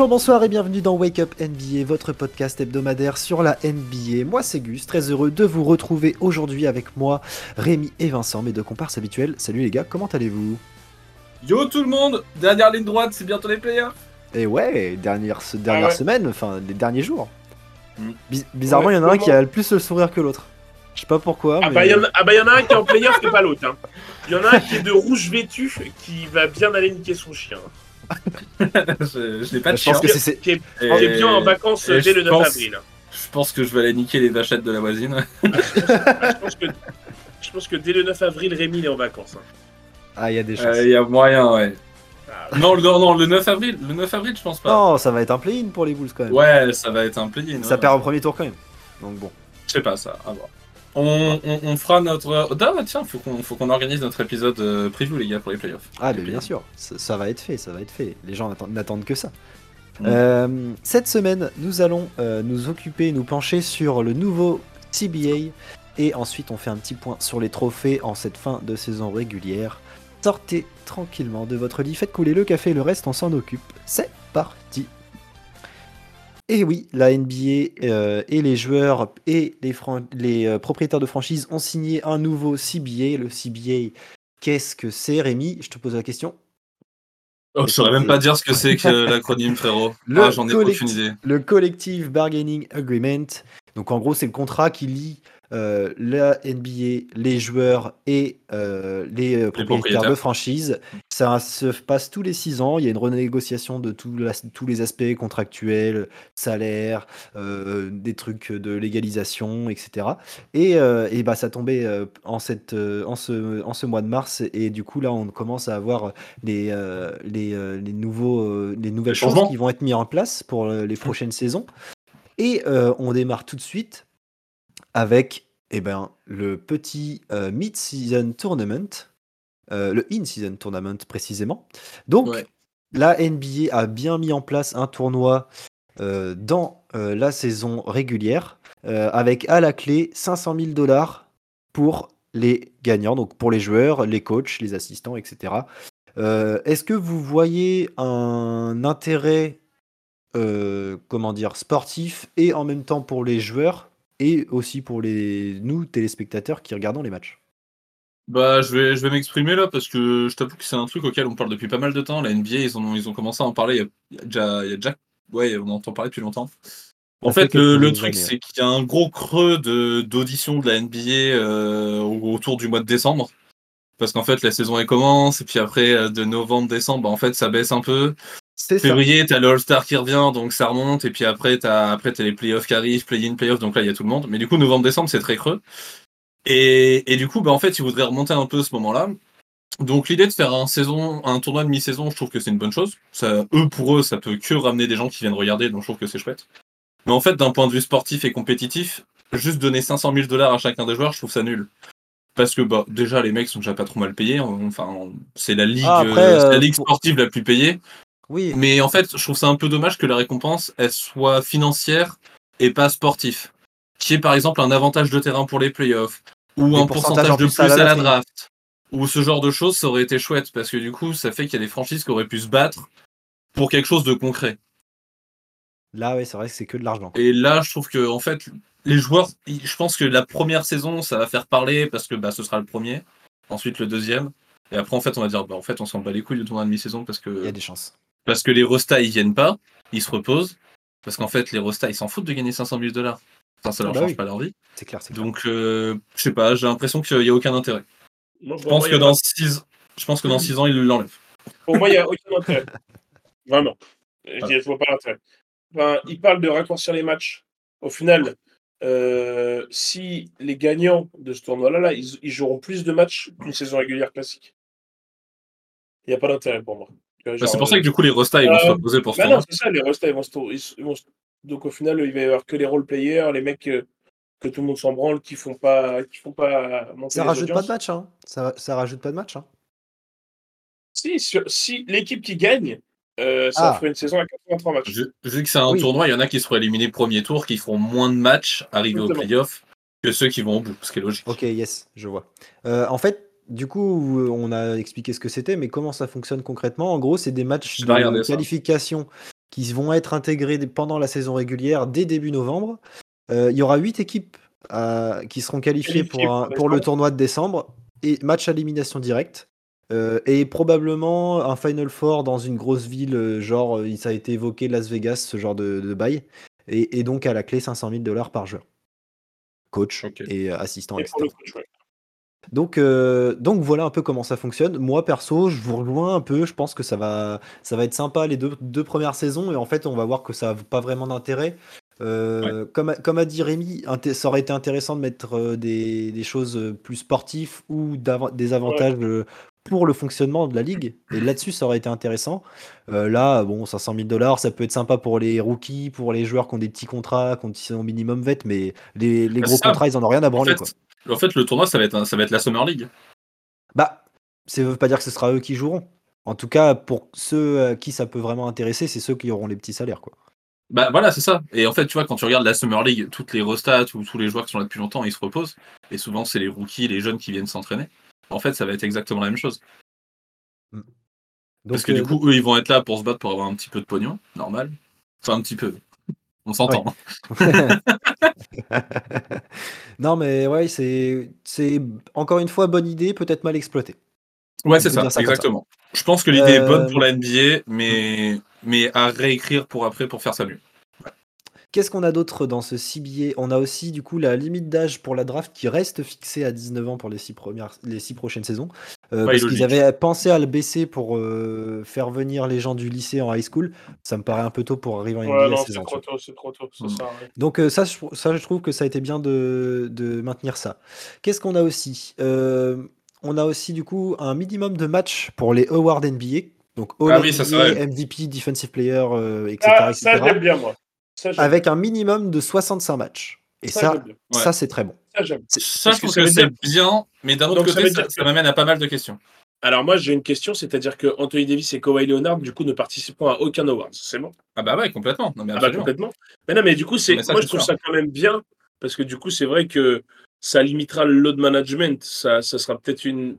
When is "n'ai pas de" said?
29.54-29.76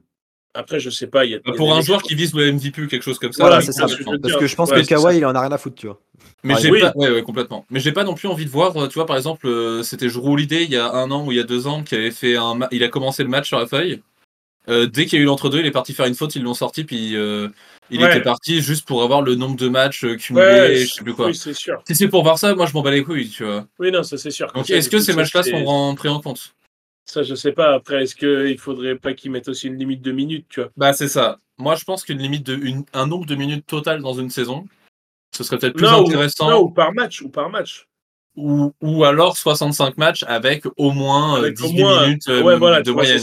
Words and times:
Après, 0.54 0.80
je 0.80 0.90
sais 0.90 1.08
pas. 1.08 1.26
Il 1.26 1.32
y 1.32 1.36
a, 1.36 1.38
Bah, 1.38 1.44
il 1.48 1.52
y 1.52 1.54
a 1.54 1.58
pour 1.58 1.74
un 1.74 1.82
joueur 1.82 2.02
qui- 2.02 2.10
qui 2.10 2.16
vise 2.16 2.34
le 2.34 2.48
MVP 2.52 2.82
ou 2.82 2.88
quelque 2.88 3.04
chose 3.04 3.20
comme 3.20 3.32
ça, 3.32 3.44
Voilà, 3.44 3.60
oui, 3.60 3.64
c'est 3.66 3.72
ça. 3.72 3.82
Parce 3.82 3.96
dire. 3.98 4.38
que 4.38 4.48
je 4.48 4.56
pense 4.56 4.70
Ouais, 4.72 4.82
que 4.82 4.88
Kawhi, 4.88 5.18
il 5.18 5.26
en 5.26 5.34
a 5.36 5.40
rien 5.42 5.52
à 5.52 5.58
foutre, 5.58 5.76
tu 5.76 5.88
vois. 5.88 6.00
Mais 6.44 6.54
Par 6.54 6.62
j'ai 6.62 6.68
exemple. 6.70 6.94
pas, 6.94 7.00
ouais, 7.00 7.12
ouais, 7.12 7.24
complètement. 7.24 7.66
Mais 7.70 7.80
j'ai 7.80 7.92
pas 7.92 8.04
non 8.04 8.14
plus 8.16 8.28
envie 8.28 8.46
de 8.46 8.50
voir, 8.50 8.76
euh, 8.76 8.88
tu 8.88 8.96
vois, 8.96 9.06
par 9.06 9.16
exemple, 9.18 9.48
euh, 9.48 9.82
c'était 9.84 10.08
Drew 10.08 10.28
Holiday 10.34 10.64
il 10.66 10.72
y 10.72 10.76
a 10.76 10.92
un 10.92 11.10
an 11.12 11.26
ou 11.26 11.32
il 11.32 11.38
y 11.38 11.40
a 11.40 11.44
deux 11.44 11.68
ans 11.68 11.84
qui 11.84 11.96
avait 11.96 12.12
fait 12.12 12.36
un, 12.36 12.56
ma- 12.56 12.68
il 12.72 12.84
a 12.84 12.90
commencé 12.90 13.24
le 13.24 13.30
match 13.30 13.48
sur 13.48 13.60
la 13.60 13.66
feuille. 13.68 14.02
Euh, 14.70 14.86
dès 14.86 15.06
qu'il 15.06 15.18
y 15.18 15.22
a 15.22 15.24
eu 15.24 15.26
l'entre-deux, 15.26 15.60
il 15.60 15.66
est 15.66 15.72
parti 15.72 15.94
faire 15.94 16.06
une 16.06 16.14
faute, 16.16 16.36
ils 16.36 16.44
l'ont 16.44 16.54
sorti, 16.54 16.84
puis 16.84 17.16
euh, 17.16 17.48
il 17.90 18.00
Ouais. 18.02 18.08
était 18.10 18.22
parti 18.22 18.62
juste 18.62 18.86
pour 18.88 19.02
avoir 19.04 19.22
le 19.24 19.34
nombre 19.36 19.56
de 19.56 19.68
matchs 19.70 20.06
cumulés, 20.18 20.46
Ouais, 20.46 20.76
je 20.86 20.94
sais 20.94 21.04
plus 21.04 21.14
quoi. 21.16 21.28
Oui, 21.28 21.36
c'est 21.36 21.54
sûr. 21.56 21.82
Si 21.88 21.96
c'est 21.96 22.08
pour 22.10 22.22
voir 22.24 22.38
ça, 22.38 22.54
moi 22.54 22.68
je 22.68 22.74
m'en 22.74 22.82
bats 22.84 22.92
les 22.92 23.04
couilles, 23.04 23.30
tu 23.30 23.44
vois. 23.44 23.66
Oui, 23.80 23.92
non, 23.92 24.04
ça 24.04 24.18
c'est 24.18 24.30
sûr. 24.32 24.52
Donc 24.54 24.70
est-ce 24.70 24.90
que 24.90 25.00
ces 25.00 25.14
matchs-là 25.14 25.42
seront 25.44 25.96
pris 25.96 26.10
en 26.10 26.20
compte? 26.22 26.54
Ça, 27.12 27.24
je 27.24 27.36
sais 27.36 27.52
pas. 27.52 27.74
Après, 27.74 28.04
est-ce 28.04 28.16
qu'il 28.16 28.58
faudrait 28.58 28.96
pas 28.96 29.14
qu'ils 29.14 29.32
mettent 29.32 29.50
aussi 29.50 29.68
une 29.68 29.78
limite 29.78 30.02
de 30.02 30.14
minutes, 30.14 30.46
tu 30.48 30.62
vois? 30.62 30.70
Bah 30.78 30.94
c'est 30.94 31.10
ça. 31.10 31.40
Moi 31.58 31.76
je 31.76 31.84
pense 31.84 32.06
qu'une 32.06 32.20
limite 32.20 32.46
de 32.46 32.56
une, 32.56 32.86
un 32.94 33.06
nombre 33.06 33.26
de 33.26 33.36
minutes 33.36 33.68
total 33.68 34.02
dans 34.02 34.14
une 34.14 34.30
saison, 34.30 34.66
ce 35.36 35.44
serait 35.44 35.58
peut-être 35.58 35.76
plus 35.76 35.88
non, 35.88 36.04
ou, 36.04 36.08
intéressant. 36.08 36.50
non, 36.50 36.62
ou 36.62 36.70
par 36.70 36.94
match, 36.94 37.22
ou 37.22 37.28
par 37.28 37.50
match. 37.50 37.86
Ou, 38.38 38.72
ou 38.82 39.04
alors 39.04 39.36
65 39.38 39.98
matchs 39.98 40.24
avec 40.28 40.64
au 40.78 40.92
moins 40.92 41.36
euh, 41.36 41.40
Avec 41.40 41.60
au 41.60 41.64
18 41.68 41.82
moins, 41.82 42.06
minutes 42.08 42.30
euh, 42.30 42.42
ouais, 42.42 42.58
voilà, 42.58 42.82
de 42.82 42.90
moyenne. 42.92 43.22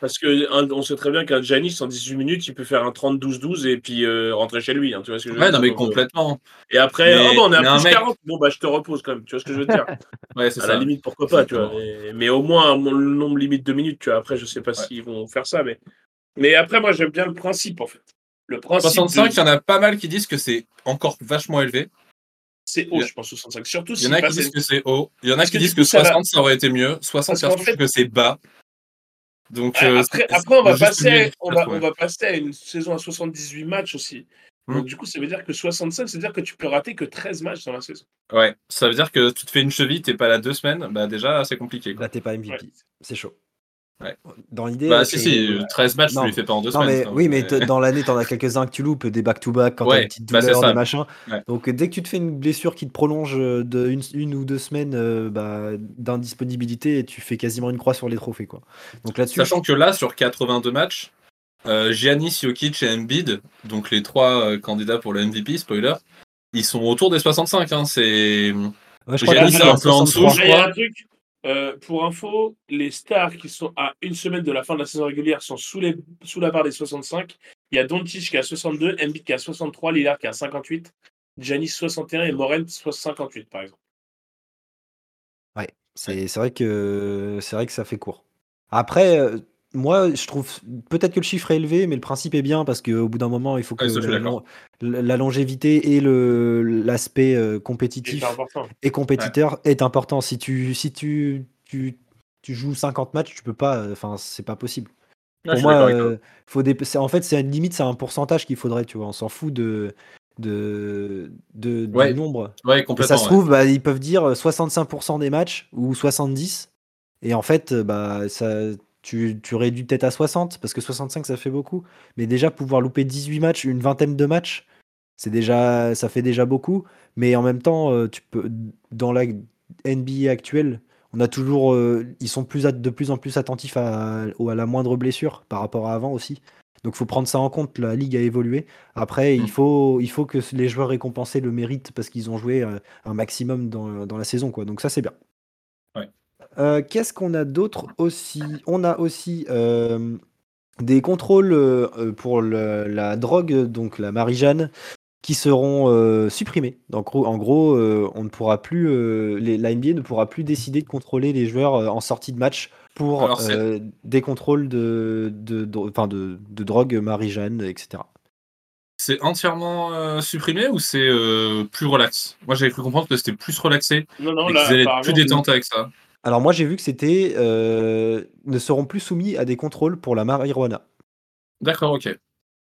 Parce 0.00 0.18
que 0.18 0.52
un- 0.52 0.70
on 0.70 0.82
sait 0.82 0.94
très 0.94 1.10
bien 1.10 1.24
qu'un 1.24 1.40
Giannis 1.40 1.78
en 1.80 1.86
18 1.86 2.16
minutes, 2.16 2.46
il 2.46 2.54
peut 2.54 2.64
faire 2.64 2.84
un 2.84 2.90
30-12-12 2.90 3.66
et 3.66 3.78
puis 3.78 4.04
euh, 4.04 4.34
rentrer 4.34 4.60
chez 4.60 4.74
lui. 4.74 4.92
hein, 4.94 5.00
tu 5.02 5.10
vois 5.10 5.18
ce 5.18 5.24
que 5.24 5.30
je 5.30 5.34
veux 5.34 5.40
Ouais, 5.40 5.50
dire 5.50 5.58
non, 5.58 5.62
mais 5.62 5.70
Donc, 5.70 5.80
euh, 5.80 5.84
complètement. 5.86 6.40
Et 6.70 6.76
après, 6.78 7.16
Mais- 7.16 7.28
oh, 7.30 7.34
bah, 7.36 7.42
on 7.44 7.52
est 7.54 7.60
mais 7.62 7.66
à 7.68 7.74
plus 7.76 7.84
mec- 7.84 7.92
40. 7.94 8.16
Bon, 8.26 8.36
bah, 8.38 8.50
je 8.50 8.58
te 8.58 8.66
repose 8.66 9.00
quand 9.02 9.14
même. 9.14 9.24
Tu 9.24 9.30
vois 9.34 9.40
ce 9.40 9.44
que 9.46 9.54
je 9.54 9.58
veux 9.58 9.66
dire 9.66 9.86
Ouais, 10.36 10.50
c'est 10.50 10.60
À 10.60 10.66
ça. 10.66 10.72
la 10.74 10.78
limite, 10.80 11.02
pourquoi 11.02 11.28
pas, 11.28 11.44
tu 11.46 11.54
vois. 11.54 11.72
Et- 11.80 12.12
mais 12.14 12.28
au 12.28 12.42
moins, 12.42 12.76
mon- 12.76 12.92
le 12.92 13.06
nombre 13.14 13.38
limite 13.38 13.64
de 13.66 13.72
minutes, 13.72 14.00
tu 14.00 14.10
vois. 14.10 14.18
Après, 14.18 14.36
je 14.36 14.44
sais 14.44 14.60
pas 14.60 14.74
s'ils 14.74 15.02
vont 15.02 15.26
faire 15.26 15.46
ça, 15.46 15.62
mais. 15.62 15.78
Mais 16.36 16.54
après, 16.54 16.80
moi, 16.80 16.92
j'aime 16.92 17.10
bien 17.10 17.24
le 17.26 17.34
principe, 17.34 17.80
en 17.80 17.86
fait. 17.86 18.00
Le 18.48 18.60
principe. 18.60 18.90
65, 18.90 19.28
de- 19.28 19.32
il 19.32 19.36
y 19.38 19.40
en 19.40 19.46
a 19.46 19.58
pas 19.60 19.78
mal 19.78 19.96
qui 19.96 20.08
disent 20.08 20.26
que 20.26 20.36
c'est 20.36 20.66
encore 20.84 21.16
vachement 21.22 21.62
élevé. 21.62 21.88
C'est 22.72 22.82
il 22.84 22.88
haut, 22.90 23.02
a- 23.02 23.06
je 23.06 23.12
pense, 23.12 23.28
65. 23.28 23.66
Surtout 23.66 23.92
Il 23.94 24.04
y 24.04 24.06
en 24.06 24.12
a 24.12 24.22
qui 24.22 24.32
disent 24.32 24.50
que 24.50 24.60
c'est 24.60 24.80
haut. 24.86 25.10
Il 25.22 25.28
y 25.28 25.32
en 25.34 25.38
a 25.38 25.44
qui 25.44 25.58
disent 25.58 25.74
que 25.74 25.82
coup, 25.82 25.86
ça 25.86 25.98
va- 25.98 26.04
60, 26.04 26.24
ça 26.24 26.40
aurait 26.40 26.54
été 26.54 26.70
mieux. 26.70 26.96
60, 27.02 27.34
Parce 27.38 27.42
qu'en 27.42 27.50
je 27.50 27.62
trouve 27.64 27.76
que 27.76 27.86
c'est 27.86 28.06
bas. 28.06 28.38
Donc, 29.50 29.82
euh, 29.82 30.00
après, 30.00 30.18
c'est- 30.20 30.32
après, 30.32 30.56
on 30.58 30.62
va 30.62 30.78
passer, 30.78 31.32
on 31.40 31.50
va, 31.50 31.92
passer 31.92 32.24
à 32.24 32.36
une 32.36 32.54
saison 32.54 32.94
à 32.94 32.98
78 32.98 33.64
matchs 33.64 33.94
aussi. 33.94 34.26
Hmm. 34.66 34.76
Donc, 34.76 34.86
du 34.86 34.96
coup, 34.96 35.04
ça 35.04 35.20
veut 35.20 35.26
dire 35.26 35.44
que 35.44 35.52
65, 35.52 36.08
ça 36.08 36.16
veut 36.16 36.22
dire 36.22 36.32
que 36.32 36.40
tu 36.40 36.56
peux 36.56 36.68
rater 36.68 36.94
que 36.94 37.04
13 37.04 37.42
matchs 37.42 37.64
dans 37.64 37.72
la 37.72 37.82
saison. 37.82 38.06
Ouais, 38.32 38.54
ça 38.70 38.88
veut 38.88 38.94
dire 38.94 39.12
que 39.12 39.30
tu 39.30 39.44
te 39.44 39.50
fais 39.50 39.60
une 39.60 39.70
cheville, 39.70 40.00
t'es 40.00 40.14
pas 40.14 40.28
là 40.28 40.38
deux 40.38 40.54
semaines, 40.54 40.88
bah 40.92 41.06
déjà, 41.06 41.44
c'est 41.44 41.58
compliqué. 41.58 41.94
Quoi. 41.94 42.04
Là, 42.04 42.08
t'es 42.08 42.22
pas 42.22 42.32
MVP. 42.32 42.52
Ouais. 42.52 42.70
C'est 43.02 43.16
chaud. 43.16 43.36
Ouais. 44.02 44.16
Dans 44.50 44.66
l'idée. 44.66 44.88
Bah, 44.88 45.00
euh, 45.00 45.04
si, 45.04 45.18
si, 45.18 45.46
euh, 45.52 45.62
13 45.70 45.96
matchs, 45.96 46.12
Non. 46.14 46.22
tu 46.22 46.26
les 46.28 46.32
fais 46.32 46.42
pas 46.42 46.52
en 46.52 46.60
deux 46.62 46.70
Non, 46.70 46.82
semaines. 46.82 47.04
mais, 47.06 47.10
oui, 47.12 47.28
mais 47.28 47.42
dans 47.42 47.78
l'année, 47.80 48.02
t'en 48.02 48.16
as 48.16 48.24
quelques-uns 48.24 48.66
que 48.66 48.70
tu 48.72 48.82
loupes, 48.82 49.06
des 49.06 49.22
back-to-back, 49.22 49.76
quand 49.76 49.84
t'as 49.86 49.90
Ouais, 49.90 50.02
une 50.02 50.08
petite 50.08 50.32
bah, 50.32 50.40
douleur, 50.40 50.60
des 50.60 50.74
machins. 50.74 51.04
Ouais. 51.30 51.42
Donc, 51.46 51.68
euh, 51.68 51.72
dès 51.72 51.88
que 51.88 51.94
tu 51.94 52.02
te 52.02 52.08
fais 52.08 52.16
une 52.16 52.38
blessure 52.38 52.74
qui 52.74 52.86
te 52.86 52.92
prolonge 52.92 53.36
euh, 53.38 53.62
de 53.64 53.88
une, 53.88 54.02
une 54.14 54.34
ou 54.34 54.44
deux 54.44 54.58
semaines 54.58 54.94
euh, 54.94 55.30
bah, 55.30 55.70
d'indisponibilité, 55.98 57.04
tu 57.04 57.20
fais 57.20 57.36
quasiment 57.36 57.70
une 57.70 57.78
croix 57.78 57.94
sur 57.94 58.08
les 58.08 58.16
trophées. 58.16 58.46
Quoi. 58.46 58.60
Donc 59.04 59.18
là-dessus, 59.18 59.38
Sachant 59.38 59.60
que 59.60 59.72
là, 59.72 59.92
sur 59.92 60.14
82 60.14 60.70
matchs, 60.70 61.12
euh, 61.66 61.92
Giannis, 61.92 62.40
Jokic 62.42 62.82
et 62.82 62.90
Embiid, 62.92 63.40
donc 63.64 63.90
les 63.90 64.02
trois 64.02 64.44
euh, 64.46 64.58
candidats 64.58 64.98
pour 64.98 65.12
le 65.12 65.24
MVP, 65.24 65.58
spoiler, 65.58 65.94
ils 66.52 66.64
sont 66.64 66.82
autour 66.82 67.10
des 67.10 67.18
65. 67.18 67.72
Hein, 67.72 67.84
c'est... 67.84 68.52
ouais, 68.52 69.16
je 69.16 69.24
crois 69.24 69.34
Giannis, 69.36 69.56
est 69.56 69.62
un 69.62 69.76
peu 69.76 69.90
en 69.90 70.04
63. 70.04 70.04
dessous, 70.04 70.28
je 70.40 70.42
Il 70.44 70.48
y 70.48 70.52
a 70.52 70.60
crois. 70.62 70.72
Euh, 71.44 71.76
pour 71.78 72.04
info, 72.04 72.56
les 72.68 72.90
stars 72.90 73.36
qui 73.36 73.48
sont 73.48 73.72
à 73.76 73.94
une 74.00 74.14
semaine 74.14 74.42
de 74.42 74.52
la 74.52 74.62
fin 74.62 74.74
de 74.74 74.80
la 74.80 74.86
saison 74.86 75.06
régulière 75.06 75.42
sont 75.42 75.56
sous, 75.56 75.80
la 75.80 76.50
barre 76.50 76.64
des 76.64 76.70
65. 76.70 77.36
Il 77.70 77.76
y 77.76 77.78
a 77.78 77.84
Doncic 77.84 78.30
qui 78.30 78.36
a 78.36 78.42
62, 78.42 78.96
Embiid 79.02 79.24
qui 79.24 79.32
a 79.32 79.38
63, 79.38 79.92
Lillard 79.92 80.18
qui 80.18 80.26
a 80.26 80.32
58, 80.32 80.92
Giannis 81.38 81.68
61 81.68 82.24
et 82.24 82.32
Morel 82.32 82.68
58 82.68 83.48
par 83.48 83.62
exemple. 83.62 83.78
C'est 85.94 86.26
c'est 86.26 86.40
vrai, 86.40 86.50
que- 86.52 87.38
c'est 87.42 87.54
vrai 87.54 87.66
que 87.66 87.72
ça 87.72 87.84
fait 87.84 87.98
court. 87.98 88.24
Après, 88.70 89.18
euh, 89.18 89.40
moi, 89.74 90.14
je 90.14 90.26
trouve 90.26 90.60
peut-être 90.90 91.14
que 91.14 91.20
le 91.20 91.24
chiffre 91.24 91.50
est 91.50 91.56
élevé, 91.56 91.86
mais 91.86 91.94
le 91.94 92.00
principe 92.00 92.34
est 92.34 92.42
bien 92.42 92.64
parce 92.64 92.82
qu'au 92.82 93.08
bout 93.08 93.18
d'un 93.18 93.28
moment, 93.28 93.58
il 93.58 93.64
faut 93.64 93.74
que 93.74 93.84
Ah, 93.84 94.42
la, 94.80 95.16
longévité 95.16 95.94
et 95.94 96.00
le- 96.00 96.62
l'aspect 96.62 97.34
euh, 97.34 97.58
compétitif 97.58 98.24
important. 98.24 98.68
et 98.82 98.90
compétiteur 98.90 99.60
est 99.64 99.82
important. 99.82 100.20
Si 100.20 100.38
tu, 100.38 100.74
si 100.74 100.92
tu, 100.92 101.46
tu, 101.64 101.98
tu 102.42 102.54
joues 102.54 102.74
50 102.74 103.14
matchs, 103.14 103.34
tu 103.34 103.42
peux 103.42 103.54
pas. 103.54 103.76
euh, 103.78 103.92
Enfin, 103.92 104.16
c'est 104.18 104.44
pas 104.44 104.56
possible. 104.56 104.90
Ouais, 105.46 105.54
Pour 105.54 105.62
moi, 105.62 105.88
euh, 105.90 106.18
faut 106.46 106.62
des, 106.62 106.76
en 106.96 107.08
fait, 107.08 107.22
c'est 107.22 107.40
une 107.40 107.50
limite, 107.50 107.74
c'est 107.74 107.82
un 107.82 107.94
pourcentage 107.94 108.46
qu'il 108.46 108.56
faudrait. 108.56 108.84
Tu 108.84 108.96
vois, 108.98 109.06
on 109.06 109.12
s'en 109.12 109.28
fout 109.28 109.52
de. 109.52 109.94
de, 110.38 111.32
de, 111.54 111.86
du 111.86 111.96
Ouais. 111.96 112.14
nombre. 112.14 112.54
Ouais, 112.64 112.80
Et 112.80 112.84
complètement. 112.84 113.08
ça 113.08 113.16
se 113.16 113.22
ouais. 113.24 113.28
trouve, 113.28 113.48
bah, 113.50 113.64
ils 113.64 113.82
peuvent 113.82 114.00
dire 114.00 114.36
65% 114.36 115.18
des 115.18 115.30
matchs 115.30 115.68
ou 115.72 115.94
70. 115.94 116.70
Et 117.22 117.34
en 117.34 117.42
fait, 117.42 117.72
bah, 117.74 118.28
ça, 118.28 118.48
tu, 119.02 119.40
tu 119.42 119.54
réduis 119.56 119.84
peut-être 119.84 120.04
à 120.04 120.10
60 120.10 120.58
parce 120.58 120.72
que 120.74 120.80
65 120.80 121.26
ça 121.26 121.36
fait 121.36 121.50
beaucoup. 121.50 121.84
Mais 122.16 122.26
déjà 122.26 122.50
pouvoir 122.50 122.80
louper 122.80 123.04
18 123.04 123.40
matchs, 123.40 123.64
une 123.64 123.80
vingtaine 123.80 124.16
de 124.16 124.26
matchs, 124.26 124.66
c'est 125.16 125.30
déjà, 125.30 125.94
ça 125.94 126.08
fait 126.08 126.22
déjà 126.22 126.46
beaucoup. 126.46 126.84
Mais 127.16 127.36
en 127.36 127.42
même 127.42 127.62
temps, 127.62 127.92
euh, 127.92 128.08
tu 128.08 128.22
peux, 128.22 128.50
dans 128.92 129.12
la 129.12 129.24
NBA 129.86 130.30
actuelle, 130.30 130.80
on 131.12 131.20
a 131.20 131.28
toujours, 131.28 131.74
euh, 131.74 132.06
ils 132.20 132.28
sont 132.28 132.44
plus 132.44 132.64
de 132.64 132.90
plus 132.90 133.10
en 133.10 133.18
plus 133.18 133.36
attentifs 133.36 133.76
à, 133.76 134.26
la 134.38 134.66
moindre 134.66 134.96
blessure 134.96 135.44
par 135.48 135.60
rapport 135.60 135.88
à 135.88 135.94
avant 135.94 136.12
aussi. 136.12 136.42
Donc 136.84 136.96
faut 136.96 137.06
prendre 137.06 137.28
ça 137.28 137.38
en 137.38 137.50
compte. 137.50 137.78
La 137.78 137.94
ligue 137.94 138.16
a 138.16 138.20
évolué. 138.20 138.66
Après, 138.94 139.36
Mm. 139.38 139.42
il 139.42 139.50
faut, 139.50 140.00
il 140.00 140.10
faut 140.10 140.26
que 140.26 140.38
les 140.52 140.68
joueurs 140.68 140.88
récompensés 140.88 141.40
le 141.40 141.52
méritent 141.52 141.92
parce 141.92 142.08
qu'ils 142.08 142.30
ont 142.30 142.38
joué 142.38 142.62
euh, 142.62 142.78
un 143.04 143.14
maximum 143.14 143.68
dans, 143.68 144.06
dans 144.06 144.16
la 144.18 144.24
saison, 144.24 144.50
quoi. 144.50 144.64
Donc 144.64 144.80
ça 144.80 144.88
c'est 144.88 145.02
bien. 145.02 145.12
Euh, 146.58 146.82
Qu'est-ce 146.82 147.12
qu'on 147.12 147.34
a 147.34 147.44
d'autre 147.44 147.86
aussi? 147.98 148.42
On 148.66 148.84
a 148.84 148.98
aussi 148.98 149.46
euh, 149.50 150.16
des 150.80 151.00
contrôles 151.00 151.52
euh, 151.52 152.12
pour 152.12 152.42
le- 152.42 152.86
la 152.86 153.16
drogue, 153.16 153.52
donc 153.66 153.98
la 153.98 154.12
Marie-Jeanne, 154.12 154.70
qui 155.22 155.34
seront 155.34 155.88
euh, 155.88 156.28
supprimés. 156.28 156.78
Donc, 156.90 157.14
en 157.14 157.36
gros, 157.38 157.74
euh, 157.74 158.10
on 158.14 158.24
ne 158.24 158.28
pourra 158.28 158.60
plus, 158.60 158.88
euh, 158.88 159.36
les, 159.38 159.56
la 159.56 159.70
NBA 159.74 159.94
ne 159.94 160.00
pourra 160.00 160.28
plus 160.28 160.44
décider 160.44 160.82
de 160.82 160.88
contrôler 160.88 161.32
les 161.32 161.46
joueurs 161.46 161.74
euh, 161.76 161.86
en 161.88 162.00
sortie 162.00 162.32
de 162.32 162.38
match 162.38 162.70
pour 162.94 163.22
Alors, 163.22 163.40
euh, 163.40 163.78
des 164.04 164.20
contrôles 164.20 164.68
de, 164.68 165.32
de, 165.32 165.64
de, 165.64 165.78
enfin, 165.78 166.08
de, 166.08 166.38
de 166.50 166.64
drogue 166.64 166.94
Marie-Jeanne, 166.94 167.62
etc. 167.62 168.02
C'est 168.98 169.20
entièrement 169.22 169.92
euh, 169.94 170.20
supprimé 170.20 170.68
ou 170.68 170.78
c'est 170.78 171.08
euh, 171.08 171.64
plus 171.64 171.86
relax? 171.86 172.36
Moi, 172.46 172.54
j'avais 172.54 172.70
cru 172.70 172.82
comprendre 172.82 173.08
que 173.08 173.16
c'était 173.16 173.32
plus 173.32 173.58
relaxé 173.58 174.06
Non, 174.20 174.32
non, 174.32 174.48
et 174.48 174.52
là, 174.52 174.64
qu'ils 174.64 174.72
allaient 174.74 174.82
être 174.82 174.88
apparemment, 174.88 175.02
plus 175.02 175.12
détente 175.14 175.48
avec 175.48 175.64
ça. 175.64 175.90
Alors 176.24 176.40
moi 176.40 176.52
j'ai 176.52 176.64
vu 176.64 176.76
que 176.76 176.82
c'était 176.82 177.34
euh, 177.36 178.22
ne 178.44 178.58
seront 178.58 178.84
plus 178.84 179.00
soumis 179.00 179.36
à 179.36 179.44
des 179.44 179.56
contrôles 179.56 179.98
pour 179.98 180.14
la 180.16 180.24
marijuana. 180.24 180.82
D'accord, 181.60 181.92
ok. 181.92 182.08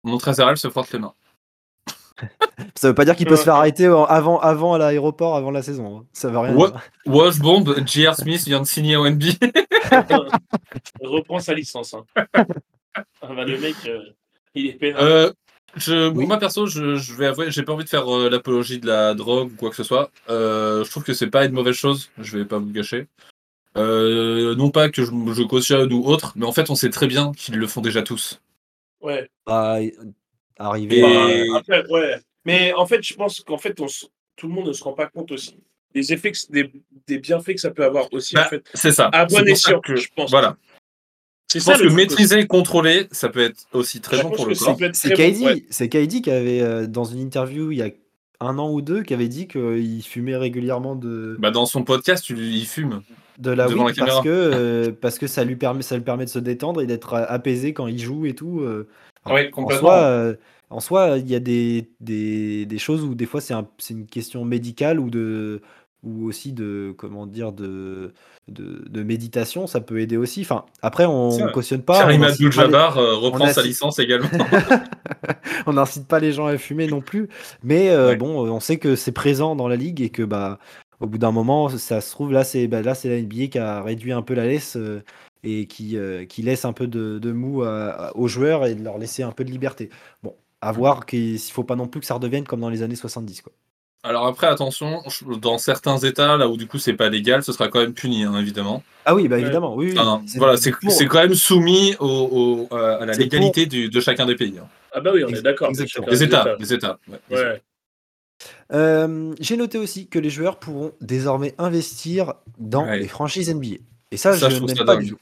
Mon 0.04 0.18
Trésor 0.18 0.58
se 0.58 0.70
frotte 0.70 0.92
les 0.92 1.00
mains. 1.00 1.14
Ça 2.76 2.88
veut 2.88 2.96
pas 2.96 3.06
dire 3.06 3.16
qu'il 3.16 3.28
peut 3.28 3.36
se 3.36 3.44
faire 3.44 3.56
arrêter 3.56 3.88
en- 3.88 4.06
avant, 4.06 4.40
avant 4.40 4.74
à 4.74 4.78
l'aéroport, 4.80 5.36
avant 5.36 5.52
la 5.52 5.62
saison. 5.62 6.00
hein. 6.00 6.06
Ça 6.14 6.30
veut 6.30 6.40
rien 6.40 6.56
Ouais. 6.56 6.68
dire. 6.72 6.82
Washbomb, 7.06 7.64
J.R. 7.86 8.16
Smith 8.16 8.44
vient 8.46 8.60
de 8.62 8.66
signer 8.66 8.96
au 8.96 9.06
NBA. 9.10 9.34
reprend 11.02 11.40
sa 11.40 11.54
licence. 11.54 11.94
hein. 11.94 12.06
Ah 13.22 13.34
bah, 13.36 13.46
le 13.46 13.60
mec, 13.60 13.76
euh, 13.86 14.00
il 14.56 14.68
est 14.68 14.74
pénal. 14.74 15.04
Euh, 15.04 15.32
je, 15.76 16.10
Oui. 16.10 16.26
Moi, 16.26 16.38
perso, 16.40 16.66
je, 16.66 16.96
je 16.96 17.14
vais 17.14 17.28
avouer, 17.28 17.52
j'ai 17.52 17.62
pas 17.62 17.74
envie 17.74 17.84
de 17.84 17.90
faire 17.90 18.12
euh, 18.12 18.28
l'apologie 18.30 18.80
de 18.80 18.88
la 18.88 19.14
drogue 19.14 19.52
ou 19.52 19.56
quoi 19.56 19.70
que 19.70 19.76
ce 19.76 19.84
soit. 19.84 20.10
Euh, 20.30 20.84
je 20.84 20.90
trouve 20.90 21.04
que 21.04 21.14
c'est 21.14 21.30
pas 21.30 21.46
une 21.46 21.52
mauvaise 21.52 21.76
chose, 21.76 22.10
je 22.18 22.38
vais 22.40 22.46
pas 22.46 22.58
vous 22.58 22.66
le 22.66 22.72
gâcher. 22.72 23.06
Euh, 23.78 24.56
non 24.56 24.70
pas 24.72 24.90
que 24.90 25.04
je, 25.04 25.12
je 25.34 25.44
cautionne 25.44 25.92
ou 25.94 26.06
autre, 26.06 26.34
mais 26.36 26.46
en 26.46 26.52
fait, 26.52 26.70
on 26.70 26.76
sait 26.76 26.90
très 26.90 27.08
bien 27.08 27.32
qu'ils 27.34 27.56
le 27.58 27.68
font 27.68 27.82
déjà 27.82 28.02
tous. 28.02 28.42
Ouais. 29.02 29.30
Bah, 29.46 29.78
arriver. 30.58 31.00
Et- 31.00 31.48
Bah, 31.50 31.58
après, 31.60 31.86
ouais. 31.90 32.16
Mais 32.46 32.74
en 32.74 32.86
fait, 32.86 33.04
je 33.04 33.14
pense 33.14 33.42
qu'en 33.42 33.58
fait, 33.58 33.80
on 33.80 33.86
s- 33.86 34.08
tout 34.36 34.48
le 34.48 34.54
monde 34.54 34.68
ne 34.68 34.74
se 34.74 34.84
rend 34.84 34.94
pas 34.94 35.08
compte 35.08 35.32
aussi 35.32 35.58
des 35.94 36.14
effets, 36.14 36.32
que- 36.32 36.52
des, 36.52 36.72
des 37.08 37.18
bienfaits 37.20 37.54
que 37.56 37.60
ça 37.62 37.72
peut 37.72 37.84
avoir 37.84 38.12
aussi, 38.14 38.36
Bah, 38.36 38.46
en 38.46 38.50
fait. 38.50 38.64
C'est 38.74 38.92
ça. 38.92 39.10
À 39.14 39.28
C'est 39.28 39.38
bon 39.38 39.48
escient, 39.48 39.80
que- 39.80 39.96
je 39.96 40.08
pense. 40.16 40.30
Voilà. 40.32 40.58
C'est 41.50 41.60
Je 41.62 41.66
pense 41.66 41.80
le 41.80 41.90
que 41.90 41.94
maîtriser 41.94 42.40
et 42.40 42.48
contrôler, 42.48 43.08
ça 43.12 43.30
peut 43.30 43.40
être 43.40 43.66
aussi 43.72 44.02
très 44.02 44.18
Je 44.18 44.24
bon 44.24 44.32
pour 44.32 44.46
le 44.48 44.56
corps. 44.56 44.78
C'est 44.94 45.14
très 45.14 45.32
KD, 45.32 45.40
bon, 45.40 45.46
ouais. 45.46 45.66
c'est 45.70 45.88
KD 45.90 46.22
qui 46.22 46.30
avait 46.30 46.62
euh, 46.62 46.88
dans 46.88 47.06
une 47.06 47.20
interview 47.20 47.72
il 47.72 47.78
y 47.78 47.82
a 47.82 47.90
un 48.42 48.60
an 48.60 48.70
ou 48.70 48.82
deux 48.82 49.02
qui 49.02 49.14
avait 49.14 49.30
dit 49.30 49.48
qu'il 49.48 50.04
fumait 50.04 50.36
régulièrement 50.36 50.96
de, 50.98 51.38
Bah, 51.40 51.50
dans 51.52 51.66
son 51.66 51.84
podcast, 51.84 52.30
il 52.30 52.66
fume. 52.66 53.02
De 53.38 53.52
la 53.52 53.68
devant 53.68 53.86
weed 53.86 53.98
la 53.98 54.06
parce 54.06 54.22
que 54.22 54.30
euh, 54.30 54.92
parce 55.00 55.20
que 55.20 55.28
ça 55.28 55.44
lui 55.44 55.56
permet 55.56 55.82
ça 55.84 55.96
lui 55.96 56.04
permet 56.04 56.26
de 56.26 56.30
se 56.30 56.40
détendre 56.40 56.82
et 56.82 56.88
d'être 56.88 57.14
apaisé 57.16 57.74
quand 57.74 57.88
il 57.88 58.00
joue 58.00 58.26
et 58.26 58.34
tout. 58.34 58.62
euh. 58.62 58.88
En 59.26 59.70
soi, 59.70 59.94
euh, 60.04 60.36
en 60.70 60.80
soi, 60.80 61.18
il 61.18 61.30
y 61.30 61.36
a 61.36 61.40
des, 61.42 61.90
des, 62.00 62.66
des 62.66 62.78
choses 62.78 63.04
où 63.04 63.14
des 63.14 63.26
fois 63.26 63.42
c'est 63.42 63.54
un- 63.54 63.68
une 63.90 64.06
question 64.06 64.46
médicale 64.46 65.00
ou 65.00 65.10
de 65.10 65.62
ou 66.04 66.26
aussi 66.28 66.54
de 66.54 66.94
comment 66.98 67.26
dire 67.26 67.52
de, 67.52 68.14
de, 68.48 68.86
de 68.88 69.04
méditation, 69.04 69.68
ça 69.68 69.82
peut 69.82 70.00
aider 70.00 70.16
aussi. 70.16 70.42
Enfin, 70.42 70.64
après 70.82 71.06
on 71.06 71.30
vrai. 71.30 71.52
cautionne 71.52 71.82
pas. 71.82 72.00
Karim 72.00 72.22
on 72.22 72.26
Abdul-Jabbar 72.26 72.98
euh, 72.98 73.16
reprend 73.16 73.48
sa 73.48 73.64
licence 73.64 74.00
également. 74.00 74.30
on 75.66 75.74
n'incite 75.74 76.08
pas 76.08 76.20
les 76.20 76.32
gens 76.32 76.46
à 76.48 76.58
fumer 76.58 76.88
non 76.88 77.02
plus, 77.02 77.28
mais 77.64 77.90
euh, 77.90 78.10
Ouais. 78.10 78.16
bon, 78.16 78.48
on 78.50 78.60
sait 78.60 78.78
que 78.78 78.96
c'est 78.96 79.12
présent 79.12 79.56
dans 79.56 79.68
la 79.68 79.76
ligue 79.76 80.02
et 80.02 80.10
que 80.10 80.24
bah 80.24 80.60
au 81.00 81.06
bout 81.08 81.18
d'un 81.18 81.32
moment, 81.32 81.70
ça 81.70 82.02
se 82.02 82.12
trouve 82.12 82.32
là, 82.32 82.44
c'est 82.44 82.68
bah, 82.68 82.82
là 82.82 82.96
c'est 82.96 83.10
la 83.10 83.18
NBA 83.22 83.48
qui 83.48 83.60
a 83.60 83.82
réduit 83.84 84.12
un 84.14 84.22
peu 84.22 84.34
la 84.34 84.46
laisse 84.46 84.76
euh, 84.78 85.04
et 85.44 85.68
qui, 85.68 85.98
euh, 85.98 86.26
qui 86.26 86.42
laisse 86.42 86.66
un 86.66 86.74
peu 86.74 86.88
de, 86.88 87.20
de 87.20 87.32
mou 87.32 87.64
à- 87.64 87.90
à- 88.10 88.16
aux 88.16 88.28
joueurs 88.28 88.66
et 88.66 88.76
de 88.76 88.84
leur 88.84 88.98
laisser 88.98 89.24
un 89.24 89.32
peu 89.32 89.44
de 89.44 89.52
liberté. 89.52 89.90
Bon, 90.24 90.36
à 90.62 90.72
voir 90.72 91.06
qu'il 91.06 91.40
faut 91.40 91.64
pas 91.64 91.76
non 91.76 91.88
plus 91.88 92.00
que 92.02 92.06
ça 92.08 92.16
redevienne 92.16 92.44
comme 92.46 92.60
dans 92.62 92.70
les 92.70 92.82
années 92.84 92.96
70 92.96 93.42
quoi. 93.42 93.54
Alors 94.04 94.26
après, 94.28 94.48
attention, 94.48 95.02
dans 95.42 95.58
certains 95.58 95.98
États, 95.98 96.38
là 96.38 96.48
où 96.48 96.56
du 96.56 96.66
coup 96.68 96.78
c'est 96.78 96.94
pas 96.94 97.10
légal, 97.10 97.44
ce 97.44 97.52
sera 97.52 97.68
quand 97.68 97.80
même 97.80 97.94
puni, 97.94 98.24
hein, 98.24 98.38
évidemment. 98.40 98.82
Ah 99.06 99.16
oui, 99.16 99.28
bah 99.28 99.38
évidemment, 99.40 99.76
oui. 99.76 99.94
C'est- 100.26 100.38
voilà, 100.40 100.54
c'est 100.92 101.06
quand 101.08 101.20
même 101.20 101.34
soumis 101.34 101.96
au, 102.00 102.08
au- 102.72 102.76
euh, 102.76 103.00
à 103.02 103.06
la 103.06 103.14
légalité 103.24 103.66
du- 103.66 103.90
de 103.90 104.00
chacun 104.00 104.26
des 104.26 104.36
pays. 104.36 104.56
hein. 104.62 104.68
Ah 104.94 105.02
bah 105.02 105.12
oui, 105.14 105.24
on 105.26 105.30
est 105.30 105.42
d'accord. 105.42 105.70
Les 105.72 106.24
États, 106.24 106.46
les 106.58 106.74
États. 106.74 107.00
ouais, 107.10 107.18
les 107.30 107.38
États. 107.40 107.54
Ouais. 107.54 107.62
Euh, 108.74 109.34
J'ai 109.40 109.56
noté 109.58 109.78
aussi 109.78 110.08
que 110.08 110.20
les 110.20 110.30
joueurs 110.30 110.60
pourront 110.60 110.92
désormais 111.02 111.56
investir 111.58 112.34
dans 112.58 112.86
Ouais. 112.86 113.00
les 113.00 113.08
franchises 113.08 113.50
NBA. 113.50 113.78
Et 114.12 114.18
ça, 114.18 114.34
Ça, 114.38 114.50
je 114.50 114.56
je 114.58 114.64
n'aime 114.64 114.78
pas 114.78 114.84
dingue. 114.96 115.04
du 115.04 115.10
tout. 115.12 115.18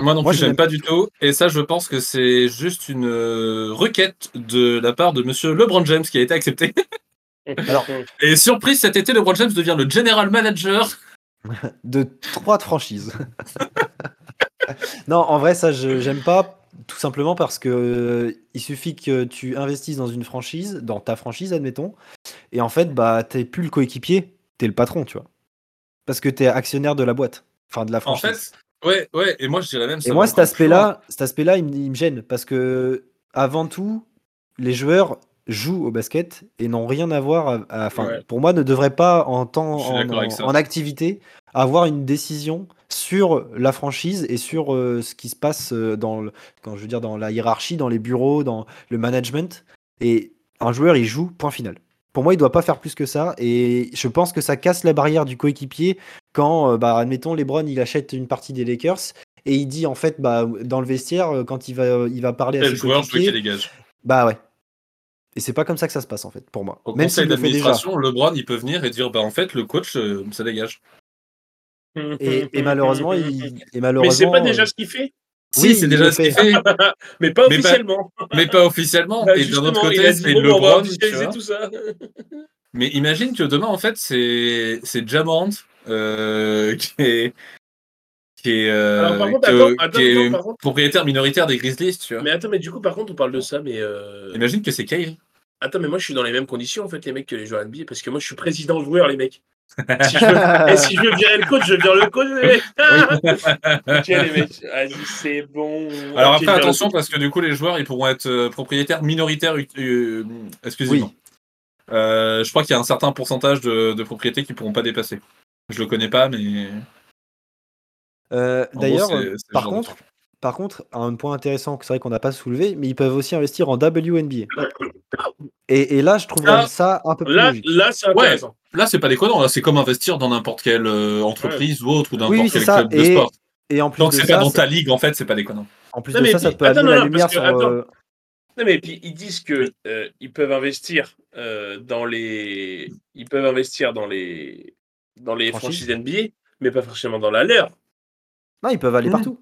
Moi 0.00 0.12
non 0.14 0.22
Moi, 0.22 0.32
plus, 0.32 0.40
je 0.40 0.46
n'aime- 0.46 0.56
pas 0.56 0.66
du 0.66 0.80
tout. 0.80 1.08
Et 1.20 1.32
ça, 1.32 1.48
je 1.48 1.60
pense 1.60 1.88
que 1.88 2.00
c'est 2.00 2.48
juste 2.48 2.88
une 2.88 3.06
euh, 3.06 3.70
requête 3.72 4.30
de 4.34 4.78
la 4.80 4.92
part 4.92 5.12
de 5.12 5.22
monsieur 5.22 5.54
LeBron 5.54 5.84
James 5.84 6.02
qui 6.02 6.18
a 6.18 6.20
été 6.20 6.34
acceptée. 6.34 6.74
Alors, 7.68 7.86
Et 8.20 8.36
surprise, 8.36 8.80
cet 8.80 8.96
été, 8.96 9.12
LeBron 9.12 9.34
James 9.34 9.52
devient 9.52 9.76
le 9.78 9.88
general 9.88 10.30
manager. 10.30 10.88
de 11.84 12.06
trois 12.32 12.58
franchises. 12.58 13.12
non, 15.08 15.18
en 15.18 15.38
vrai, 15.38 15.54
ça, 15.54 15.72
je 15.72 16.00
j'aime 16.00 16.20
pas. 16.22 16.60
Tout 16.86 16.98
simplement 16.98 17.34
parce 17.34 17.58
que 17.58 17.68
euh, 17.68 18.32
il 18.54 18.60
suffit 18.60 18.94
que 18.96 19.24
tu 19.24 19.56
investisses 19.56 19.96
dans 19.96 20.06
une 20.06 20.24
franchise, 20.24 20.74
dans 20.82 21.00
ta 21.00 21.16
franchise, 21.16 21.52
admettons, 21.52 21.94
et 22.52 22.60
en 22.60 22.68
fait, 22.68 22.92
bah, 22.94 23.22
t'es 23.22 23.44
plus 23.44 23.62
le 23.62 23.70
coéquipier, 23.70 24.34
t'es 24.58 24.66
le 24.66 24.72
patron, 24.74 25.04
tu 25.04 25.16
vois. 25.18 25.26
Parce 26.06 26.20
que 26.20 26.28
t'es 26.28 26.46
actionnaire 26.46 26.94
de 26.96 27.04
la 27.04 27.14
boîte, 27.14 27.44
enfin 27.70 27.84
de 27.84 27.92
la 27.92 27.98
En 27.98 28.00
franchise. 28.00 28.52
fait, 28.82 28.88
ouais, 28.88 29.08
ouais. 29.14 29.36
Et 29.38 29.48
moi, 29.48 29.60
je 29.60 29.68
dirais 29.68 29.86
même. 29.86 30.00
ça 30.00 30.10
et 30.10 30.12
moi, 30.12 30.26
cet 30.26 30.38
aspect-là, 30.38 31.00
cet 31.08 31.22
aspect-là, 31.22 31.56
il 31.58 31.64
me 31.64 31.94
gêne 31.94 32.22
parce 32.22 32.44
que 32.44 33.04
avant 33.32 33.66
tout, 33.66 34.04
les 34.58 34.72
joueurs 34.72 35.18
jouent 35.46 35.86
au 35.86 35.90
basket 35.90 36.42
et 36.58 36.68
n'ont 36.68 36.86
rien 36.86 37.10
à 37.10 37.20
voir. 37.20 37.48
à- 37.48 37.60
à- 37.68 37.86
Enfin, 37.86 38.06
Ouais. 38.06 38.20
pour 38.26 38.40
moi, 38.40 38.52
ne 38.52 38.62
devraient 38.62 38.94
pas 38.94 39.24
en 39.26 39.46
temps, 39.46 39.76
en, 39.76 40.54
activité, 40.54 41.20
avoir 41.52 41.84
une 41.86 42.04
décision 42.04 42.66
sur 42.88 43.46
la 43.56 43.72
franchise 43.72 44.26
et 44.28 44.36
sur 44.36 44.74
euh, 44.74 45.02
ce 45.02 45.14
qui 45.14 45.28
se 45.28 45.36
passe 45.36 45.72
euh, 45.72 45.96
dans, 45.96 46.20
le, 46.22 46.32
quand 46.62 46.76
je 46.76 46.82
veux 46.82 46.86
dire, 46.88 47.00
dans 47.00 47.16
la 47.16 47.30
hiérarchie, 47.30 47.76
dans 47.76 47.88
les 47.88 47.98
bureaux, 47.98 48.44
dans 48.44 48.66
le 48.88 48.98
management. 48.98 49.64
Et 50.00 50.32
un 50.60 50.72
joueur, 50.72 50.96
il 50.96 51.04
joue, 51.04 51.26
point 51.36 51.50
final. 51.50 51.76
Pour 52.12 52.22
moi, 52.22 52.32
il 52.32 52.36
doit 52.36 52.52
pas 52.52 52.62
faire 52.62 52.78
plus 52.78 52.94
que 52.94 53.06
ça. 53.06 53.34
Et 53.38 53.90
je 53.92 54.06
pense 54.08 54.32
que 54.32 54.40
ça 54.40 54.56
casse 54.56 54.84
la 54.84 54.92
barrière 54.92 55.24
du 55.24 55.36
coéquipier 55.36 55.98
quand, 56.32 56.70
euh, 56.72 56.76
bah, 56.78 56.96
admettons, 56.96 57.34
LeBron, 57.34 57.66
il 57.66 57.80
achète 57.80 58.12
une 58.12 58.28
partie 58.28 58.52
des 58.52 58.64
Lakers 58.64 59.12
et 59.46 59.56
il 59.56 59.66
dit 59.66 59.84
en 59.86 59.94
fait, 59.96 60.20
bah, 60.20 60.48
dans 60.62 60.80
le 60.80 60.86
vestiaire, 60.86 61.42
quand 61.46 61.68
il 61.68 61.74
va, 61.74 62.06
il 62.08 62.20
va 62.22 62.32
parler 62.32 62.60
à 62.60 62.62
Et 62.62 62.64
ses 62.66 62.70
le 62.70 62.76
joueur, 62.76 63.00
coéquipiers, 63.02 63.32
dégage. 63.32 63.70
bah 64.04 64.24
ouais. 64.26 64.38
Et 65.36 65.40
c'est 65.40 65.52
pas 65.52 65.64
comme 65.64 65.76
ça 65.76 65.86
que 65.86 65.92
ça 65.92 66.00
se 66.00 66.06
passe 66.06 66.24
en 66.24 66.30
fait, 66.30 66.48
pour 66.50 66.64
moi. 66.64 66.80
Au 66.84 66.94
Même 66.94 67.06
conseil 67.06 67.24
s'il 67.24 67.30
le 67.30 67.36
d'administration, 67.36 67.96
LeBron, 67.96 68.32
il 68.34 68.44
peut 68.44 68.54
venir 68.56 68.84
et 68.84 68.90
dire 68.90 69.10
bah 69.10 69.20
en 69.20 69.30
fait, 69.30 69.54
le 69.54 69.64
coach, 69.64 69.96
euh, 69.96 70.24
ça 70.30 70.44
dégage. 70.44 70.80
Et, 72.20 72.48
et 72.52 72.62
malheureusement, 72.62 73.12
il, 73.12 73.44
et 73.46 73.52
Mais 73.74 73.80
malheureusement. 73.80 74.12
c'est 74.12 74.30
pas 74.30 74.40
déjà 74.40 74.62
euh, 74.62 74.66
ce 74.66 74.74
qu'il 74.74 74.88
fait, 74.88 75.12
Si, 75.54 75.60
Oui, 75.68 75.74
c'est 75.76 75.86
déjà 75.86 76.10
ce 76.10 76.22
qu'il 76.22 76.32
fait. 76.32 76.52
mais 77.20 77.30
pas 77.32 77.46
Mais 77.48 77.58
pas- 77.60 77.68
officiellement. 77.68 78.12
mais 78.34 78.46
pas 78.46 78.66
officiellement. 78.66 79.24
Bah, 79.24 79.36
et 79.36 79.44
d'un 79.44 79.58
autre 79.64 79.80
côté, 79.80 80.12
c'est 80.12 80.32
LeBron. 80.34 80.82
tout 81.32 81.40
ça. 81.40 81.70
Mais 82.72 82.88
imagine 82.88 83.36
que 83.36 83.44
demain, 83.44 83.68
en 83.68 83.78
fait, 83.78 83.96
c'est 83.96 84.80
c'est 84.82 85.08
Jamorant 85.08 85.50
euh, 85.88 86.74
qui 86.76 86.92
est 86.98 87.34
qui 88.44 88.50
est, 88.66 88.70
euh, 88.70 89.06
Alors, 89.06 89.18
par 89.18 89.30
contre, 89.30 89.48
que- 89.48 89.54
attends, 89.54 89.74
attends, 89.78 89.98
qui 89.98 90.04
est 90.06 90.20
attends, 90.26 90.32
par 90.32 90.42
contre. 90.42 90.58
propriétaire 90.58 91.04
minoritaire 91.04 91.46
des 91.46 91.56
Grizzlies, 91.56 91.98
tu 91.98 92.14
vois. 92.14 92.22
Mais 92.22 92.30
attends, 92.30 92.48
mais 92.50 92.58
du 92.60 92.70
coup, 92.70 92.80
par 92.80 92.94
contre, 92.94 93.12
on 93.12 93.16
parle 93.16 93.32
de 93.32 93.40
ça, 93.40 93.60
mais. 93.60 93.80
euh, 93.80 94.30
Imagine 94.34 94.62
que 94.62 94.70
c'est 94.70 94.84
Kyrie. 94.84 95.18
Attends, 95.60 95.80
mais 95.80 95.88
moi, 95.88 95.98
je 95.98 96.04
suis 96.04 96.14
dans 96.14 96.22
les 96.22 96.30
mêmes 96.32 96.46
conditions, 96.46 96.84
en 96.84 96.88
fait, 96.88 97.04
les 97.06 97.12
mecs, 97.12 97.26
que 97.26 97.36
les 97.36 97.46
joueurs 97.46 97.62
NBA, 97.64 97.84
parce 97.88 98.02
que 98.02 98.10
moi, 98.10 98.20
je 98.20 98.26
suis 98.26 98.34
président 98.34 98.84
joueur, 98.84 99.08
les 99.08 99.16
mecs. 99.16 99.40
Si 100.02 100.18
je 100.18 100.26
veux, 100.26 100.68
et 100.72 100.76
si 100.76 100.94
je 100.94 101.00
veux 101.00 101.14
virer 101.16 101.38
le 101.38 101.46
coach, 101.46 101.62
je 101.66 101.74
vire 101.74 101.94
le 101.94 102.10
coach, 102.10 102.28
les 102.28 102.48
mecs. 102.48 102.62
Ok, 103.88 104.06
les 104.08 104.40
mecs, 104.40 104.62
vas-y, 104.74 104.94
c'est 105.06 105.42
bon. 105.42 105.88
Alors 106.16 106.34
après, 106.34 106.48
attention, 106.48 106.90
parce 106.90 107.08
que 107.08 107.18
du 107.18 107.30
coup, 107.30 107.40
les 107.40 107.52
joueurs, 107.54 107.78
ils 107.78 107.84
pourront 107.86 108.08
être 108.08 108.26
euh, 108.26 108.50
propriétaires 108.50 109.02
minoritaires 109.02 109.56
euh, 109.78 110.24
exclusivement. 110.64 111.12
Euh, 111.92 112.44
je 112.44 112.50
crois 112.50 112.62
qu'il 112.62 112.72
y 112.72 112.76
a 112.76 112.78
un 112.80 112.84
certain 112.84 113.12
pourcentage 113.12 113.60
de, 113.62 113.94
de 113.94 114.02
propriétés 114.02 114.44
qui 114.44 114.52
pourront 114.52 114.72
pas 114.72 114.82
dépasser. 114.82 115.20
Je 115.70 115.78
le 115.78 115.86
connais 115.86 116.08
pas, 116.08 116.28
mais. 116.28 116.68
Euh, 118.32 118.66
D'ailleurs, 118.74 119.10
par 119.52 119.64
de 119.64 119.68
contre, 119.68 119.96
par 120.40 120.54
contre, 120.56 120.84
un 120.92 121.14
point 121.14 121.32
intéressant 121.34 121.76
que 121.76 121.84
c'est 121.86 121.92
vrai 121.94 121.98
qu'on 122.00 122.10
n'a 122.10 122.18
pas 122.18 122.32
soulevé, 122.32 122.74
mais 122.76 122.88
ils 122.88 122.94
peuvent 122.94 123.14
aussi 123.16 123.34
investir 123.34 123.68
en 123.68 123.74
WNBA. 123.76 124.46
Et, 125.68 125.98
et 125.98 126.02
là, 126.02 126.18
je 126.18 126.26
trouve 126.26 126.44
Ah, 126.46 126.66
ça 126.66 127.00
un 127.04 127.14
peu 127.14 127.24
plus 127.24 127.34
Là, 127.34 127.48
logique. 127.50 127.64
là 127.68 127.90
c'est 127.92 128.08
Ouais. 128.14 128.36
Là, 128.74 128.86
c'est 128.86 128.98
pas 128.98 129.08
déconnant. 129.08 129.40
Là, 129.40 129.48
c'est 129.48 129.62
comme 129.62 129.78
investir 129.78 130.18
dans 130.18 130.28
n'importe 130.28 130.62
quelle 130.62 130.86
euh, 130.86 131.22
entreprise 131.22 131.82
ou 131.82 131.88
autre 131.90 132.12
ou 132.12 132.16
n'importe 132.16 132.38
Oui, 132.38 132.50
quel 132.52 132.62
ça. 132.62 132.78
club 132.80 132.90
de 132.92 132.96
Et, 132.98 133.12
sport. 133.12 133.30
et 133.70 133.80
en 133.80 133.90
plus 133.90 133.98
Tant 133.98 134.06
de 134.06 134.10
que 134.10 134.16
c'est 134.20 134.26
ça, 134.26 134.36
pas 134.38 134.42
dans 134.44 134.50
ça- 134.50 134.56
ta 134.62 134.66
ligue, 134.66 134.90
en 134.90 134.98
fait, 134.98 135.14
c'est 135.14 135.24
pas 135.24 135.34
déconnant. 135.34 135.66
en 135.92 136.02
plus 136.02 136.12
Non, 136.12 136.18
de 136.20 136.24
mais 136.24 136.32
ça, 136.32 136.38
ça 136.40 136.48
puis- 136.50 136.58
peut 136.58 136.66
attends, 136.66 136.80
amener 136.80 136.92
non, 136.92 136.98
la 136.98 137.04
lumière 137.04 137.26
que- 137.26 137.32
sur. 137.32 137.42
euh, 137.44 137.82
Non, 138.58 138.64
mais 138.64 138.78
puis 138.80 139.00
ils 139.02 139.14
disent 139.14 139.40
que 139.40 139.72
euh, 139.86 140.08
ils 140.20 140.32
peuvent 140.32 140.52
investir 140.52 141.16
euh, 141.36 141.78
dans 141.78 142.04
les 142.04 142.90
ils 143.14 143.28
peuvent 143.28 143.46
investir 143.46 143.92
dans 143.92 144.06
les 144.06 144.74
dans 145.20 145.34
les 145.34 145.50
Franchises. 145.50 145.86
franchises 145.86 145.90
NBA, 145.90 146.28
mais 146.60 146.70
pas 146.70 146.82
forcément 146.82 147.18
dans 147.18 147.30
la 147.30 147.44
leur. 147.44 147.70
Non, 148.64 148.70
ils 148.70 148.78
peuvent 148.78 148.94
aller 148.96 149.08
Mhm. 149.08 149.12
partout. 149.12 149.40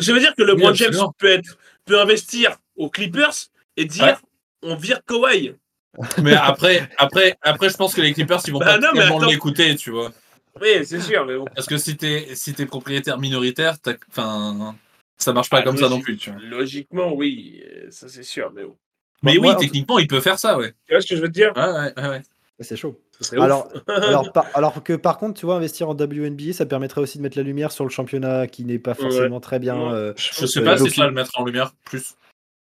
Ça 0.00 0.12
veut 0.12 0.18
dire 0.20 0.34
que 0.34 0.42
Oui, 0.42 0.48
LeBron 0.48 0.72
James 0.74 0.88
absolument. 0.88 1.14
peut 1.18 1.28
être 1.30 1.58
peut 1.84 2.00
investir 2.00 2.56
aux 2.76 2.88
Clippers 2.88 3.34
et 3.76 3.84
dire 3.84 4.04
Ouais. 4.04 4.14
on 4.62 4.74
vire 4.74 5.00
Kawhi. 5.06 5.54
Mais 6.22 6.32
après, 6.34 6.88
après, 6.96 7.36
après, 7.42 7.68
je 7.68 7.76
pense 7.76 7.94
que 7.94 8.00
les 8.00 8.12
Clippers, 8.14 8.40
ils 8.46 8.52
vont 8.52 8.58
Bah 8.58 8.64
pas 8.66 8.78
non, 8.78 8.88
mais 8.94 9.00
tellement 9.00 9.20
l'écouter, 9.26 9.76
tu 9.76 9.90
vois. 9.90 10.10
Oui, 10.60 10.84
c'est 10.84 11.00
sûr, 11.00 11.26
mais 11.26 11.36
bon. 11.36 11.44
Parce 11.54 11.66
que 11.68 11.76
si 11.76 11.96
t'es 11.96 12.34
si 12.34 12.54
t'es 12.54 12.64
propriétaire 12.66 13.18
minoritaire, 13.18 13.76
enfin, 14.08 14.74
ça 15.18 15.32
marche 15.32 15.50
pas 15.50 15.58
Ah, 15.58 15.62
comme 15.62 15.76
ça 15.76 15.88
non 15.88 16.00
plus, 16.00 16.16
tu 16.16 16.30
vois. 16.30 16.40
Logiquement, 16.40 17.12
oui, 17.14 17.62
euh, 17.66 17.90
ça 17.90 18.08
c'est 18.08 18.22
sûr, 18.22 18.50
mais 18.52 18.64
bon. 18.64 18.76
Mais 19.22 19.34
Moi, 19.36 19.48
oui, 19.48 19.54
en- 19.54 19.58
techniquement, 19.58 19.98
il 19.98 20.06
peut 20.08 20.20
faire 20.20 20.38
ça, 20.38 20.56
ouais. 20.58 20.72
Tu 20.86 20.94
vois 20.94 21.00
ce 21.00 21.06
que 21.06 21.16
je 21.16 21.20
veux 21.20 21.28
te 21.28 21.32
dire? 21.32 21.52
Ouais, 21.54 21.62
ouais, 21.64 21.92
ouais. 21.96 22.08
ouais. 22.08 22.22
C'est 22.60 22.76
chaud. 22.76 22.98
Alors, 23.32 23.68
alors, 23.88 24.32
par- 24.32 24.46
alors 24.54 24.82
que 24.82 24.92
par 24.92 25.18
contre, 25.18 25.38
tu 25.38 25.46
vois, 25.46 25.56
investir 25.56 25.88
en 25.88 25.94
WNBA, 25.94 26.52
ça 26.52 26.66
permettrait 26.66 27.00
aussi 27.00 27.18
de 27.18 27.22
mettre 27.22 27.36
la 27.36 27.44
lumière 27.44 27.72
sur 27.72 27.84
le 27.84 27.90
championnat 27.90 28.46
qui 28.46 28.64
n'est 28.64 28.78
pas 28.78 28.94
forcément 28.94 29.40
très 29.40 29.58
bien. 29.58 29.76
Ouais. 29.88 29.92
euh, 29.92 30.12
Je 30.16 30.46
sais 30.46 30.60
Euh, 30.60 30.64
pas 30.64 30.78
si 30.78 30.90
ça 30.90 31.06
le 31.06 31.12
mettre 31.12 31.38
en 31.38 31.44
lumière 31.44 31.72
plus. 31.84 32.14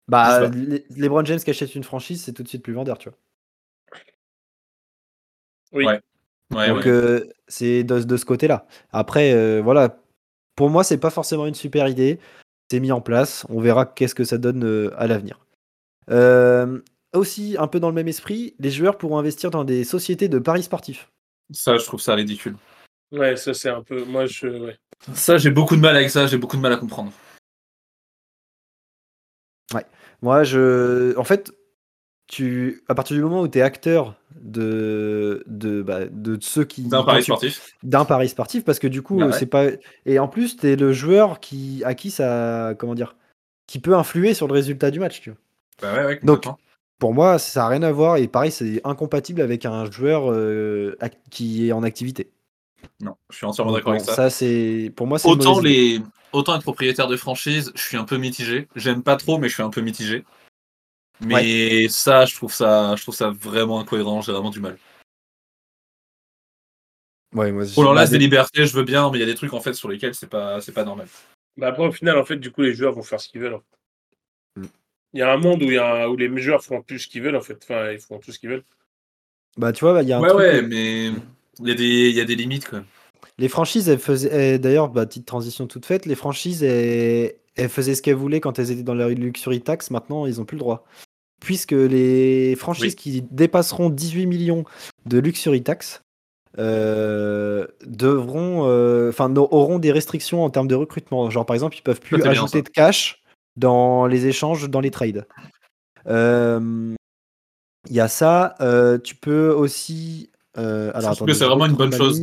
bah, 0.07 0.47
les, 0.49 0.85
LeBron 0.95 1.25
James 1.25 1.39
qui 1.39 1.49
achète 1.49 1.75
une 1.75 1.83
franchise, 1.83 2.23
c'est 2.23 2.33
tout 2.33 2.43
de 2.43 2.47
suite 2.47 2.63
plus 2.63 2.73
vendeur, 2.73 2.97
tu 2.97 3.09
vois. 3.09 3.17
Oui. 5.73 5.85
Ouais. 5.85 5.99
Ouais, 6.53 6.67
Donc 6.69 6.77
ouais. 6.85 6.87
euh, 6.87 7.27
c'est 7.47 7.83
de, 7.83 7.99
de 8.03 8.17
ce 8.17 8.25
côté-là. 8.25 8.67
Après, 8.91 9.33
euh, 9.33 9.61
voilà, 9.63 9.97
pour 10.55 10.69
moi, 10.69 10.83
c'est 10.83 10.99
pas 10.99 11.09
forcément 11.09 11.47
une 11.47 11.55
super 11.55 11.87
idée. 11.87 12.19
C'est 12.71 12.79
mis 12.79 12.91
en 12.91 13.01
place. 13.01 13.45
On 13.49 13.59
verra 13.59 13.85
qu'est-ce 13.85 14.15
que 14.15 14.23
ça 14.23 14.37
donne 14.37 14.63
euh, 14.63 14.91
à 14.95 15.07
l'avenir. 15.07 15.39
Euh, 16.11 16.81
aussi, 17.17 17.55
un 17.59 17.67
peu 17.67 17.79
dans 17.79 17.89
le 17.89 17.95
même 17.95 18.07
esprit, 18.07 18.55
les 18.59 18.71
joueurs 18.71 18.97
pourront 18.97 19.17
investir 19.17 19.49
dans 19.51 19.63
des 19.63 19.83
sociétés 19.83 20.27
de 20.29 20.39
paris 20.39 20.63
sportifs. 20.63 21.09
Ça, 21.51 21.77
je 21.77 21.83
trouve 21.85 22.01
ça 22.01 22.15
ridicule. 22.15 22.55
Ouais, 23.11 23.35
ça 23.37 23.53
c'est 23.53 23.69
un 23.69 23.83
peu. 23.83 24.03
Moi, 24.05 24.25
je. 24.25 24.47
Ouais. 24.47 24.77
Ça, 25.13 25.37
j'ai 25.37 25.51
beaucoup 25.51 25.75
de 25.75 25.81
mal 25.81 25.95
avec 25.95 26.09
ça, 26.09 26.25
j'ai 26.27 26.37
beaucoup 26.37 26.57
de 26.57 26.61
mal 26.61 26.73
à 26.73 26.77
comprendre. 26.77 27.11
Moi, 30.21 30.43
je, 30.43 31.15
en 31.17 31.23
fait, 31.23 31.51
tu, 32.27 32.83
à 32.87 32.95
partir 32.95 33.15
du 33.15 33.21
moment 33.21 33.41
où 33.41 33.47
tu 33.47 33.59
es 33.59 33.61
acteur 33.61 34.15
de, 34.41 35.43
de, 35.45 35.81
bah, 35.83 36.05
de 36.05 36.37
ceux 36.41 36.63
qui 36.63 36.83
D'un 36.83 36.99
dont 36.99 37.05
pari 37.05 37.19
tu- 37.19 37.25
sportif. 37.25 37.75
d'un 37.83 38.05
pari 38.05 38.29
sportif 38.29 38.63
parce 38.63 38.79
que 38.79 38.87
du 38.87 39.01
coup 39.03 39.19
ouais. 39.21 39.31
c'est 39.33 39.45
pas 39.45 39.65
et 40.07 40.17
en 40.17 40.27
plus 40.27 40.57
t'es 40.57 40.75
le 40.77 40.93
joueur 40.93 41.39
qui 41.39 41.83
à 41.85 41.93
qui 41.93 42.09
ça 42.09 42.73
comment 42.79 42.95
dire 42.95 43.15
qui 43.67 43.79
peut 43.79 43.93
influer 43.93 44.33
sur 44.33 44.47
le 44.47 44.53
résultat 44.53 44.89
du 44.89 44.99
match 44.99 45.21
tu 45.21 45.29
vois. 45.31 45.39
Bah 45.81 45.93
ouais, 45.99 46.05
ouais, 46.05 46.19
Donc. 46.23 46.45
Pour 46.99 47.13
moi 47.13 47.39
ça 47.39 47.61
n'a 47.61 47.67
rien 47.67 47.83
à 47.83 47.91
voir 47.91 48.17
et 48.17 48.27
pareil 48.27 48.51
c'est 48.51 48.81
incompatible 48.85 49.41
avec 49.41 49.65
un 49.65 49.89
joueur 49.91 50.31
euh, 50.31 50.95
qui 51.31 51.67
est 51.67 51.71
en 51.71 51.83
activité 51.83 52.31
Non, 53.01 53.15
je 53.29 53.37
suis 53.37 53.45
entièrement 53.45 53.71
d'accord 53.73 53.93
avec 53.93 54.05
ça. 54.05 54.29
c'est 54.29 54.91
pour 54.95 55.07
moi 55.07 55.17
Autant, 55.25 55.59
idée. 55.59 55.69
les... 55.69 56.01
Autant 56.31 56.55
être 56.55 56.63
propriétaire 56.63 57.07
de 57.07 57.15
franchise, 57.15 57.71
je 57.75 57.81
suis 57.81 57.95
un 57.95 58.03
peu 58.03 58.17
mitigé. 58.17 58.67
J'aime 58.75 59.03
pas 59.03 59.15
trop, 59.15 59.37
mais 59.37 59.47
je 59.47 59.53
suis 59.53 59.63
un 59.63 59.69
peu 59.69 59.79
mitigé. 59.81 60.25
Mais 61.21 61.87
ça, 61.87 62.25
je 62.25 62.35
trouve 62.35 62.53
ça, 62.53 62.93
je 62.97 63.03
trouve 63.03 63.15
ça 63.15 63.29
vraiment 63.29 63.79
incohérent. 63.79 64.19
J'ai 64.21 64.33
vraiment 64.33 64.49
du 64.49 64.59
mal. 64.59 64.77
ouais, 67.33 67.53
moi, 67.53 67.63
Pour 67.73 67.83
leur 67.83 67.93
j'ai- 67.95 68.01
laisse 68.01 68.09
des 68.09 68.17
libertés, 68.19 68.65
je 68.65 68.75
veux 68.75 68.83
bien, 68.83 69.09
mais 69.11 69.17
il 69.17 69.21
y 69.21 69.23
a 69.23 69.27
des 69.27 69.35
trucs 69.35 69.53
en 69.53 69.61
fait 69.61 69.73
sur 69.73 69.87
lesquels 69.89 70.13
c'est 70.13 70.29
pas, 70.29 70.59
c'est 70.59 70.73
pas 70.73 70.83
normal. 70.83 71.07
Bah 71.57 71.67
après, 71.69 71.85
au 71.87 71.91
final, 71.91 72.17
en 72.17 72.25
fait, 72.25 72.35
du 72.37 72.51
coup, 72.51 72.61
les 72.61 72.73
joueurs 72.73 72.93
vont 72.93 73.03
faire 73.03 73.21
ce 73.21 73.29
qu'ils 73.29 73.39
veulent. 73.41 73.53
en 73.55 73.59
fait. 73.59 73.65
Il 75.15 75.19
y 75.19 75.21
a 75.21 75.31
un 75.33 75.37
monde 75.37 75.63
où, 75.63 75.65
il 75.65 75.73
y 75.73 75.77
a 75.77 76.03
un- 76.03 76.07
où 76.07 76.15
les 76.17 76.29
joueurs 76.41 76.61
font 76.63 76.81
plus 76.81 76.99
ce 76.99 77.07
qu'ils 77.07 77.21
veulent, 77.23 77.37
en 77.37 77.41
fait. 77.41 77.57
Enfin, 77.63 77.89
ils 77.91 77.99
font 77.99 78.19
tout 78.19 78.31
ce 78.33 78.37
qu'ils 78.37 78.49
veulent. 78.49 78.65
bah 79.57 79.71
tu 79.71 79.83
vois 79.85 79.93
bah, 79.93 80.03
il 80.03 80.09
y 80.09 80.13
a 80.13 80.17
un 80.17 80.21
Ouais, 80.21 80.27
truc, 80.27 80.39
ouais, 80.41 80.55
euh, 80.61 80.67
mais 80.67 81.05
il 81.61 81.67
y, 81.67 81.71
a 81.71 81.75
des- 81.75 82.11
y 82.11 82.19
a 82.19 82.25
des 82.25 82.35
limites 82.35 82.67
quand 82.69 82.75
même. 82.77 82.85
les 83.37 83.47
franchises 83.47 83.87
elles 83.87 83.99
faisaient 83.99 84.59
d'ailleurs 84.59 84.89
bah, 84.89 85.05
petite 85.05 85.25
transition 85.25 85.65
toute 85.67 85.85
faite 85.85 86.05
les 86.05 86.15
franchises 86.15 86.61
elles, 86.63 87.33
elles 87.55 87.69
faisaient 87.69 87.95
ce 87.95 88.01
qu'elles 88.01 88.15
voulaient 88.15 88.41
quand 88.41 88.59
elles 88.59 88.71
étaient 88.71 88.83
dans 88.83 88.93
la 88.93 89.07
luxury 89.09 89.61
tax 89.61 89.89
maintenant 89.91 90.25
ils 90.25 90.41
ont 90.41 90.45
plus 90.45 90.55
le 90.55 90.59
droit 90.59 90.85
puisque 91.41 91.71
les 91.71 92.55
franchises 92.57 92.93
Oui. 92.93 92.95
qui 92.95 93.21
dépasseront 93.31 93.89
18 93.89 94.25
millions 94.25 94.65
de 95.05 95.17
luxury 95.19 95.63
tax 95.63 96.01
euh, 96.57 97.65
devront, 97.85 98.67
euh, 98.67 99.09
enfin, 99.09 99.33
auront 99.35 99.79
des 99.79 99.91
restrictions 99.91 100.43
en 100.43 100.49
termes 100.49 100.67
de 100.69 100.75
recrutement. 100.75 101.29
Genre, 101.29 101.45
par 101.45 101.53
exemple, 101.53 101.75
ils 101.77 101.81
peuvent 101.81 101.99
plus 101.99 102.17
bien, 102.17 102.31
ajouter 102.31 102.61
de 102.61 102.69
cash 102.69 103.21
dans 103.57 104.05
les 104.07 104.27
échanges, 104.27 104.69
dans 104.69 104.79
les 104.81 104.91
trades. 104.91 105.27
Euh, 106.07 106.93
Il 107.89 107.95
y 107.95 107.99
a 107.99 108.07
ça. 108.07 108.55
euh, 108.61 108.97
tu 108.97 109.15
peux 109.15 109.49
aussi. 109.49 110.29
euh, 110.57 110.91
alors, 110.95 111.15
trouve 111.15 111.27
que 111.27 111.33
c'est 111.33 111.39
je 111.45 111.49
vraiment 111.49 111.65
une 111.65 111.73
bonne 111.75 111.93
chose. 111.93 112.21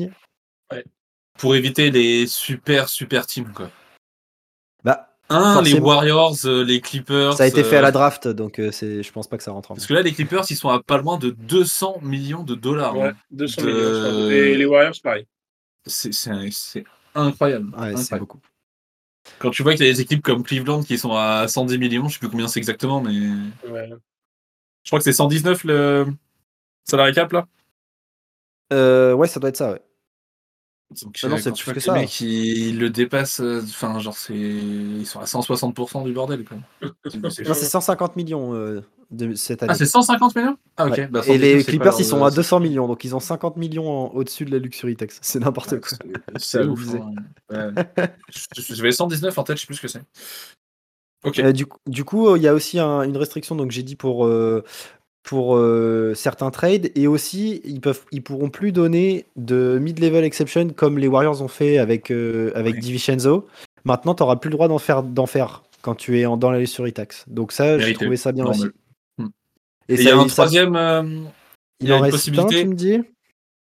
Pour 1.38 1.54
éviter 1.56 1.90
les 1.90 2.26
super, 2.26 2.88
super 2.88 3.26
teams, 3.26 3.52
quoi. 3.52 3.70
Bah, 4.84 5.08
Un, 5.30 5.62
les. 5.62 5.78
Warriors, 5.78 6.36
euh, 6.44 6.62
les 6.62 6.80
Clippers. 6.80 7.34
ça 7.34 7.44
a 7.44 7.46
été 7.46 7.64
fait 7.64 7.76
à 7.76 7.80
la 7.80 7.90
draft, 7.90 8.28
donc 8.28 8.58
euh, 8.58 8.70
c'est, 8.70 9.02
je 9.02 9.12
pense 9.12 9.28
pas 9.28 9.38
que 9.38 9.42
ça 9.42 9.50
rentre 9.52 9.70
en 9.70 9.74
Parce 9.74 9.86
que 9.86 9.94
là, 9.94 10.02
les 10.02 10.12
Clippers, 10.12 10.44
ils 10.50 10.56
sont 10.56 10.68
à 10.68 10.82
pas 10.82 10.98
loin 10.98 11.16
de 11.18 11.30
200 11.30 12.00
millions 12.02 12.42
de 12.42 12.54
dollars. 12.54 12.96
Ouais, 12.96 13.08
hein. 13.08 13.16
200 13.30 13.62
de- 13.62 13.66
millions. 13.66 13.78
je 13.78 14.02
pense. 14.10 14.30
Et 14.32 14.54
les 14.56 14.64
Warriors, 14.66 14.94
pareil. 15.02 15.26
C'est 15.86 16.84
incroyable. 17.14 17.68
Ouais, 17.74 17.92
c'est 17.96 18.00
incroyable. 18.14 18.18
beaucoup. 18.20 18.40
Quand 19.38 19.50
tu 19.50 19.62
vois 19.62 19.74
qu'il 19.74 19.87
y 19.87 19.88
a 19.88 19.92
des 19.92 20.00
équipes 20.00 20.22
comme 20.22 20.42
Cleveland 20.42 20.82
qui 20.82 20.98
sont 20.98 21.12
à 21.14 21.46
110 21.48 21.78
millions, 21.78 22.08
je 22.08 22.14
sais 22.14 22.18
plus 22.18 22.28
combien 22.28 22.48
c'est 22.48 22.58
exactement, 22.61 23.00
mais 23.00 23.11
Ouais. 23.68 23.88
je 24.82 24.88
crois 24.90 24.98
que 24.98 25.04
c'est 25.04 25.12
119 25.12 25.64
le 25.64 26.06
salary 26.85 27.12
cap 27.12 27.32
là? 27.32 27.46
Euh, 28.72 29.12
ouais, 29.14 29.28
ça 29.28 29.38
doit 29.40 29.50
être 29.50 29.56
ça, 29.56 29.72
ouais. 29.72 29.82
Donc, 31.02 31.18
Ah 31.22 31.28
non, 31.28 31.35
euh, 31.37 31.38
c'est 31.38 31.52
que 31.52 31.70
les 31.70 31.81
ça. 31.81 31.92
mecs, 31.94 32.20
ils 32.20 32.78
le 32.78 32.90
dépassent, 32.90 33.40
euh, 33.40 33.61
enfin, 33.62 33.98
genre, 33.98 34.16
c'est. 34.16 34.35
Ils 34.35 35.07
sont 35.07 35.20
à 35.20 35.24
160% 35.24 36.05
du 36.05 36.12
bordel, 36.12 36.44
quoi. 36.44 36.57
Non, 37.22 37.31
c'est 37.31 37.44
150 37.64 38.16
millions 38.16 38.55
euh, 38.55 38.81
de 39.11 39.35
cette 39.35 39.62
année. 39.62 39.72
Ah, 39.72 39.76
c'est 39.76 39.87
150 39.87 40.37
millions? 40.37 40.57
Ah, 40.76 40.87
ok. 40.87 40.92
Ouais. 40.96 41.07
Bah, 41.09 41.20
Et 41.20 41.33
119, 41.33 41.40
les 41.40 41.64
Clippers, 41.64 41.94
ils 41.98 42.05
sont 42.05 42.24
à 42.24 42.31
200 42.31 42.61
millions, 42.61 42.87
donc 42.88 43.05
ils 43.05 43.14
ont 43.16 43.20
50 43.20 43.57
millions 43.57 43.88
en- 43.90 44.09
au-dessus 44.14 44.44
de 44.44 44.50
la 44.50 44.59
luxury 44.59 44.96
tax. 44.96 45.18
C'est 45.22 45.38
n'importe 45.40 45.81
quoi. 45.81 45.98
C'est- 46.37 46.64
ouf. 46.66 46.83
hein. 46.94 47.14
Ouais. 47.50 48.09
Je- 48.31 48.74
J'avais 48.74 48.92
119 48.92 49.37
en 49.38 49.44
tête, 49.44 49.57
je 49.57 49.62
sais 49.62 49.66
plus 49.66 49.76
ce 49.76 49.83
que 49.83 49.88
c'est. 49.88 50.02
Ok. 51.24 51.38
Euh, 51.38 51.52
du, 51.52 51.66
coup- 51.66 51.78
du 51.87 52.05
coup, 52.05 52.28
euh, 52.28 52.37
il 52.37 52.42
y 52.42 52.48
a 52.48 52.55
aussi 52.55 52.78
un- 52.81 53.02
une 53.02 53.16
restriction, 53.16 53.55
donc 53.55 53.70
j'ai 53.70 53.83
dit 53.85 53.94
pour, 53.96 54.26
euh, 54.26 54.64
pour 55.22 55.56
euh, 55.56 56.14
certains 56.14 56.50
trades, 56.50 56.90
et 56.96 57.06
aussi 57.06 57.61
ils 57.64 57.80
peuvent, 57.80 58.04
ils 58.11 58.22
pourront 58.22 58.50
plus 58.50 58.72
donner 58.72 59.26
de 59.37 59.78
mid-level 59.80 60.24
exception 60.24 60.68
comme 60.70 60.98
les 60.98 61.06
Warriors 61.08 61.42
ont 61.42 61.48
fait 61.48 61.78
avec 61.78 62.11
euh, 62.11 62.50
avec 62.54 62.74
Ouais. 62.74 62.80
DiVincenzo. 62.80 63.46
Maintenant, 63.85 64.14
tu 64.14 64.22
n'auras 64.22 64.37
plus 64.37 64.48
le 64.50 64.54
droit 64.54 64.68
d'en 64.68 64.78
faire 64.78 65.02
d'en 65.02 65.26
faire 65.26 65.62
quand 65.80 65.94
tu 65.94 66.18
es 66.20 66.26
en- 66.26 66.37
dans 66.37 66.50
la 66.50 66.58
luxury 66.58 66.92
tax. 66.92 67.24
Donc 67.28 67.52
ça, 67.52 67.78
j'ai 67.78 67.94
trouvé 67.94 68.16
ça 68.16 68.32
bien 68.32 68.44
Normal. 68.44 68.61
aussi. 68.68 68.70
Hmm. 69.18 69.28
Et 69.88 69.94
il 69.94 70.02
y 70.02 70.08
a 70.11 70.16
un 70.16 70.28
ça- 70.28 70.35
troisième. 70.42 70.76
euh, 70.76 71.02
il 71.80 71.88
y 71.88 71.92
a 71.92 71.94
en 71.94 71.98
une 71.98 72.02
reste 72.04 72.16
possibilité. 72.16 72.58
un, 72.58 72.62
tu 72.62 72.68
me 72.68 72.74
dis? 72.74 72.98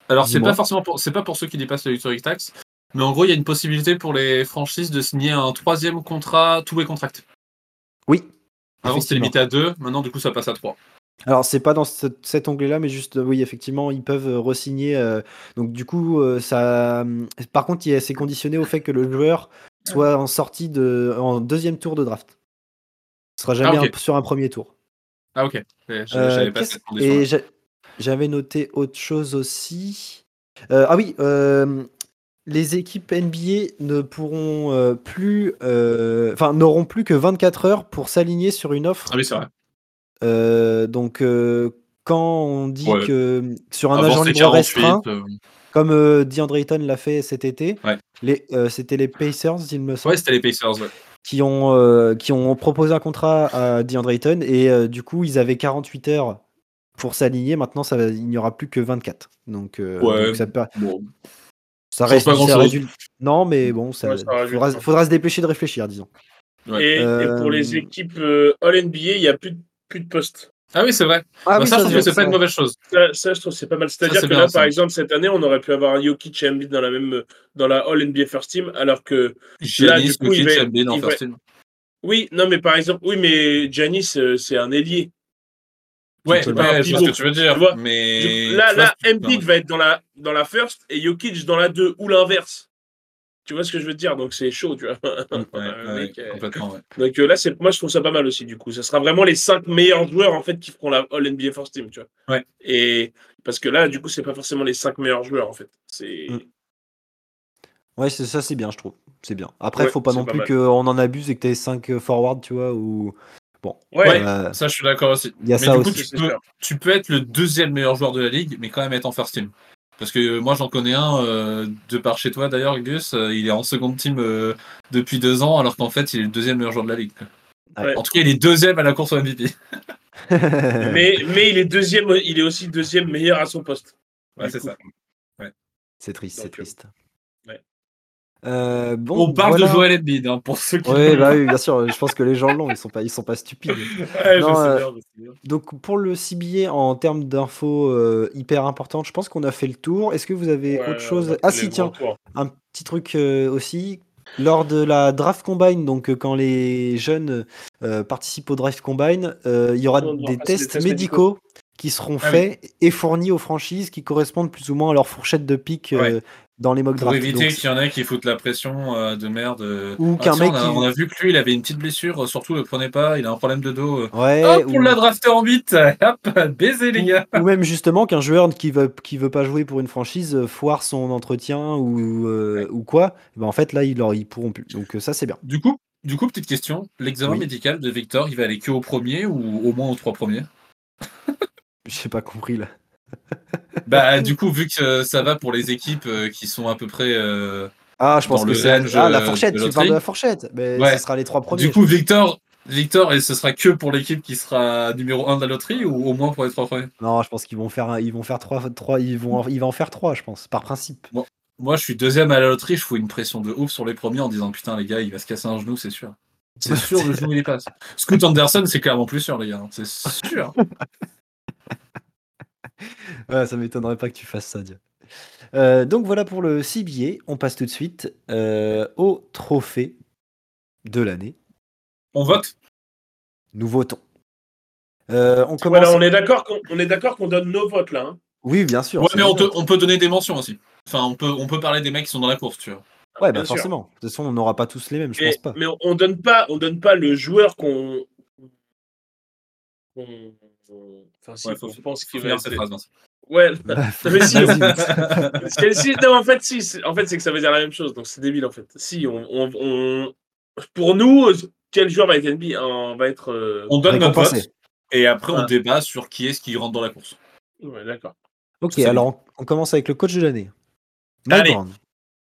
Alors 0.10 0.28
c'est 0.28 0.42
pas 0.42 0.54
forcément 0.54 0.82
pour 0.82 1.00
c'est 1.00 1.12
pas 1.12 1.24
pour 1.24 1.38
ceux 1.38 1.48
qui 1.48 1.58
dépassent 1.58 1.86
la 1.86 1.92
luxury 1.92 2.22
tax, 2.22 2.54
mais 2.94 3.04
en 3.04 3.12
gros 3.14 3.24
il 3.26 3.30
y 3.30 3.32
a 3.32 3.36
une 3.36 3.46
possibilité 3.46 3.96
pour 3.98 4.14
les 4.14 4.44
franchises 4.46 4.92
de 4.92 5.00
signer 5.02 5.32
un 5.32 5.52
troisième 5.54 6.04
contrat 6.04 6.62
tous 6.66 6.78
les 6.80 6.86
contracts. 6.86 7.26
Oui. 8.10 8.22
Avant 8.84 9.00
c'était 9.00 9.16
limité 9.16 9.40
à 9.40 9.46
deux, 9.46 9.74
maintenant 9.80 10.02
du 10.02 10.12
coup 10.12 10.20
ça 10.20 10.32
passe 10.32 10.50
à 10.50 10.54
trois. 10.54 10.76
Alors, 11.26 11.46
c'est 11.46 11.60
pas 11.62 11.74
dans 11.74 11.86
ce- 11.86 12.08
cet 12.22 12.48
onglet-là, 12.50 12.80
mais 12.80 12.90
juste, 12.90 13.16
oui, 13.16 13.42
effectivement, 13.42 13.92
ils 13.92 14.04
peuvent 14.04 14.28
euh, 14.28 14.40
re-signer. 14.40 14.96
euh, 14.98 15.22
donc, 15.56 15.72
du 15.72 15.86
coup, 15.86 16.20
euh, 16.20 16.40
ça. 16.40 17.06
Par 17.54 17.66
contre, 17.66 17.84
c'est 18.00 18.14
conditionné 18.14 18.58
au 18.58 18.66
fait 18.66 18.82
que 18.82 18.92
le 18.92 19.10
joueur 19.12 19.50
soit 19.88 20.18
en 20.18 20.28
sortie 20.28 20.70
de, 20.70 21.16
en 21.18 21.40
deuxième 21.40 21.78
tour 21.78 21.96
de 21.96 22.04
draft. 22.04 22.40
Ce 23.38 23.44
sera 23.44 23.54
jamais 23.54 23.78
Ah, 23.78 23.82
un- 23.84 23.98
sur 23.98 24.16
un 24.16 24.22
premier 24.22 24.50
tour. 24.50 24.76
Ah 25.36 25.46
ok. 25.46 25.54
Ouais, 25.90 26.06
Euh, 26.14 26.52
pas 26.52 26.64
cette 26.66 26.84
condition. 26.84 27.14
et 27.14 27.26
j'a- 27.26 27.40
j'avais 28.00 28.28
noté 28.28 28.70
autre 28.74 28.98
chose 29.00 29.34
aussi. 29.36 30.26
Ah 30.70 30.96
oui, 30.96 31.16
les 32.46 32.76
équipes 32.76 33.12
NBA 33.14 33.74
ne 33.80 34.02
pourront 34.02 34.96
plus, 35.04 35.54
enfin, 35.62 36.54
n'auront 36.54 36.86
plus 36.86 37.04
que 37.06 37.14
24 37.14 37.66
heures 37.66 37.86
pour 37.86 38.10
s'aligner 38.10 38.52
sur 38.52 38.74
une 38.74 38.88
offre 38.88 39.08
Ah 39.12 39.16
oui 39.16 39.24
c'est 39.26 39.36
vrai. 39.36 39.48
Euh, 40.24 40.88
donc, 40.88 41.22
euh, 41.22 41.72
quand 42.04 42.44
on 42.46 42.68
dit 42.68 42.90
Ouais. 42.90 43.06
que 43.06 43.56
sur 43.72 43.92
un 43.94 43.98
Avant, 43.98 44.08
agent 44.08 44.24
libre 44.24 44.40
48. 44.40 44.58
restreint, 44.82 45.02
euh, 45.08 45.22
comme 45.72 45.92
euh, 45.92 46.24
DeAndre 46.26 46.58
Ayton 46.58 46.80
l'a 46.82 46.98
fait 46.98 47.22
cet 47.22 47.46
été, 47.46 47.76
Ouais. 47.84 47.98
euh, 48.54 48.70
c'était 48.70 48.98
les 48.98 49.08
Pacers, 49.08 49.58
il 49.72 49.82
me 49.82 49.96
semble, 49.96 50.14
Ouais, 50.14 50.18
c'était 50.18 50.32
les 50.32 50.40
Pacers. 50.42 50.80
Ouais. 50.82 50.88
qui, 51.24 51.42
ont, 51.42 51.74
euh, 51.74 52.16
qui 52.16 52.32
ont 52.34 52.56
proposé 52.56 52.94
un 52.94 53.00
contrat 53.00 53.46
à 53.48 53.84
DeAndre 53.84 54.12
Ayton 54.12 54.40
et 54.42 54.70
euh, 54.70 54.88
du 54.88 55.04
coup, 55.04 55.24
ils 55.24 55.40
avaient 55.40 55.56
48 55.58 56.08
heures 56.10 56.40
pour 56.98 57.16
s'aligner. 57.16 57.56
Maintenant, 57.56 57.84
ça, 57.84 57.96
il 58.10 58.28
n'y 58.28 58.38
aura 58.38 58.56
plus 58.58 58.68
que 58.68 58.80
24. 58.82 59.30
Donc, 59.48 59.80
euh, 59.80 60.00
Ouais. 60.02 60.26
donc 60.28 60.36
ça, 60.36 60.46
peut- 60.48 60.62
Bon. 60.78 61.02
ça 61.90 62.06
reste 62.06 62.26
pas 62.26 62.36
ça 62.36 62.58
résulte- 62.58 62.90
Non, 63.22 63.46
mais 63.46 63.72
bon, 63.72 63.94
ça, 63.94 64.10
Ouais, 64.10 64.18
ça 64.18 64.80
faudra, 64.82 65.06
se 65.06 65.10
dépêcher 65.10 65.42
de 65.42 65.48
réfléchir, 65.48 65.88
disons. 65.88 66.08
Ouais. 66.68 66.84
Et, 66.84 67.02
et 67.02 67.28
pour 67.40 67.50
les 67.50 67.76
équipes 67.78 68.18
euh, 68.20 68.54
All 68.62 68.76
NBA, 68.76 69.16
il 69.16 69.22
n'y 69.22 69.28
a 69.28 69.38
plus 69.38 69.52
de, 69.52 69.58
plus 69.94 70.00
de 70.00 70.08
postes. 70.10 70.52
Ah 70.74 70.84
oui, 70.84 70.92
c'est 70.92 71.06
vrai. 71.06 71.24
Ah 71.46 71.60
Bah, 71.60 71.68
ça, 71.68 71.78
je 71.78 71.82
trouve 71.84 71.94
que 71.94 72.02
c'est 72.02 72.16
pas 72.16 72.24
une 72.24 72.32
mauvaise 72.32 72.50
chose. 72.50 72.74
Ça, 72.92 73.14
ça, 73.14 73.34
je 73.36 73.40
trouve 73.42 73.54
que 73.54 73.60
c'est 73.60 73.68
pas 73.68 73.78
mal. 73.78 73.92
C'est-à-dire 73.92 74.22
c'est 74.22 74.28
que 74.28 74.34
bien, 74.34 74.40
là, 74.42 74.48
ça. 74.48 74.58
par 74.60 74.64
exemple, 74.66 74.92
cette 74.92 75.12
année, 75.12 75.30
on 75.30 75.42
aurait 75.44 75.60
pu 75.60 75.72
avoir 75.72 76.02
Jokic 76.02 76.42
et 76.42 76.50
Embiid 76.50 76.70
dans 76.72 76.82
la 76.82 76.90
même 76.90 77.24
dans 77.54 77.68
la 77.68 77.80
All 77.88 78.02
NBA 78.04 78.26
First 78.26 78.50
Team, 78.50 78.72
alors 78.76 79.04
que 79.04 79.36
Giannis, 79.62 80.18
du 80.18 80.18
coup, 80.18 80.34
Jokic, 80.34 80.48
va- 80.58 80.64
Embiid 80.64 80.90
en 80.90 80.96
il 80.96 81.02
va- 81.02 81.08
first 81.10 81.20
team. 81.20 81.38
oui, 82.02 82.28
non, 82.32 82.48
mais 82.50 82.58
par 82.58 82.76
exemple, 82.76 83.02
oui, 83.04 83.18
mais 83.18 83.72
Giannis, 83.72 84.14
euh, 84.18 84.36
c'est 84.38 84.58
un 84.58 84.72
ailier. 84.72 85.12
Ouais, 86.26 86.42
C'est 86.42 86.54
pas 86.56 86.64
un 86.64 86.74
ouais, 86.78 86.84
je 86.84 86.96
ce 86.96 87.06
que 87.06 87.12
tu 87.12 87.24
veux 87.24 87.32
dire. 87.32 87.54
Tu 87.54 87.60
vois, 87.60 87.76
mais 87.76 88.50
là, 88.54 88.74
là, 88.74 88.96
Embiid 89.06 89.44
va 89.44 89.58
être 89.58 89.68
dans 89.68 89.78
la 89.78 90.02
dans 90.16 90.34
la 90.34 90.44
First 90.46 90.86
et 90.90 91.00
Jokic 91.02 91.46
dans 91.46 91.58
la 91.58 91.70
2 91.70 91.94
ou 92.00 92.08
l'inverse. 92.08 92.70
Tu 93.46 93.54
vois 93.54 93.64
ce 93.64 93.72
que 93.72 93.80
je 93.80 93.86
veux 93.86 93.94
dire? 93.94 94.16
Donc 94.16 94.34
c'est 94.34 94.52
chaud, 94.52 94.76
tu 94.76 94.86
vois. 94.86 94.98
Ouais, 95.32 95.46
Le 95.54 95.88
ouais, 95.88 95.94
mec, 95.96 96.20
euh, 96.20 96.32
complètement, 96.32 96.74
ouais. 96.74 96.80
Donc 96.98 97.20
euh, 97.20 97.28
là, 97.28 97.36
c'est 97.36 97.60
moi 97.60 97.72
je 97.72 97.78
trouve 97.78 97.90
ça 97.90 98.02
pas 98.02 98.12
mal 98.12 98.26
aussi 98.26 98.46
du 98.46 98.58
coup. 98.58 98.72
Ça 98.72 98.84
sera 98.84 99.00
vraiment 99.00 99.24
les 99.24 99.36
cinq 99.36 99.68
meilleurs 99.68 100.08
joueurs 100.08 100.34
en 100.34 100.44
fait 100.44 100.60
qui 100.60 100.72
feront 100.72 100.90
la 100.90 101.06
All 101.12 101.28
NBA 101.28 101.52
First 101.52 101.74
Team, 101.74 101.90
tu 101.90 102.00
vois. 102.00 102.10
Ouais. 102.36 102.46
Et 102.62 103.14
parce 103.44 103.60
que 103.60 103.70
là, 103.70 103.88
du 103.90 104.02
coup, 104.02 104.08
c'est 104.10 104.22
pas 104.24 104.34
forcément 104.34 104.64
les 104.64 104.74
cinq 104.74 104.98
meilleurs 104.98 105.24
joueurs 105.24 105.50
en 105.50 105.54
fait. 105.54 105.70
C'est 105.88 106.28
Mm. 106.30 106.40
Ouais, 107.98 108.10
c'est 108.10 108.26
ça, 108.26 108.42
c'est 108.42 108.56
bien, 108.56 108.72
je 108.72 108.78
trouve. 108.78 108.94
C'est 109.22 109.36
bien. 109.36 109.52
Après, 109.60 109.86
Ouais, 109.86 109.92
faut 109.92 110.02
pas 110.02 110.14
non 110.14 110.26
pas 110.26 110.32
plus 110.32 110.44
qu'on 110.56 110.88
en 110.88 110.98
abuse 110.98 111.30
et 111.30 111.36
que 111.36 111.42
t'aies 111.42 111.54
5 111.56 112.00
forwards, 112.00 112.42
tu 112.42 112.54
vois, 112.54 112.74
ou. 112.74 113.14
Bon. 113.62 113.78
ouais, 113.94 114.22
euh, 114.22 114.52
Ça, 114.52 114.68
je 114.68 114.74
suis 114.74 114.84
d'accord 114.84 115.12
aussi. 115.12 115.34
Il 115.42 115.50
y 115.50 115.54
a 115.54 115.58
mais 115.58 115.66
ça 115.68 115.78
du 115.78 115.84
coup, 115.84 115.90
aussi. 115.90 116.10
tu 116.10 116.18
peux, 116.18 116.34
tu 116.60 116.78
peux 116.80 116.90
être 116.90 117.08
le 117.10 117.22
deuxième 117.22 117.72
meilleur 117.72 117.96
joueur 117.96 118.12
de 118.12 118.22
la 118.22 118.30
ligue, 118.30 118.58
mais 118.60 118.70
quand 118.70 118.82
même 118.82 118.92
être 118.94 119.06
en 119.06 119.12
first 119.12 119.34
team. 119.36 119.52
Parce 120.00 120.12
que 120.12 120.40
moi, 120.40 120.56
j'en 120.56 120.70
connais 120.70 120.94
un, 120.94 121.24
euh, 121.24 121.68
de 121.90 121.98
par 121.98 122.18
chez 122.18 122.32
toi 122.32 122.50
d'ailleurs, 122.50 122.80
Gus, 122.80 123.14
euh, 123.14 123.34
il 123.34 123.48
est 123.48 123.52
en 123.52 123.64
seconde 123.64 123.98
team 123.98 124.18
euh, 124.20 124.54
depuis 124.92 125.20
deux 125.20 125.44
ans, 125.44 125.60
alors 125.60 125.76
qu'en 125.76 125.90
fait, 125.90 126.14
il 126.14 126.22
est 126.22 126.24
le 126.24 126.30
deuxième 126.30 126.58
meilleur 126.58 126.72
joueur 126.72 126.86
de 126.86 126.90
la 126.90 126.98
ligue. 126.98 127.12
Ouais. 127.78 127.96
En 127.96 128.04
tout 128.04 128.12
cas, 128.12 128.20
il 128.20 128.28
est 128.28 128.42
deuxième 128.42 128.78
à 128.80 128.84
la 128.84 128.94
course 128.94 129.14
au 129.14 129.22
MVP. 129.22 129.46
mais 130.32 131.18
mais 131.28 131.50
il 131.50 131.58
est 131.58 131.66
deuxième, 131.66 132.10
il 132.24 132.40
est 132.40 132.44
aussi 132.44 132.68
deuxième 132.68 133.10
meilleur 133.10 133.40
à 133.40 133.46
son 133.46 133.64
poste. 133.64 133.98
Ouais, 134.38 134.50
c'est 134.50 134.60
ça. 134.60 134.76
c'est 136.00 136.14
triste, 136.14 136.40
c'est 136.40 136.48
euh, 136.48 136.50
triste. 136.50 136.86
Euh, 138.46 138.96
bon, 138.98 139.30
On 139.30 139.34
parle 139.34 139.52
voilà. 139.52 139.68
de 139.68 139.72
Joel 139.72 140.00
Embiid, 140.00 140.28
hein, 140.28 140.40
pour 140.44 140.58
ceux 140.58 140.80
qui. 140.80 140.92
Ouais, 140.92 141.16
bah 141.16 141.32
oui, 141.34 141.46
bien 141.46 141.58
sûr. 141.58 141.88
Je 141.88 141.98
pense 141.98 142.14
que 142.14 142.24
les 142.24 142.36
gens 142.36 142.54
l'ont, 142.54 142.70
ils 142.70 142.78
sont 142.78 142.90
pas, 142.90 143.02
ils 143.02 143.10
sont 143.10 143.24
pas 143.24 143.36
stupides. 143.36 143.72
Ouais, 144.26 144.40
Non, 144.40 144.60
euh, 144.60 144.78
bien, 144.78 144.92
bien. 145.16 145.32
Donc 145.46 145.80
pour 145.82 145.98
le 145.98 146.16
CBA 146.16 146.72
en 146.72 146.96
termes 146.96 147.24
d'infos 147.26 147.88
euh, 147.90 148.30
hyper 148.34 148.66
importantes, 148.66 149.06
je 149.08 149.12
pense 149.12 149.30
qu'on 149.30 149.44
a 149.44 149.52
fait 149.52 149.68
le 149.68 149.76
tour. 149.76 150.14
Est-ce 150.14 150.26
que 150.28 150.34
vous 150.34 150.50
avez 150.50 150.80
Ouais, 150.80 150.90
autre 150.90 151.00
chose? 151.02 151.38
Ah 151.42 151.52
si, 151.52 151.70
tiens, 151.70 151.92
un 152.36 152.48
petit 152.72 152.84
truc 152.84 153.16
euh, 153.16 153.50
aussi. 153.50 154.00
Lors 154.40 154.66
de 154.66 154.82
la 154.84 155.12
draft 155.12 155.46
combine, 155.46 155.86
donc 155.86 156.10
quand 156.16 156.34
les 156.34 156.98
jeunes 156.98 157.46
participent 158.08 158.50
au 158.50 158.56
draft 158.56 158.82
combine, 158.82 159.36
il 159.46 159.78
y 159.78 159.88
aura 159.88 160.02
doit 160.02 160.16
des 160.16 160.38
tests 160.38 160.82
médicaux 160.84 161.38
qui 161.78 161.90
seront 161.90 162.18
Ah 162.22 162.28
oui. 162.32 162.32
faits 162.32 162.76
et 162.82 162.92
fournis 162.92 163.32
aux 163.32 163.38
franchises 163.38 163.90
qui 163.90 164.04
correspondent 164.04 164.52
plus 164.52 164.70
ou 164.70 164.76
moins 164.76 164.92
à 164.92 164.94
leur 164.94 165.08
fourchette 165.08 165.46
de 165.46 165.56
pic 165.56 165.94
euh. 165.94 166.22
Dans 166.64 166.74
les 166.74 166.82
mock 166.82 166.96
Pour 166.98 167.10
drafts. 167.10 167.24
éviter 167.24 167.44
Donc, 167.48 167.54
qu'il 167.54 167.70
y 167.70 167.74
en 167.74 167.78
ait 167.80 167.90
qui 167.92 168.04
foutent 168.04 168.26
la 168.26 168.36
pression 168.36 168.96
euh, 168.96 169.16
de 169.16 169.28
merde. 169.28 169.62
euh. 169.62 169.96
Ou 170.00 170.18
Ah, 170.20 170.24
qu'un 170.24 170.36
mec 170.38 170.52
on, 170.52 170.56
a, 170.56 170.60
qui- 170.62 170.68
on 170.78 170.82
a 170.82 170.92
vu 170.92 171.08
que 171.08 171.22
lui, 171.22 171.30
il 171.30 171.38
avait 171.38 171.54
une 171.54 171.62
petite 171.62 171.78
blessure, 171.78 172.24
euh, 172.24 172.26
surtout 172.26 172.56
le 172.56 172.64
prenez 172.64 172.90
pas, 172.90 173.20
il 173.20 173.28
a 173.28 173.32
un 173.32 173.36
problème 173.38 173.62
de 173.62 173.72
dos. 173.72 174.08
ouais, 174.14 174.44
Hop, 174.44 174.66
ou- 174.68 174.76
on 174.78 174.80
l'a 174.80 174.96
drafté 174.96 175.30
en 175.30 175.44
8 175.44 175.76
Hop, 176.02 176.40
baiser 176.58 176.92
les 176.92 177.04
gars 177.04 177.28
ou 177.40 177.44
même 177.44 177.62
justement 177.64 178.06
qu'un 178.08 178.22
joueur 178.22 178.50
qui 178.50 178.72
veut 178.72 178.92
qui 179.04 179.18
veut 179.18 179.30
pas 179.30 179.44
jouer 179.44 179.66
pour 179.66 179.80
une 179.80 179.88
franchise 179.88 180.46
foire 180.48 180.82
son 180.82 181.12
entretien 181.12 181.76
ou 181.76 182.28
euh, 182.28 182.68
ou 182.72 182.84
quoi, 182.84 183.14
ben 183.38 183.46
en 183.46 183.52
fait 183.52 183.74
là 183.74 183.84
ils 183.84 183.98
leur 183.98 184.14
ils 184.16 184.26
pourront 184.26 184.52
plus. 184.52 184.66
Donc 184.74 184.96
ça 185.00 185.14
c'est 185.14 185.26
bien. 185.26 185.38
Du 185.44 185.60
coup, 185.60 185.78
du 186.06 186.16
coup, 186.18 186.28
petite 186.28 186.48
question, 186.48 186.84
l'examen 187.00 187.34
Oui. 187.34 187.40
médical 187.40 187.80
de 187.80 187.90
Victor, 187.90 188.28
il 188.30 188.36
va 188.36 188.44
aller 188.44 188.60
que 188.60 188.72
au 188.72 188.80
premier 188.82 189.26
ou 189.26 189.68
au 189.68 189.74
moins 189.74 189.90
aux 189.90 189.96
trois 189.96 190.14
premiers? 190.14 190.44
J'ai 191.88 192.10
pas 192.10 192.22
compris 192.22 192.56
là. 192.58 192.68
Bah 193.88 194.22
du 194.22 194.36
coup, 194.36 194.52
vu 194.52 194.68
que 194.68 194.82
euh, 194.84 195.04
ça 195.04 195.22
va 195.24 195.36
pour 195.36 195.52
les 195.52 195.72
équipes 195.72 196.06
euh, 196.06 196.30
qui 196.30 196.48
sont 196.48 196.68
à 196.68 196.76
peu 196.76 196.88
près... 196.88 197.12
euh, 197.14 197.68
Ah 198.00 198.20
je 198.22 198.28
pense 198.28 198.46
que 198.46 198.54
c'est 198.54 198.70
ah 198.70 199.10
la 199.10 199.20
euh, 199.20 199.26
fourchette. 199.26 199.56
Tu 199.56 199.70
parles 199.72 199.88
de 199.90 199.94
la 199.94 200.00
fourchette. 200.00 200.50
Mais 200.54 200.78
Ouais. 200.80 200.98
ce 200.98 201.04
sera 201.04 201.16
les 201.16 201.24
trois 201.24 201.42
premiers. 201.42 201.64
du 201.64 201.72
coup. 201.72 201.84
Victor, 201.84 202.40
Victor, 202.68 203.12
et 203.14 203.20
ce 203.20 203.34
sera 203.34 203.52
que 203.52 203.70
pour 203.70 203.92
l'équipe 203.92 204.22
qui 204.22 204.36
sera 204.36 204.94
numéro 204.94 205.28
1 205.28 205.36
de 205.38 205.42
la 205.42 205.48
loterie 205.48 205.84
ou 205.86 206.06
au 206.06 206.14
moins 206.14 206.32
pour 206.32 206.46
les 206.46 206.52
trois 206.52 206.68
premiers? 206.68 206.88
Non, 207.02 207.22
je 207.24 207.30
pense 207.30 207.46
qu'ils 207.46 207.58
vont 207.58 207.68
faire 207.70 207.90
un- 207.90 208.00
ils 208.00 208.14
vont 208.14 208.24
faire 208.24 208.40
trois 208.40 208.70
trois 208.70 209.00
ils 209.00 209.18
vont 209.18 209.46
il 209.50 209.60
va 209.60 209.66
en 209.66 209.72
faire 209.74 209.90
trois 209.90 210.14
je 210.14 210.24
pense 210.24 210.48
par 210.48 210.62
principe. 210.62 211.08
Moi, 211.60 211.76
je 211.76 211.84
suis 211.84 211.96
deuxième 211.96 212.32
à 212.32 212.40
la 212.40 212.48
loterie, 212.48 212.78
je 212.78 212.84
fous 212.84 212.96
une 212.96 213.08
pression 213.08 213.42
de 213.42 213.52
ouf 213.52 213.70
sur 213.72 213.86
les 213.86 213.94
premiers 213.94 214.22
en 214.22 214.30
disant 214.30 214.52
putain 214.52 214.78
les 214.78 214.86
gars, 214.86 215.02
il 215.02 215.12
va 215.12 215.20
se 215.20 215.26
casser 215.26 215.48
un 215.48 215.58
genou, 215.60 215.76
c'est 215.78 215.90
sûr. 215.90 216.14
C'est 216.60 216.76
sûr, 216.76 217.04
le 217.04 217.14
genou 217.16 217.32
il 217.34 217.40
est 217.40 217.44
passe. 217.44 217.66
Scoot 217.98 218.24
Anderson, 218.24 218.64
c'est 218.68 218.80
clairement 218.80 219.08
plus 219.08 219.20
sûr 219.20 219.38
les 219.40 219.50
gars, 219.50 219.58
hein. 219.64 219.68
c'est 219.72 219.88
sûr. 219.88 220.54
Ouais, 223.30 223.46
ça 223.46 223.58
m'étonnerait 223.58 223.98
pas 223.98 224.10
que 224.10 224.16
tu 224.16 224.26
fasses 224.26 224.46
ça. 224.48 224.62
Dia. 224.62 224.76
Euh, 225.54 225.86
donc 225.86 226.06
voilà 226.06 226.26
pour 226.26 226.42
le 226.42 226.62
CBA. 226.64 227.18
On 227.28 227.38
passe 227.38 227.56
tout 227.56 227.66
de 227.66 227.70
suite 227.70 228.14
euh, 228.30 228.88
au 228.98 229.30
trophée 229.34 229.96
de 230.86 231.02
l'année. 231.02 231.36
On 232.14 232.24
vote? 232.24 232.58
Nous 233.54 233.68
votons. 233.68 234.00
Euh, 235.12 235.44
on 235.50 235.58
commence. 235.58 235.80
Voilà, 235.80 235.92
on 235.92 236.02
est 236.02 236.10
d'accord 236.10 236.44
qu'on 236.44 236.60
on 236.70 236.80
est 236.80 236.86
d'accord 236.86 237.18
qu'on 237.18 237.28
donne 237.28 237.52
nos 237.52 237.68
votes 237.68 237.92
là. 237.92 238.06
hein. 238.06 238.20
Oui, 238.44 238.66
bien 238.66 238.84
sûr. 238.84 239.02
Ouais, 239.02 239.08
c'est 239.12 239.18
mais 239.18 239.24
on, 239.24 239.34
bien. 239.36 239.48
te- 239.50 239.56
on 239.58 239.66
peut 239.66 239.78
donner 239.78 239.98
des 239.98 240.08
mentions 240.10 240.36
aussi. 240.36 240.60
Enfin, 240.88 241.04
on 241.04 241.16
peut, 241.16 241.30
on 241.30 241.48
peut 241.48 241.60
parler 241.60 241.82
des 241.82 241.92
mecs 241.92 242.06
qui 242.06 242.12
sont 242.12 242.20
dans 242.20 242.28
la 242.28 242.36
course, 242.36 242.58
tu 242.58 242.72
vois. 242.72 242.84
Ouais, 243.22 243.32
Bien 243.32 243.42
bah 243.42 243.46
sûr. 243.46 243.56
forcément. 243.56 243.90
De 243.96 244.00
toute 244.02 244.10
façon, 244.10 244.24
on 244.26 244.34
n'aura 244.34 244.56
pas 244.56 244.66
tous 244.68 244.90
les 244.92 245.00
mêmes, 245.00 245.14
je 245.14 245.22
Mais, 245.22 245.28
pense 245.32 245.38
pas. 245.42 245.54
mais 245.56 245.66
on- 245.66 245.78
on 245.82 245.96
donne 245.96 246.22
pas, 246.22 246.46
on 246.50 246.58
donne 246.58 246.80
pas 246.80 246.96
le 246.96 247.16
joueur 247.16 247.56
qu'on. 247.56 248.06
qu'on- 249.96 250.34
Enfin, 251.22 251.36
si, 251.36 251.48
Ouais, 251.48 251.56
faut, 251.56 251.70
on 251.70 251.82
pense 251.82 252.06
qu'il 252.06 252.22
va 252.22 252.38
cette 252.38 252.54
phrase. 252.56 252.70
Ouais. 253.30 253.52
mais 254.06 254.22
si, 254.22 254.38
C'est- 255.50 255.74
si, 255.74 255.94
non, 256.02 256.16
en 256.18 256.24
fait, 256.24 256.42
si. 256.44 256.62
c'est- 256.62 256.84
En 256.84 256.94
fait, 256.94 257.06
c'est 257.08 257.18
que 257.18 257.24
ça 257.24 257.32
veut 257.32 257.40
dire 257.40 257.52
la 257.52 257.60
même 257.60 257.72
chose. 257.72 257.94
Donc, 257.94 258.08
c'est 258.08 258.22
débile, 258.22 258.46
en 258.46 258.52
fait. 258.52 258.68
Si, 258.76 259.06
on, 259.08 259.26
on, 259.30 259.52
on- 259.56 260.14
pour 260.74 260.96
nous, 260.96 261.32
quel 261.72 261.90
joueur 261.90 262.08
va 262.08 262.18
être 262.18 262.26
NBA 262.26 262.64
On 262.64 262.96
va 262.96 263.08
être. 263.08 263.32
euh, 263.32 263.66
On 263.70 263.80
donne 263.80 263.98
notre 264.00 264.22
vote 264.24 264.50
et 264.92 265.08
après 265.08 265.34
on 265.34 265.44
débat 265.46 265.82
sur 265.82 266.08
qui 266.08 266.28
est-ce 266.28 266.40
qui 266.40 266.56
rentre 266.56 266.74
dans 266.74 266.82
la 266.82 266.90
course. 266.90 267.18
Ouais, 267.64 267.84
d'accord. 267.84 268.14
Ok, 268.62 268.78
alors 268.80 269.08
on, 269.08 269.16
on 269.40 269.46
commence 269.46 269.74
avec 269.74 269.88
le 269.88 269.96
coach 269.96 270.14
de 270.14 270.22
l'année. 270.22 270.52
Mike 271.26 271.42
Allez. 271.42 271.52
Brown. 271.54 271.74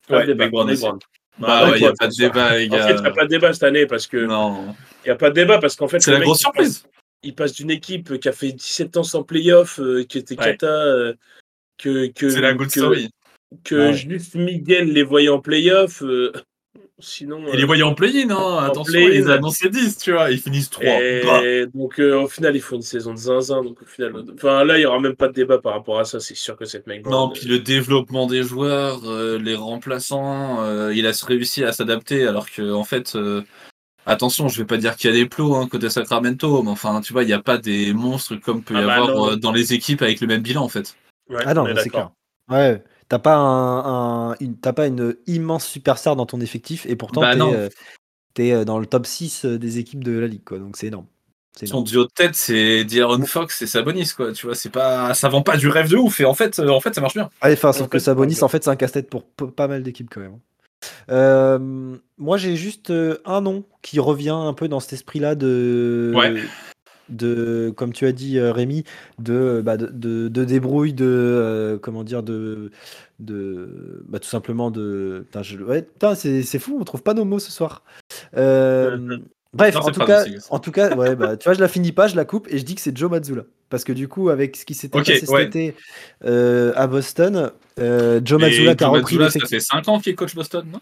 Débat, 0.10 0.36
Mike 0.36 0.52
Brown. 0.52 1.00
Bah 1.40 1.48
Bah, 1.48 1.70
ouais, 1.70 1.78
il 1.78 1.82
n'y 1.82 1.86
a 1.86 1.90
ouais, 1.92 1.96
pas 1.98 2.08
de 2.08 2.16
débat, 2.18 2.58
les 2.58 2.68
En 2.68 2.72
fait, 2.72 2.78
il 2.78 2.94
n'y 2.96 3.00
a 3.00 3.02
gars. 3.04 3.12
pas 3.12 3.24
de 3.24 3.30
débat 3.30 3.54
cette 3.54 3.64
année 3.64 3.86
parce 3.86 4.08
que. 4.08 4.18
Non. 4.18 4.76
Il 5.06 5.08
n'y 5.08 5.12
a 5.12 5.16
pas 5.16 5.30
de 5.30 5.36
débat 5.36 5.60
parce 5.60 5.76
qu'en 5.78 5.88
fait. 5.88 6.00
C'est 6.02 6.12
la 6.12 6.20
grosse 6.20 6.40
surprise. 6.40 6.84
Il 7.28 7.36
passe 7.36 7.52
d'une 7.54 7.72
équipe 7.72 8.20
qui 8.20 8.30
a 8.30 8.32
fait 8.32 8.54
17 8.54 8.96
ans 8.98 9.04
sans 9.04 9.24
playoff, 9.24 9.80
euh, 9.82 10.04
qui 10.04 10.18
était 10.18 10.38
Ouais. 10.40 10.46
cata, 10.58 10.68
euh, 10.68 11.14
que, 11.78 12.08
que, 12.08 12.30
C'est 12.30 12.40
la 12.42 12.54
good 12.54 12.68
que, 12.68 12.80
story. 12.80 13.10
que 13.66 13.76
Ouais. 13.76 13.94
juste 13.94 14.36
Miguel 14.36 14.94
les 14.94 15.04
voyait 15.04 15.28
en 15.30 15.40
playoff. 15.40 16.02
euh, 16.04 16.32
sinon. 17.00 17.44
Il 17.54 17.60
les 17.60 17.66
voyait 17.66 17.84
en 17.84 17.94
play-in, 17.94 18.30
hein. 18.32 18.58
attention, 18.64 18.94
play-in. 18.94 19.12
ils 19.26 19.30
annoncé 19.30 19.70
10, 19.70 19.98
tu 19.98 20.14
vois. 20.14 20.32
Ils 20.32 20.40
finissent 20.40 20.70
3. 20.70 20.86
Et 20.86 21.66
donc 21.74 22.00
euh, 22.00 22.20
au 22.22 22.28
final, 22.28 22.56
il 22.56 22.62
faut 22.62 22.76
une 22.76 22.82
saison 22.82 23.12
de 23.14 23.18
zinzin. 23.20 23.62
Donc 23.64 23.82
au 23.82 23.86
final, 23.86 24.14
enfin 24.34 24.64
là, 24.64 24.78
il 24.78 24.82
y 24.82 24.86
aura 24.86 25.00
même 25.00 25.16
pas 25.16 25.28
de 25.28 25.34
débat 25.34 25.58
par 25.60 25.74
rapport 25.74 26.00
à 26.00 26.06
ça. 26.06 26.20
C'est 26.20 26.34
sûr 26.36 26.56
que 26.56 26.66
cette 26.66 26.88
mec. 26.88 27.06
Non, 27.06 27.30
puis 27.30 27.46
le 27.48 27.60
développement 27.60 28.26
des 28.26 28.42
joueurs, 28.44 29.02
euh, 29.06 29.38
les 29.38 29.56
remplaçants, 29.56 30.64
euh, 30.64 30.94
il 30.96 31.06
a 31.06 31.12
réussi 31.28 31.64
à 31.64 31.72
s'adapter 31.74 32.26
alors 32.26 32.50
que 32.50 32.72
en 32.74 32.84
fait, 32.84 33.16
euh, 33.16 33.44
attention, 34.08 34.48
je 34.50 34.60
vais 34.62 34.66
pas 34.68 34.78
dire 34.78 34.96
qu'il 34.96 35.10
y 35.12 35.14
a 35.14 35.16
des 35.16 35.28
plots 35.30 35.56
hein, 35.56 35.68
côté 35.70 35.90
Sacramento, 35.90 36.64
mais 36.64 36.72
enfin, 36.72 37.02
tu 37.02 37.14
vois, 37.14 37.24
il 37.24 37.28
n'y 37.28 37.34
a 37.34 37.42
pas 37.42 37.58
des 37.60 37.94
monstres 37.94 38.36
comme 38.38 38.64
peut 38.64 38.76
y 38.76 38.78
Ah 38.78 38.88
bah 38.88 38.96
avoir 38.96 39.30
euh, 39.34 39.36
dans 39.38 39.52
les 39.52 39.74
équipes 39.74 40.02
avec 40.02 40.22
le 40.22 40.28
même 40.28 40.42
bilan 40.42 40.64
en 40.64 40.70
fait. 40.70 40.96
Ouais, 41.30 41.46
Ah 41.46 41.54
non, 41.54 41.64
on 41.64 41.68
est 41.68 41.74
bah, 41.74 41.82
c'est 41.84 41.90
d'accord. 41.90 42.14
clair. 42.48 42.58
Ouais, 42.60 42.84
t'as 43.10 43.20
pas 43.20 43.36
un, 43.36 44.32
un- 44.32 44.36
une, 44.40 44.58
t'as 44.60 44.74
pas 44.74 44.88
une 44.88 45.16
immense 45.28 45.66
superstar 45.68 46.16
dans 46.16 46.26
ton 46.26 46.40
effectif 46.42 46.86
et 46.86 46.96
pourtant 46.96 47.22
Bah 47.22 47.36
t'es, 47.36 47.42
euh, 47.42 47.70
euh, 48.62 48.66
dans 48.66 48.80
le 48.80 48.86
top 48.86 49.06
6 49.06 49.46
des 49.46 49.80
équipes 49.80 50.04
de 50.04 50.18
la 50.20 50.28
ligue, 50.28 50.44
quoi. 50.46 50.60
Donc 50.60 50.78
c'est 50.78 50.88
énorme. 50.88 51.08
Son 51.66 51.82
duo 51.82 52.04
de 52.06 52.10
tête, 52.14 52.36
c'est 52.36 52.86
D'Aaron 52.86 53.26
Fox 53.26 53.62
et 53.64 53.68
Sabonis, 53.68 54.12
quoi. 54.16 54.32
Tu 54.32 54.46
vois, 54.46 54.56
c'est 54.56 54.70
pas, 54.70 55.14
ça 55.16 55.28
vend 55.30 55.42
pas 55.42 55.58
du 55.58 55.68
rêve 55.68 55.90
de 55.90 55.98
ouf. 55.98 56.20
Et 56.20 56.26
en 56.26 56.34
fait, 56.36 56.60
euh, 56.60 56.70
en 56.70 56.80
fait, 56.80 56.94
ça 56.96 57.02
marche 57.02 57.16
bien. 57.16 57.30
Ah, 57.42 57.52
enfin, 57.52 57.72
En 57.74 57.74
sauf 57.74 57.90
fait, 57.90 57.90
que 57.90 58.00
Sabonis, 58.00 58.44
en 58.44 58.48
fait, 58.48 58.64
c'est 58.64 58.70
un 58.70 58.76
casse-tête 58.76 59.10
pour 59.10 59.26
pas 59.56 59.68
mal 59.68 59.84
d'équipes 59.84 60.10
quand 60.10 60.22
même. 60.22 60.40
Euh, 61.10 61.96
moi, 62.18 62.38
j'ai 62.38 62.56
juste 62.56 62.90
euh, 62.90 63.18
un 63.26 63.42
nom 63.42 63.64
qui 63.82 64.00
revient 64.00 64.30
un 64.36 64.54
peu 64.54 64.68
dans 64.68 64.80
cet 64.80 64.94
esprit-là 64.94 65.36
de 65.36 66.14
Ouais. 66.16 66.34
de, 67.10 67.74
comme 67.78 67.94
tu 67.94 68.06
as 68.06 68.12
dit 68.12 68.38
euh, 68.38 68.52
Rémi, 68.52 68.84
de, 69.20 69.62
bah, 69.64 69.78
de, 69.78 69.88
de, 69.88 70.28
de 70.28 70.44
débrouille, 70.44 70.92
de 70.94 71.06
euh, 71.06 71.78
comment 71.78 72.04
dire, 72.04 72.24
de, 72.24 72.72
de 73.20 74.04
bah, 74.10 74.20
tout 74.20 74.28
simplement 74.28 74.72
de. 74.72 75.22
Putain, 75.28 75.44
je- 75.44 75.58
ouais, 75.60 75.84
putain, 75.84 76.16
c'est 76.16 76.44
c'est 76.44 76.60
fou, 76.60 76.78
on 76.80 76.84
trouve 76.84 77.04
pas 77.04 77.14
nos 77.14 77.24
mots 77.26 77.40
ce 77.40 77.52
soir. 77.52 77.84
Euh, 78.36 79.20
Bref, 79.54 79.76
Non, 79.76 79.82
en 79.82 79.92
tout, 79.92 80.06
cas, 80.06 80.26
en 80.50 80.60
tout 80.60 80.72
cas, 80.72 80.96
ouais, 80.96 81.16
bah, 81.16 81.38
tu 81.38 81.46
vois, 81.46 81.54
je 81.54 81.60
la 81.60 81.68
finis 81.68 81.92
pas, 81.92 82.08
je 82.08 82.16
la 82.16 82.26
coupe 82.26 82.48
et 82.52 82.58
je 82.58 82.64
dis 82.64 82.76
que 82.76 82.82
c'est 82.82 82.96
Joe 82.96 83.10
Mazzulla. 83.10 83.44
Parce 83.70 83.84
que 83.84 83.92
du 83.94 84.08
coup, 84.08 84.30
avec 84.30 84.56
ce 84.56 84.66
qui 84.66 84.74
s'était 84.74 84.98
passé 85.00 85.20
cet 85.26 85.40
été 85.48 85.76
euh, 86.26 86.74
à 86.76 86.88
Boston, 86.88 87.52
euh, 87.80 88.22
Joe 88.24 88.40
Mazzulla 88.40 88.76
qui 88.76 88.84
a 88.84 88.88
Joe 88.88 88.98
repris 88.98 89.18
Mazzulla, 89.18 89.46
ça 89.46 89.48
fait 89.50 89.60
5 89.60 89.88
ans 89.88 90.00
qu'il 90.00 90.12
est 90.14 90.16
coach 90.16 90.36
Boston, 90.36 90.66
non? 90.72 90.82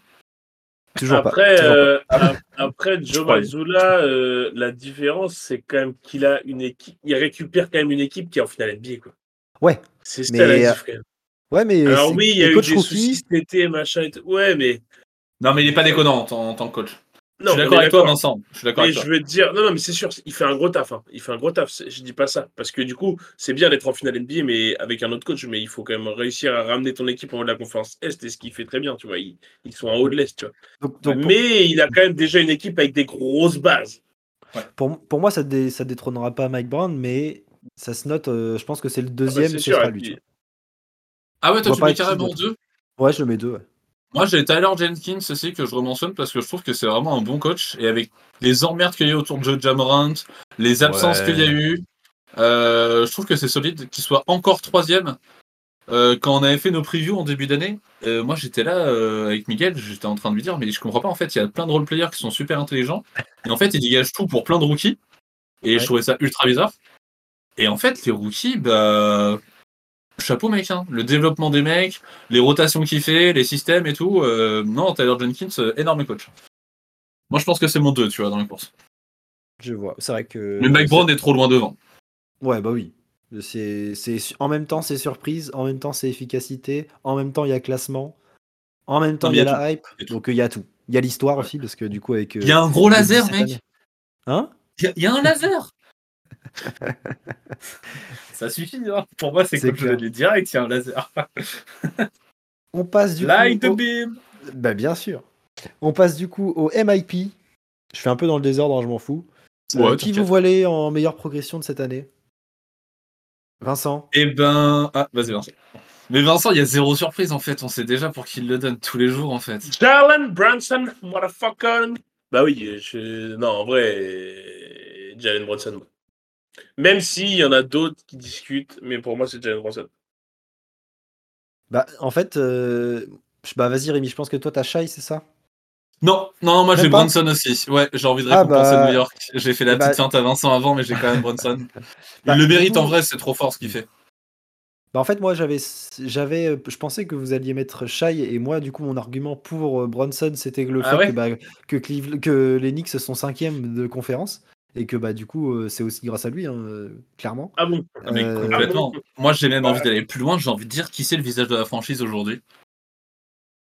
Toujours 0.96 1.22
pas. 1.22 1.28
Après, 1.30 1.56
toujours 1.56 1.70
pas. 1.70 1.76
euh, 1.76 1.98
ap- 2.08 2.36
après 2.56 2.98
Joe 3.02 3.22
crois. 3.24 3.36
Mazzulla, 3.38 3.98
euh, 4.00 4.50
la 4.54 4.72
différence, 4.72 5.36
c'est 5.36 5.62
quand 5.66 5.76
même 5.78 5.94
qu'il 6.02 6.24
a 6.26 6.40
une 6.44 6.60
équipe. 6.62 6.96
Il 7.04 7.14
récupère 7.14 7.70
quand 7.70 7.78
même 7.78 7.90
une 7.90 8.00
équipe 8.00 8.30
qui 8.30 8.38
est 8.38 8.42
en 8.42 8.46
finale 8.46 8.76
NBA. 8.78 9.00
Quoi. 9.02 9.12
Ouais. 9.60 9.80
C'est 10.02 10.24
ça 10.24 10.32
Mais, 10.32 10.38
la 10.38 10.44
euh, 10.44 10.56
différence. 10.56 10.82
quand 10.84 10.92
même. 10.92 11.02
Ouais, 11.52 11.64
mais 11.64 11.86
Alors 11.86 12.12
oui, 12.14 12.30
il 12.34 12.38
y 12.38 12.44
a 12.44 12.50
eu 12.50 12.54
des 12.56 12.62
soucis 12.62 13.16
cet 13.16 13.32
été, 13.32 13.68
machin 13.68 14.02
et 14.02 14.10
tout. 14.10 14.22
Ouais, 14.24 14.56
mais. 14.56 14.80
Non, 15.40 15.52
mais 15.52 15.62
il 15.64 15.68
est 15.68 15.74
pas 15.74 15.82
déconnant 15.84 16.16
en, 16.20 16.24
tant- 16.24 16.48
en 16.48 16.54
tant 16.54 16.68
que 16.68 16.74
coach. 16.76 16.96
Non, 17.38 17.48
je 17.48 17.50
suis 17.50 17.60
on 17.60 17.64
d'accord 17.64 17.74
est 17.74 17.80
avec 17.80 17.90
toi, 17.90 18.02
Vincent. 18.04 18.40
Je 18.52 18.58
suis 18.58 18.64
d'accord 18.64 18.84
veux 19.10 19.18
te 19.20 19.24
dire, 19.26 19.52
non, 19.52 19.62
non, 19.64 19.70
mais 19.70 19.78
c'est 19.78 19.92
sûr, 19.92 20.08
il 20.24 20.32
fait 20.32 20.44
un 20.44 20.56
gros 20.56 20.70
taf. 20.70 20.92
hein. 20.92 21.02
Il 21.12 21.20
fait 21.20 21.32
un 21.32 21.36
gros 21.36 21.50
taf. 21.50 21.70
Je 21.86 22.02
dis 22.02 22.14
pas 22.14 22.26
ça. 22.26 22.48
Parce 22.56 22.70
que 22.72 22.80
du 22.80 22.94
coup, 22.94 23.18
c'est 23.36 23.52
bien 23.52 23.68
d'être 23.68 23.86
en 23.86 23.92
finale 23.92 24.16
NBA, 24.16 24.42
mais 24.42 24.74
avec 24.78 25.02
un 25.02 25.12
autre 25.12 25.26
coach. 25.26 25.44
Mais 25.44 25.60
il 25.60 25.68
faut 25.68 25.84
quand 25.84 25.92
même 25.98 26.08
réussir 26.08 26.54
à 26.54 26.62
ramener 26.62 26.94
ton 26.94 27.06
équipe 27.08 27.34
en 27.34 27.40
haut 27.40 27.42
de 27.44 27.48
la 27.48 27.54
conférence 27.56 27.98
Est. 28.00 28.24
Et 28.24 28.30
ce 28.30 28.38
qu'il 28.38 28.54
fait 28.54 28.64
très 28.64 28.80
bien, 28.80 28.96
tu 28.96 29.06
vois. 29.06 29.18
Ils, 29.18 29.36
ils 29.66 29.74
sont 29.74 29.88
en 29.88 29.96
haut 29.96 30.08
de 30.08 30.16
l'Est, 30.16 30.34
tu 30.38 30.46
vois. 30.46 30.54
donc- 30.80 31.02
donc 31.02 31.20
pour- 31.20 31.26
mais 31.26 31.68
il 31.68 31.78
a 31.82 31.88
quand 31.88 32.00
même 32.00 32.14
déjà 32.14 32.40
une 32.40 32.48
équipe 32.50 32.78
avec 32.78 32.94
des 32.94 33.04
grosses 33.04 33.58
bases. 33.58 34.00
Pour, 34.74 34.98
pour 35.06 35.20
moi, 35.20 35.30
ça, 35.30 35.42
dé- 35.42 35.68
ça 35.68 35.84
détrônera 35.84 36.34
pas 36.34 36.48
Mike 36.48 36.70
Brown, 36.70 36.96
mais 36.96 37.44
ça 37.76 37.92
se 37.92 38.08
note. 38.08 38.28
euh, 38.28 38.56
je 38.56 38.64
pense 38.64 38.80
que 38.80 38.88
c'est 38.88 39.02
le 39.02 39.10
deuxième, 39.10 39.44
Ah 39.44 39.48
bah, 39.48 39.52
c'est 39.52 39.58
ce 39.58 39.64
sûr, 39.64 39.74
sera 39.74 39.88
et 39.88 39.92
lui. 39.92 40.00
puis- 40.00 40.14
tu 40.14 40.20
Ah 41.42 41.52
ouais, 41.52 41.60
toi, 41.60 41.76
tu 41.76 41.82
mets 41.82 41.94
carrément 41.94 42.28
deux? 42.32 42.56
Ouais, 42.98 43.12
je 43.12 43.18
le 43.20 43.26
mets 43.26 43.36
deux. 43.36 43.50
ouais. 43.52 43.60
Moi, 44.16 44.24
j'ai 44.24 44.44
Tyler 44.46 44.68
Jenkins 44.78 45.18
aussi 45.28 45.52
que 45.52 45.66
je 45.66 45.74
rementionne 45.74 46.14
parce 46.14 46.32
que 46.32 46.40
je 46.40 46.46
trouve 46.48 46.62
que 46.62 46.72
c'est 46.72 46.86
vraiment 46.86 47.18
un 47.18 47.20
bon 47.20 47.38
coach. 47.38 47.76
Et 47.78 47.86
avec 47.86 48.10
les 48.40 48.64
emmerdes 48.64 48.94
qu'il 48.94 49.06
y 49.06 49.10
a 49.10 49.12
eu 49.12 49.16
autour 49.16 49.36
de 49.36 49.44
Joe 49.44 49.60
Jamorant, 49.60 50.14
les 50.58 50.82
absences 50.82 51.18
Ouais. 51.18 51.26
qu'il 51.26 51.38
y 51.38 51.42
a 51.42 51.50
eu, 51.50 51.84
euh, 52.38 53.06
je 53.06 53.12
trouve 53.12 53.26
que 53.26 53.36
c'est 53.36 53.46
solide 53.46 53.90
qu'il 53.90 54.02
soit 54.02 54.24
encore 54.26 54.62
troisième. 54.62 55.18
Euh, 55.90 56.16
quand 56.18 56.34
on 56.34 56.42
avait 56.42 56.56
fait 56.56 56.70
nos 56.70 56.80
previews 56.80 57.18
en 57.18 57.24
début 57.24 57.46
d'année, 57.46 57.78
euh, 58.06 58.24
moi 58.24 58.36
j'étais 58.36 58.64
là 58.64 58.86
avec 59.26 59.48
Miguel, 59.48 59.76
j'étais 59.76 60.06
en 60.06 60.14
train 60.14 60.30
de 60.30 60.34
lui 60.34 60.42
dire, 60.42 60.58
mais 60.58 60.70
je 60.72 60.80
comprends 60.80 61.00
pas, 61.00 61.08
en 61.08 61.14
fait, 61.14 61.34
il 61.34 61.38
y 61.38 61.40
a 61.42 61.46
plein 61.46 61.66
de 61.66 61.70
roleplayers 61.72 62.08
qui 62.10 62.18
sont 62.18 62.30
super 62.30 62.58
intelligents, 62.58 63.04
et 63.44 63.50
en 63.50 63.56
fait, 63.58 63.74
ils 63.74 63.80
dégagent 63.80 64.12
tout 64.12 64.26
pour 64.26 64.44
plein 64.44 64.58
de 64.58 64.64
rookies, 64.64 64.98
et 65.62 65.74
Ouais. 65.74 65.78
je 65.78 65.84
trouvais 65.84 66.00
ça 66.02 66.16
ultra 66.20 66.46
bizarre. 66.46 66.72
Et 67.58 67.68
en 67.68 67.76
fait, 67.76 68.04
les 68.06 68.12
rookies, 68.12 68.56
bah. 68.56 69.38
Chapeau, 70.18 70.48
mec, 70.48 70.70
hein. 70.70 70.84
le 70.90 71.04
développement 71.04 71.50
des 71.50 71.62
mecs, 71.62 72.00
les 72.30 72.40
rotations 72.40 72.82
qu'il 72.82 73.02
fait, 73.02 73.32
les 73.32 73.44
systèmes 73.44 73.86
et 73.86 73.92
tout. 73.92 74.22
euh, 74.22 74.64
non, 74.64 74.94
Tyler 74.94 75.14
Jenkins, 75.18 75.48
euh, 75.58 75.74
énorme 75.76 76.04
coach. 76.06 76.28
Moi, 77.30 77.38
je 77.40 77.44
pense 77.44 77.58
que 77.58 77.66
c'est 77.68 77.80
mon 77.80 77.92
2, 77.92 78.08
tu 78.08 78.22
vois, 78.22 78.30
dans 78.30 78.38
les 78.38 78.46
courses. 78.46 78.72
Je 79.62 79.74
vois. 79.74 79.94
C'est 79.98 80.12
vrai 80.12 80.24
que. 80.24 80.58
Mais 80.62 80.68
Mike 80.68 80.88
Brown 80.88 81.08
est 81.10 81.16
trop 81.16 81.32
loin 81.32 81.48
devant. 81.48 81.76
Ouais, 82.40 82.60
bah 82.60 82.70
oui. 82.70 82.92
C'est, 83.40 83.94
c'est, 83.94 84.18
en 84.38 84.48
même 84.48 84.66
temps, 84.66 84.82
c'est 84.82 84.96
surprise, 84.98 85.50
en 85.52 85.64
même 85.64 85.80
temps, 85.80 85.92
c'est 85.92 86.08
efficacité, 86.08 86.86
en 87.02 87.16
même 87.16 87.32
temps, 87.32 87.44
il 87.44 87.48
y 87.48 87.52
a 87.54 87.60
classement, 87.60 88.16
en 88.86 89.00
même 89.00 89.18
temps, 89.18 89.30
il 89.32 89.36
y 89.36 89.40
a 89.40 89.42
y 89.42 89.46
la 89.46 89.72
hype. 89.72 89.86
Donc, 90.08 90.26
il 90.28 90.34
y 90.34 90.40
a 90.42 90.48
tout. 90.48 90.64
Il 90.88 90.94
y 90.94 90.98
a 90.98 91.00
l'histoire 91.00 91.36
aussi, 91.38 91.58
parce 91.58 91.74
que 91.74 91.84
du 91.84 92.00
coup, 92.00 92.14
avec. 92.14 92.36
euh, 92.36 92.40
Il 92.40 92.48
y 92.48 92.52
a 92.52 92.60
un 92.60 92.70
gros 92.70 92.88
laser, 92.88 93.24
17 93.26 93.48
mec. 93.48 93.58
Hein? 94.28 94.50
Il 94.78 94.84
y 94.84 94.86
a- 94.86 94.92
il 94.94 95.02
y, 95.02 95.06
a 95.06 95.14
un 95.14 95.22
laser. 95.22 95.70
Ça 98.32 98.50
suffit, 98.50 98.80
hein. 98.88 99.06
Pour 99.16 99.32
moi, 99.32 99.44
c'est 99.44 99.60
comme 99.60 99.76
je 99.76 99.88
l'ai 99.88 100.10
direct, 100.10 100.52
il 100.52 100.56
y 100.56 100.58
a 100.58 100.62
un 100.64 100.68
laser. 100.68 101.12
On 102.72 102.84
passe 102.84 103.14
du 103.16 103.26
Light 103.26 103.60
coup. 103.60 103.68
the 103.68 103.70
au- 103.70 103.76
beam. 103.76 104.16
Bah, 104.54 104.74
bien 104.74 104.94
sûr. 104.94 105.22
On 105.80 105.92
passe 105.92 106.16
du 106.16 106.28
coup 106.28 106.52
au 106.56 106.70
MIP. 106.74 107.30
Je 107.94 108.00
fais 108.00 108.10
un 108.10 108.16
peu 108.16 108.26
dans 108.26 108.36
le 108.36 108.42
désordre, 108.42 108.76
hein, 108.78 108.82
je 108.82 108.88
m'en 108.88 108.98
fous. 108.98 109.26
Euh, 109.76 109.96
qui 109.96 110.12
vous 110.12 110.24
voyez 110.24 110.66
en 110.66 110.90
meilleure 110.90 111.16
progression 111.16 111.58
de 111.58 111.64
cette 111.64 111.80
année? 111.80 112.08
Vincent? 113.60 114.08
Eh 114.12 114.26
ben. 114.26 114.90
Ah, 114.94 115.08
vas-y, 115.12 115.32
Vincent. 115.32 115.50
Mais 116.10 116.22
Vincent, 116.22 116.50
il 116.52 116.58
y 116.58 116.60
a 116.60 116.64
zéro 116.64 116.94
surprise 116.94 117.32
en 117.32 117.38
fait. 117.40 117.62
On 117.62 117.68
sait 117.68 117.84
déjà 117.84 118.10
pour 118.10 118.26
qui 118.26 118.40
il 118.40 118.46
le 118.46 118.58
donne 118.58 118.78
tous 118.78 118.98
les 118.98 119.08
jours 119.08 119.32
en 119.32 119.40
fait. 119.40 119.60
Jalen 119.80 120.28
Brunson, 120.28 120.86
motherfucker. 121.02 121.94
Bah 122.30 122.44
oui, 122.44 122.78
je... 122.80 123.34
non, 123.36 123.48
en 123.48 123.64
vrai, 123.64 125.14
Jalen 125.18 125.46
Brunson. 125.46 125.80
Même 126.78 127.00
s'il 127.00 127.34
y 127.34 127.44
en 127.44 127.52
a 127.52 127.62
d'autres 127.62 128.02
qui 128.06 128.16
discutent, 128.16 128.78
mais 128.82 128.98
pour 128.98 129.16
moi, 129.16 129.26
c'est 129.26 129.42
Jalen 129.42 129.60
Brunson. 129.60 129.88
Bah, 131.70 131.86
en 132.00 132.10
fait, 132.10 132.36
euh, 132.36 133.06
bah, 133.56 133.68
vas-y 133.68 133.90
Rémi, 133.90 134.08
je 134.08 134.14
pense 134.14 134.28
que 134.28 134.36
toi, 134.36 134.52
t'as 134.52 134.62
Shai, 134.62 134.86
c'est 134.86 135.00
ça? 135.00 135.24
Non, 136.02 136.30
non, 136.42 136.56
non, 136.56 136.64
moi 136.64 136.76
j'ai 136.76 136.90
pas? 136.90 136.98
Brunson 136.98 137.26
aussi. 137.26 137.68
Ouais, 137.70 137.88
j'ai 137.92 138.06
envie 138.06 138.22
de 138.22 138.30
Ah, 138.30 138.42
récompenser 138.42 138.76
bah- 138.76 138.86
New 138.86 138.92
York. 138.92 139.16
J'ai 139.34 139.54
fait 139.54 139.64
la 139.64 139.76
bah- 139.76 139.86
petite 139.86 139.96
feinte 139.96 140.14
à 140.14 140.20
Vincent 140.20 140.52
avant, 140.52 140.74
mais 140.74 140.82
j'ai 140.82 140.94
quand 140.94 141.10
même 141.12 141.22
Brunson. 141.22 141.58
Bah, 142.24 142.34
il 142.34 142.38
le 142.38 142.46
mérite 142.46 142.74
coup- 142.74 142.80
en 142.80 142.84
vrai, 142.84 143.02
c'est 143.02 143.16
trop 143.16 143.34
fort 143.34 143.52
ce 143.52 143.58
qu'il 143.58 143.70
fait. 143.70 143.88
Bah, 144.92 145.00
en 145.00 145.04
fait, 145.04 145.20
moi, 145.20 145.34
j'avais, 145.34 145.56
j'avais, 145.98 146.46
euh, 146.48 146.56
je 146.68 146.76
pensais 146.76 147.06
que 147.06 147.14
vous 147.14 147.32
alliez 147.32 147.54
mettre 147.54 147.86
Shai, 147.86 148.32
et 148.34 148.38
moi, 148.38 148.60
du 148.60 148.72
coup, 148.72 148.84
mon 148.84 148.96
argument 148.96 149.36
pour 149.36 149.82
euh, 149.82 149.86
Bronson, 149.86 150.32
c'était 150.36 150.64
le 150.64 150.82
Ah 150.84 150.90
fait 150.90 150.96
ouais? 150.96 151.06
que, 151.08 151.12
bah, 151.12 151.28
que 152.20 152.58
les 152.60 152.72
Knicks 152.72 152.88
sont 152.88 153.14
cinquième 153.14 153.74
de 153.74 153.86
conférence, 153.86 154.42
et 154.76 154.86
que 154.86 154.96
bah, 154.96 155.12
du 155.12 155.26
coup, 155.26 155.54
euh, 155.54 155.68
c'est 155.68 155.82
aussi 155.82 156.06
grâce 156.06 156.24
à 156.26 156.30
lui, 156.30 156.46
hein, 156.46 156.52
euh, 156.54 157.02
clairement. 157.16 157.52
Ah 157.56 157.66
bon? 157.66 157.84
Ah, 158.04 158.12
mais 158.12 158.22
Euh, 158.24 158.40
complètement. 158.48 158.92
Moi 159.18 159.32
j'ai 159.32 159.48
même 159.48 159.64
Ouais. 159.64 159.70
envie 159.70 159.80
d'aller 159.82 160.02
plus 160.02 160.20
loin. 160.20 160.38
J'ai 160.38 160.50
envie 160.50 160.66
de 160.66 160.70
dire 160.70 160.90
qui 160.90 161.02
c'est 161.02 161.16
le 161.16 161.22
visage 161.22 161.48
de 161.48 161.56
la 161.56 161.64
franchise 161.64 162.02
aujourd'hui? 162.02 162.40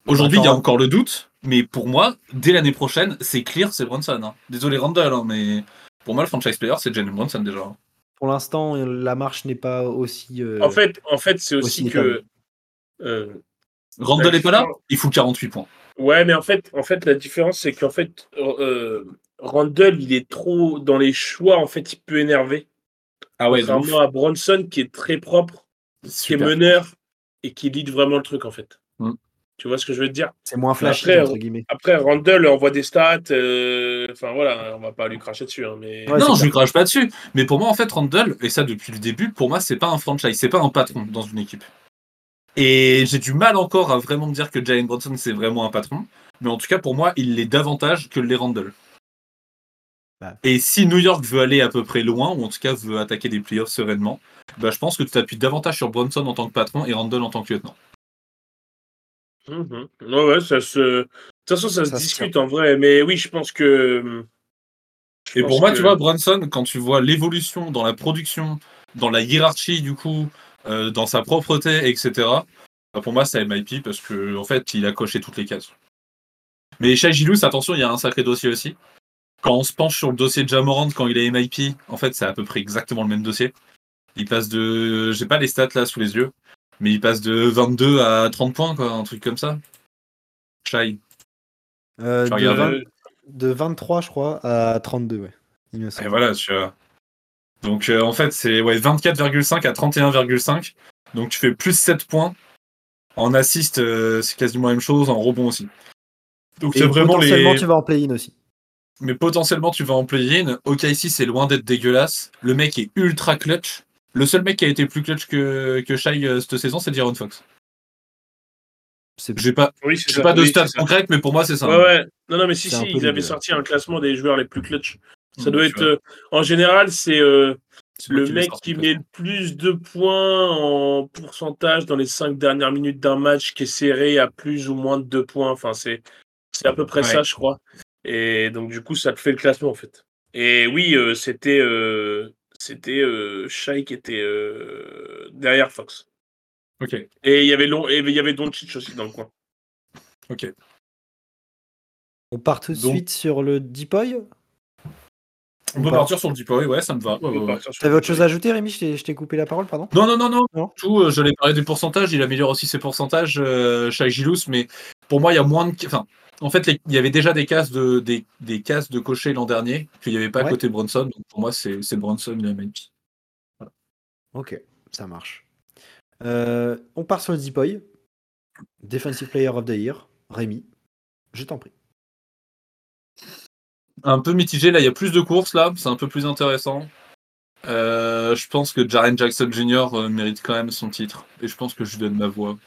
Aujourd'hui, 0.06 0.40
il 0.40 0.46
y 0.46 0.48
a 0.48 0.54
encore 0.54 0.78
le 0.78 0.88
doute, 0.88 1.30
mais 1.44 1.64
pour 1.64 1.88
moi, 1.88 2.16
dès 2.34 2.52
l'année 2.52 2.72
prochaine, 2.72 3.18
c'est 3.22 3.44
clear, 3.44 3.74
c'est 3.74 3.86
Brunson. 3.86 4.20
hein. 4.24 4.34
Désolé 4.50 4.78
Randall, 4.78 5.14
hein, 5.14 5.24
mais 5.26 5.64
pour 6.04 6.16
moi, 6.16 6.24
le 6.24 6.28
franchise 6.30 6.58
player, 6.58 6.76
c'est 6.80 6.94
Jalen 6.94 7.14
Brunson 7.14 7.42
déjà. 7.42 7.76
Pour 8.16 8.28
l'instant, 8.28 8.76
la 8.76 9.16
marche 9.16 9.46
n'est 9.46 9.56
pas 9.56 9.84
aussi. 9.84 10.42
euh, 10.42 10.62
En 10.62 10.72
fait, 10.72 11.00
en 11.10 11.18
fait 11.18 11.40
c'est 11.40 11.56
aussi 11.56 11.84
aussi 11.84 11.92
que. 11.92 12.24
euh, 13.02 13.34
Randall 14.00 14.32
La 14.32 14.38
est 14.40 14.42
pas 14.42 14.52
là, 14.52 14.68
il 14.90 14.98
fout 14.98 15.14
48 15.14 15.50
points. 15.50 15.68
Ouais, 15.98 16.24
mais 16.26 16.34
en 16.34 16.42
fait, 16.42 16.70
en 16.74 16.84
fait, 16.84 17.06
la 17.06 17.14
différence, 17.14 17.60
c'est 17.60 17.74
qu'en 17.74 17.90
fait, 17.90 18.30
euh, 18.38 19.06
Randall, 19.40 20.02
il 20.02 20.14
est 20.14 20.28
trop 20.30 20.80
dans 20.80 20.98
les 20.98 21.14
choix. 21.14 21.58
En 21.58 21.68
fait, 21.68 21.94
il 21.94 22.00
peut 22.00 22.20
énerver. 22.20 22.68
Ah 23.38 23.50
ouais. 23.50 23.62
Contrairement 23.62 24.00
à 24.00 24.08
Bronson, 24.08 24.68
qui 24.70 24.82
est 24.82 24.92
très 24.92 25.18
propre, 25.18 25.66
qui 26.08 26.34
est 26.34 26.38
meneur 26.38 26.88
et 27.44 27.54
qui 27.54 27.70
lead 27.70 27.90
vraiment 27.90 28.18
le 28.18 28.24
truc, 28.24 28.46
en 28.46 28.52
fait. 28.52 28.80
Mm. 29.00 29.14
Tu 29.58 29.68
vois 29.68 29.78
ce 29.78 29.86
que 29.86 29.94
je 29.94 30.02
veux 30.02 30.08
te 30.08 30.14
dire? 30.14 30.32
C'est 30.46 30.56
moins 30.56 30.74
flashy, 30.74 31.10
Après, 31.12 31.22
entre 31.22 31.38
guillemets. 31.38 31.66
Après, 31.68 31.96
Randall 31.98 32.48
envoie 32.48 32.72
des 32.72 32.84
stats. 32.84 33.20
euh, 33.32 34.08
Enfin, 34.12 34.32
voilà, 34.34 34.76
on 34.78 34.80
va 34.80 34.94
pas 34.94 35.08
lui 35.10 35.20
cracher 35.20 35.46
dessus. 35.46 35.66
hein, 35.66 35.76
mais... 35.80 36.10
Ouais, 36.10 36.18
non, 36.18 36.36
je 36.36 36.46
lui 36.46 36.52
crache 36.52 36.72
pas 36.72 36.84
dessus. 36.84 37.12
Mais 37.34 37.46
pour 37.46 37.60
moi, 37.60 37.68
en 37.68 37.74
fait, 37.74 37.92
Randall, 37.92 38.38
et 38.42 38.50
ça 38.50 38.64
depuis 38.64 38.94
le 38.94 39.00
début, 39.00 39.32
pour 39.32 39.50
moi, 39.50 39.60
c'est 39.60 39.76
pas 39.76 39.88
un 39.88 39.98
franchise, 39.98 40.38
c'est 40.40 40.48
pas 40.50 40.62
un 40.62 40.70
patron 40.70 41.06
dans 41.10 41.24
une 41.24 41.40
équipe. 41.40 41.64
Et 42.56 43.06
j'ai 43.06 43.20
du 43.20 43.34
mal 43.34 43.56
encore 43.58 43.92
à 43.92 44.00
vraiment 44.00 44.28
me 44.28 44.34
dire 44.34 44.50
que 44.50 44.64
Jalen 44.64 44.88
Brunson, 44.88 45.16
c'est 45.18 45.34
vraiment 45.34 45.66
un 45.66 45.70
patron. 45.70 46.06
Mais 46.42 46.50
en 46.50 46.58
tout 46.58 46.68
cas, 46.68 46.80
pour 46.80 46.96
moi, 46.96 47.12
il 47.18 47.36
l'est 47.36 47.46
davantage 47.46 48.10
que 48.10 48.20
les 48.22 48.36
Randall. 48.36 48.74
Bah. 50.22 50.38
Et 50.44 50.60
si 50.60 50.86
New 50.86 50.98
York 50.98 51.24
veut 51.24 51.40
aller 51.40 51.62
à 51.62 51.70
peu 51.70 51.84
près 51.84 52.04
loin, 52.04 52.32
ou 52.32 52.44
en 52.44 52.50
tout 52.50 52.60
cas 52.60 52.74
veut 52.74 53.00
attaquer 53.00 53.30
des 53.30 53.40
playoffs 53.40 53.70
sereinement, 53.70 54.20
bah, 54.58 54.70
je 54.72 54.78
pense 54.78 54.98
que 54.98 55.04
tu 55.04 55.12
t'appuies 55.12 55.38
davantage 55.38 55.78
sur 55.78 55.90
Brunson 55.90 56.26
en 56.28 56.34
tant 56.34 56.48
que 56.48 56.54
patron 56.54 56.86
et 56.86 56.94
Randall 56.94 57.24
en 57.24 57.30
tant 57.30 57.44
que 57.44 57.54
lieutenant. 57.54 57.76
Mhm. 59.48 59.88
Ouais, 60.02 60.26
ouais, 60.26 60.42
ça 60.42 60.62
se. 60.62 60.80
De 60.80 61.04
toute 61.46 61.58
façon, 61.58 61.70
ça, 61.70 61.86
Ça 61.86 61.92
se 61.92 61.98
se 61.98 62.04
discute 62.04 62.38
en 62.38 62.48
vrai. 62.48 62.78
Mais 62.78 63.02
oui, 63.02 63.18
je 63.18 63.30
pense 63.30 63.52
que. 63.52 64.26
je 65.34 65.40
Et 65.40 65.42
pense 65.42 65.50
pour 65.50 65.60
moi, 65.62 65.72
que- 65.72 65.76
tu 65.78 65.82
vois, 65.82 65.96
Brunson, 65.96 66.48
quand 66.52 66.64
tu 66.64 66.78
vois 66.78 67.02
l'évolution 67.02 67.72
dans 67.72 67.84
la 67.84 67.94
production, 67.94 68.60
dans 68.96 69.10
la 69.10 69.22
hiérarchie, 69.22 69.82
du 69.82 69.96
coup, 69.96 70.30
euh, 70.66 70.92
dans 70.92 71.08
sa 71.08 71.22
propreté, 71.24 71.88
etc., 71.90 72.12
bah, 72.94 73.02
pour 73.02 73.14
moi, 73.14 73.26
c'est 73.26 73.42
MIP 73.46 73.82
parce 73.84 74.00
que 74.02 74.36
en 74.36 74.44
fait, 74.44 74.74
il 74.74 74.86
a 74.86 74.92
coché 74.92 75.20
toutes 75.22 75.38
les 75.38 75.46
cases. 75.46 75.72
Mais 76.80 76.96
chez 76.96 77.12
Gilous, 77.12 77.44
attention, 77.46 77.74
il 77.74 77.80
y 77.80 77.84
a 77.84 77.90
un 77.92 77.98
sacré 77.98 78.24
dossier 78.24 78.50
aussi. 78.50 78.76
Quand 79.42 79.56
on 79.56 79.64
se 79.64 79.74
penche 79.74 79.98
sur 79.98 80.10
le 80.10 80.18
dossier 80.18 80.44
de 80.44 80.50
Jamorant 80.50 80.90
quand 80.90 81.08
il 81.08 81.18
est 81.18 81.32
MIP, 81.32 81.76
en 81.88 81.98
fait, 81.98 82.14
c'est 82.14 82.26
à 82.26 82.34
peu 82.34 82.44
près 82.44 82.60
exactement 82.60 83.04
le 83.04 83.10
même 83.10 83.24
dossier. 83.24 83.54
Il 84.16 84.28
passe 84.28 84.50
de. 84.50 85.12
J'ai 85.12 85.26
pas 85.26 85.38
les 85.38 85.48
stats 85.48 85.70
là 85.76 85.86
sous 85.86 86.00
les 86.00 86.16
yeux, 86.16 86.32
mais 86.80 86.92
il 86.92 87.00
passe 87.00 87.22
de 87.22 87.34
22 87.34 88.02
à 88.02 88.30
30 88.30 88.54
points, 88.54 88.76
quoi, 88.76 88.92
un 88.92 89.04
truc 89.04 89.24
comme 89.24 89.38
ça. 89.38 89.58
Shai. 90.68 90.98
Euh, 92.02 92.28
de, 92.28 92.34
regarde. 92.34 92.58
20 92.58 92.80
de 93.28 93.48
23, 93.48 94.02
je 94.02 94.08
crois, 94.10 94.40
à 94.46 94.80
32, 94.80 95.18
ouais. 95.18 95.34
Il 95.74 95.82
me 95.82 96.04
Et 96.04 96.08
voilà, 96.08 96.34
tu 96.34 96.54
vois. 96.54 96.74
Donc 97.62 97.90
euh, 97.90 98.02
en 98.02 98.14
fait, 98.14 98.32
c'est 98.32 98.62
ouais, 98.62 98.80
24,5 98.80 99.68
à 99.68 99.74
31,5. 99.74 100.74
Donc 101.14 101.30
tu 101.30 101.40
fais 101.40 101.54
plus 101.54 101.78
7 101.78 102.06
points. 102.06 102.34
En 103.16 103.34
assist, 103.34 103.80
euh, 103.80 104.22
c'est 104.22 104.38
quasiment 104.38 104.70
la 104.70 104.76
même 104.76 104.82
chose, 104.82 105.10
en 105.10 105.20
rebond 105.20 105.48
aussi. 105.48 105.68
Donc 106.60 106.74
c'est 106.76 106.86
vraiment 106.86 107.14
potentiellement, 107.14 107.54
les. 107.54 107.60
tu 107.60 107.66
vas 107.66 107.76
en 107.76 107.84
play-in 107.84 108.10
aussi. 108.12 108.34
Mais 109.00 109.16
potentiellement 109.16 109.72
tu 109.72 109.84
vas 109.84 109.94
en 109.94 110.06
play-in. 110.06 110.60
Ok, 110.66 110.84
ici 110.84 111.10
c'est 111.10 111.26
loin 111.26 111.48
d'être 111.48 111.64
dégueulasse. 111.66 112.32
Le 112.42 112.54
mec 112.54 112.78
est 112.78 112.90
ultra 112.96 113.36
clutch. 113.36 113.84
Le 114.14 114.26
seul 114.26 114.44
mec 114.44 114.58
qui 114.58 114.66
a 114.66 114.68
été 114.68 114.86
plus 114.86 115.04
clutch 115.04 115.28
que, 115.28 115.82
que 115.88 115.96
Shai 115.96 116.26
euh, 116.26 116.40
cette 116.42 116.58
saison, 116.58 116.80
c'est 116.80 116.94
Jaron 116.94 117.14
Fox. 117.14 117.44
J'ai 119.36 119.52
pas, 119.52 119.74
Oui, 119.84 119.98
j'ai 119.98 120.22
pas 120.22 120.32
de 120.34 120.46
stats 120.46 120.66
concrètes, 120.78 121.10
mais 121.10 121.20
pour 121.20 121.34
moi 121.34 121.44
c'est 121.44 121.58
ça. 121.58 121.68
Ouais, 121.68 121.76
ouais. 121.78 122.06
Non, 122.30 122.38
non, 122.38 122.48
mais 122.48 122.56
si, 122.56 122.70
si, 122.70 122.76
ils 122.76 122.80
avaient 122.82 123.00
dégueulasse. 123.00 123.28
sorti 123.28 123.52
un 123.52 123.62
classement 123.64 124.00
des 124.00 124.16
joueurs 124.16 124.38
les 124.38 124.46
plus 124.46 124.62
clutch. 124.62 124.98
Ça 125.38 125.50
Mmh, 125.50 125.54
doit 125.54 125.66
être. 125.66 125.82
euh, 125.82 125.98
en 126.32 126.42
général, 126.42 126.92
c'est 126.92 127.20
euh, 127.20 127.56
le 128.10 128.26
qui 128.26 128.32
mec 128.34 128.50
qui 128.64 128.76
met 128.76 128.94
le 128.94 129.02
plus 129.12 129.58
de 129.58 129.72
points 129.74 130.50
en 130.50 131.08
pourcentage 131.08 131.86
dans 131.86 131.98
les 131.98 132.06
cinq 132.06 132.38
dernières 132.38 132.72
minutes 132.72 133.00
d'un 133.00 133.18
match 133.18 133.54
qui 133.54 133.64
est 133.64 133.66
serré 133.68 134.20
à 134.20 134.28
plus 134.28 134.70
ou 134.70 134.74
moins 134.76 134.98
de 134.98 135.04
deux 135.04 135.26
points. 135.26 135.52
Enfin, 135.52 135.74
c'est 135.74 136.02
c'est 136.52 136.68
à 136.68 136.74
peu 136.74 136.86
près 136.86 137.02
Ouais. 137.02 137.08
ça, 137.08 137.24
je 137.24 137.36
crois. 137.36 137.60
Et 138.06 138.50
donc, 138.50 138.72
du 138.72 138.82
coup, 138.82 138.96
ça 138.96 139.14
te 139.14 139.20
fait 139.20 139.32
le 139.32 139.38
classement, 139.38 139.70
en 139.70 139.74
fait. 139.76 140.06
Et 140.34 140.68
oui, 140.68 140.96
euh, 140.96 141.14
c'était 141.16 141.60
euh, 141.60 142.30
c'était 142.60 143.00
euh, 143.02 143.48
Shai 143.50 143.84
qui 143.84 143.94
était 143.94 144.22
euh, 144.22 145.30
derrière 145.34 145.72
Fox. 145.72 146.08
Ok, 146.82 146.94
Et 147.24 147.42
il 147.42 147.48
y 147.48 147.54
avait 147.54 147.68
Lon- 147.68 147.90
et 147.90 147.98
il 147.98 148.10
y 148.12 148.20
avait 148.20 148.34
Doncic 148.34 148.74
aussi 148.76 148.94
dans 148.94 149.04
le 149.04 149.10
coin. 149.12 149.30
ok. 150.30 150.54
On 152.32 152.38
part 152.40 152.60
tout 152.60 152.74
de 152.74 152.82
Donc- 152.82 152.92
suite 152.96 153.10
sur 153.10 153.42
le 153.44 153.60
Deepoy? 153.60 154.16
On 155.76 155.84
peut 155.84 155.90
part- 155.90 156.00
partir 156.00 156.20
sur 156.20 156.30
le 156.30 156.36
Deepoy, 156.36 156.66
ouais, 156.66 156.82
ça 156.82 156.94
me 156.96 157.02
va. 157.02 157.18
On 157.22 157.46
ouais, 157.46 157.58
peut 157.58 157.72
T'avais 157.80 157.96
autre 157.96 158.08
chose 158.08 158.22
à 158.22 158.26
ajouter, 158.26 158.52
Rémi? 158.52 158.70
Je 158.70 158.80
t'ai- 158.80 158.98
je 158.98 159.04
t'ai 159.04 159.14
coupé 159.16 159.36
la 159.38 159.46
parole, 159.46 159.66
pardon? 159.68 159.88
Non, 159.94 160.08
non, 160.08 160.18
non, 160.18 160.30
non. 160.30 160.46
Non. 160.54 160.72
Tout, 160.78 161.00
euh, 161.02 161.12
je 161.12 161.22
l'ai 161.22 161.34
parlé 161.34 161.54
du 161.54 161.64
pourcentage, 161.64 162.14
il 162.14 162.22
améliore 162.22 162.50
aussi 162.52 162.66
ses 162.68 162.80
pourcentages, 162.80 163.40
euh, 163.40 163.92
Shai 163.92 164.10
Gilous, 164.10 164.48
mais 164.48 164.68
pour 165.10 165.20
moi, 165.20 165.34
il 165.34 165.36
y 165.36 165.40
a 165.40 165.44
moins 165.44 165.68
de. 165.68 165.76
Enfin, 165.86 166.08
en 166.42 166.50
fait, 166.50 166.66
les- 166.68 166.80
il 166.88 166.94
y 166.94 166.98
avait 166.98 167.10
déjà 167.10 167.34
des 167.34 167.46
cases 167.46 167.72
de, 167.72 168.00
des, 168.00 168.26
des 168.40 168.62
cases 168.62 168.90
de 168.90 169.00
cocher 169.00 169.34
l'an 169.34 169.46
dernier, 169.46 169.90
qu'il 170.02 170.14
n'y 170.14 170.18
avait 170.18 170.30
pas 170.30 170.44
Ouais. 170.44 170.50
côté 170.52 170.70
Bronson. 170.70 171.04
Donc 171.06 171.26
pour 171.28 171.42
moi, 171.42 171.52
c'est 171.52 171.82
c'est 171.82 171.98
Bronson 171.98 172.38
le 172.42 172.54
MVP. 172.54 172.80
Ok, 174.34 174.62
ça 174.92 175.08
marche. 175.08 175.46
Euh, 176.24 176.78
on 176.96 177.04
part 177.04 177.20
sur 177.22 177.34
le 177.34 177.40
Deepoy. 177.40 177.82
Defensive 178.84 179.30
Player 179.30 179.48
of 179.50 179.66
the 179.66 179.70
Year. 179.70 180.08
Rémi, 180.30 180.64
je 181.34 181.44
t'en 181.44 181.58
prie. 181.58 181.72
Un 184.04 184.20
peu 184.20 184.34
mitigé, 184.34 184.72
là, 184.72 184.80
il 184.80 184.86
y 184.86 184.88
a 184.88 184.92
plus 184.94 185.12
de 185.12 185.20
courses, 185.22 185.54
là, 185.54 185.74
c'est 185.76 185.90
un 185.90 185.96
peu 185.96 186.08
plus 186.08 186.26
intéressant. 186.26 186.88
Euh, 187.66 188.36
je 188.36 188.48
pense 188.48 188.72
que 188.72 188.88
Jaren 188.88 189.18
Jackson 189.18 189.50
Jr. 189.52 189.90
euh, 189.94 190.10
mérite 190.10 190.42
quand 190.42 190.54
même 190.54 190.72
son 190.72 190.90
titre, 190.90 191.26
et 191.42 191.48
je 191.48 191.56
pense 191.56 191.74
que 191.74 191.84
je 191.84 191.92
lui 191.94 192.00
donne 192.00 192.16
ma 192.16 192.28
voix. 192.28 192.58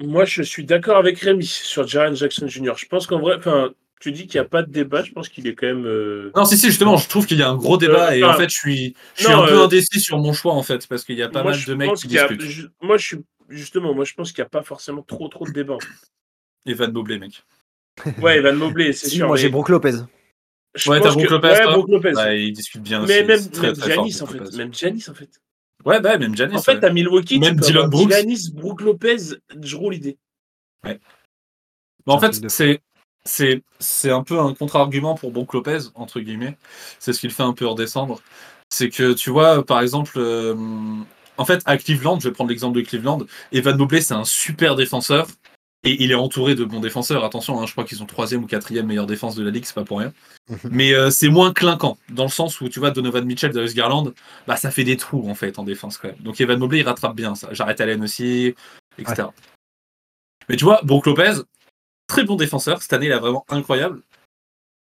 Moi, 0.00 0.24
je 0.24 0.42
suis 0.42 0.64
d'accord 0.64 0.96
avec 0.96 1.18
Rémi 1.18 1.44
sur 1.44 1.86
Jaren 1.86 2.14
Jackson 2.14 2.46
Jr. 2.46 2.72
Je 2.76 2.86
pense 2.86 3.06
qu'en 3.06 3.18
vrai, 3.18 3.34
enfin, 3.36 3.72
tu 4.00 4.12
dis 4.12 4.26
qu'il 4.28 4.40
n'y 4.40 4.46
a 4.46 4.48
pas 4.48 4.62
de 4.62 4.70
débat. 4.70 5.02
Je 5.02 5.10
pense 5.12 5.28
qu'il 5.28 5.46
est 5.48 5.54
quand 5.54 5.66
même. 5.66 5.86
euh, 5.86 6.30
Non, 6.36 6.44
si, 6.44 6.56
si, 6.56 6.66
justement, 6.68 6.96
je 6.96 7.08
trouve 7.08 7.26
qu'il 7.26 7.38
y 7.38 7.42
a 7.42 7.48
un 7.50 7.56
gros 7.56 7.76
débat, 7.78 8.10
Euh, 8.10 8.14
et 8.14 8.22
en 8.24 8.34
fait, 8.34 8.48
je 8.48 8.54
suis, 8.56 8.94
je 9.16 9.24
suis 9.24 9.32
non, 9.32 9.42
un 9.42 9.48
peu 9.48 9.54
euh, 9.60 9.64
indécis 9.64 10.00
sur 10.00 10.18
mon 10.18 10.32
choix, 10.32 10.52
en 10.54 10.62
fait, 10.62 10.86
parce 10.86 11.04
qu'il 11.04 11.16
y 11.18 11.22
a 11.22 11.28
pas 11.28 11.42
moi, 11.42 11.50
mal 11.52 11.64
de 11.64 11.74
mecs 11.74 11.94
qui 11.94 12.16
a- 12.18 12.28
discutent. 12.28 12.70
Moi, 12.80 12.96
je 12.96 13.06
suis 13.06 13.16
justement, 13.48 13.92
moi, 13.94 14.04
je 14.04 14.14
pense 14.14 14.30
qu'il 14.32 14.42
n'y 14.42 14.46
a 14.46 14.50
pas 14.50 14.62
forcément 14.62 15.02
trop, 15.02 15.26
trop 15.28 15.46
de 15.46 15.52
débat. 15.52 15.74
en 15.74 15.80
fait. 15.80 15.88
Evan 16.70 16.92
Mobley, 16.92 17.18
mec. 17.18 17.42
Ouais, 18.22 18.38
Evan 18.38 18.54
Mobley, 18.56 18.92
c'est 18.92 19.08
Si, 19.08 19.16
sûr. 19.16 19.26
moi 19.26 19.34
mais 19.36 19.42
j'ai 19.42 19.48
Brook 19.48 19.68
Lopez. 19.70 19.92
je 20.76 20.90
Ouais, 20.90 21.00
t'as 21.00 21.10
Brook 21.10 21.24
que- 21.26 21.30
Lopez, 21.30 21.48
Ouais, 21.48 21.64
Brook 21.72 21.88
Lopez. 21.88 22.12
Il 22.36 22.52
discute 22.52 22.82
bien 22.82 23.04
mais 23.04 23.18
aussi, 23.18 23.24
même, 23.24 23.50
très, 23.50 23.62
même 23.68 23.76
très 23.76 23.94
fort, 23.94 24.04
Giannis, 24.06 24.22
en 24.22 24.26
fait. 24.26 24.38
Lopez. 24.38 24.56
Même 24.58 24.74
Giannis, 24.74 25.04
en 25.08 25.14
fait. 25.14 25.30
Ouais, 25.84 26.00
bah, 26.00 26.18
même 26.18 26.34
Giannis. 26.36 26.56
En 26.56 26.62
fait, 26.62 26.74
ouais. 26.76 26.84
à 26.84 26.90
Milwaukee, 26.90 27.38
Même 27.38 27.56
tu 27.56 27.56
peux 27.56 27.66
Dylan 27.66 27.76
avoir 27.84 27.90
Brooks. 27.90 28.10
Giannis, 28.12 28.50
Brook 28.52 28.80
Lopez, 28.82 29.16
Drew 29.54 29.86
Holiday. 29.86 30.18
Mais 32.06 32.12
en 32.14 32.18
C'est 32.18 32.26
un 32.26 32.32
fait, 32.32 32.48
c'est 32.48 32.82
c'est 33.24 33.62
c'est 33.78 34.10
un 34.10 34.22
peu 34.22 34.38
un 34.40 34.54
contre-argument 34.54 35.14
pour 35.14 35.32
Brook 35.32 35.52
Lopez 35.54 35.78
entre 35.94 36.20
guillemets. 36.20 36.56
C'est 36.98 37.12
ce 37.12 37.20
qu'il 37.20 37.30
fait 37.30 37.42
un 37.42 37.52
peu 37.52 37.66
redescendre. 37.66 38.20
C'est 38.70 38.90
que 38.90 39.12
tu 39.14 39.30
vois, 39.30 39.64
par 39.64 39.80
exemple, 39.80 40.12
euh, 40.18 40.54
en 41.38 41.44
fait, 41.44 41.62
à 41.66 41.78
Cleveland, 41.78 42.20
je 42.20 42.28
vais 42.28 42.32
prendre 42.34 42.50
l'exemple 42.50 42.76
de 42.78 42.82
Cleveland. 42.84 43.20
Evan 43.52 43.76
Mobley, 43.76 44.00
c'est 44.00 44.14
un 44.14 44.24
super 44.24 44.76
défenseur 44.76 45.26
et 45.84 46.02
il 46.02 46.10
est 46.10 46.16
entouré 46.16 46.54
de 46.54 46.64
bons 46.64 46.80
défenseurs. 46.80 47.24
Attention, 47.24 47.60
hein, 47.60 47.66
je 47.66 47.72
crois 47.72 47.84
qu'ils 47.84 47.98
sont 47.98 48.06
troisième 48.06 48.44
ou 48.44 48.46
quatrième 48.46 48.86
meilleure 48.86 49.06
défense 49.06 49.36
de 49.36 49.44
la 49.44 49.50
ligue, 49.50 49.64
c'est 49.64 49.74
pas 49.74 49.84
pour 49.84 50.00
rien. 50.00 50.12
Mais 50.70 50.92
euh, 50.92 51.10
c'est 51.10 51.28
moins 51.28 51.52
clinquant 51.52 51.98
dans 52.10 52.24
le 52.24 52.30
sens 52.30 52.60
où 52.60 52.68
tu 52.68 52.80
vois 52.80 52.90
Donovan 52.90 53.24
Mitchell, 53.24 53.52
Darius 53.52 53.74
Garland, 53.74 54.12
bah 54.46 54.56
ça 54.56 54.70
fait 54.70 54.84
des 54.84 54.96
trous 54.96 55.28
en 55.28 55.34
fait 55.34 55.58
en 55.58 55.64
défense 55.64 55.98
quand 55.98 56.08
même. 56.08 56.18
Donc 56.18 56.40
Evan 56.40 56.58
Mobley, 56.58 56.80
il 56.80 56.84
rattrape 56.84 57.14
bien 57.14 57.34
ça. 57.34 57.48
J'arrête 57.52 57.80
Allen 57.80 58.02
aussi, 58.02 58.54
etc. 58.98 59.28
Mais 60.48 60.56
tu 60.56 60.64
vois, 60.64 60.80
Brook 60.82 61.06
Lopez, 61.06 61.42
très 62.06 62.24
bon 62.24 62.36
défenseur. 62.36 62.82
Cette 62.82 62.92
année, 62.92 63.06
il 63.06 63.12
est 63.12 63.18
vraiment 63.18 63.44
incroyable. 63.48 64.02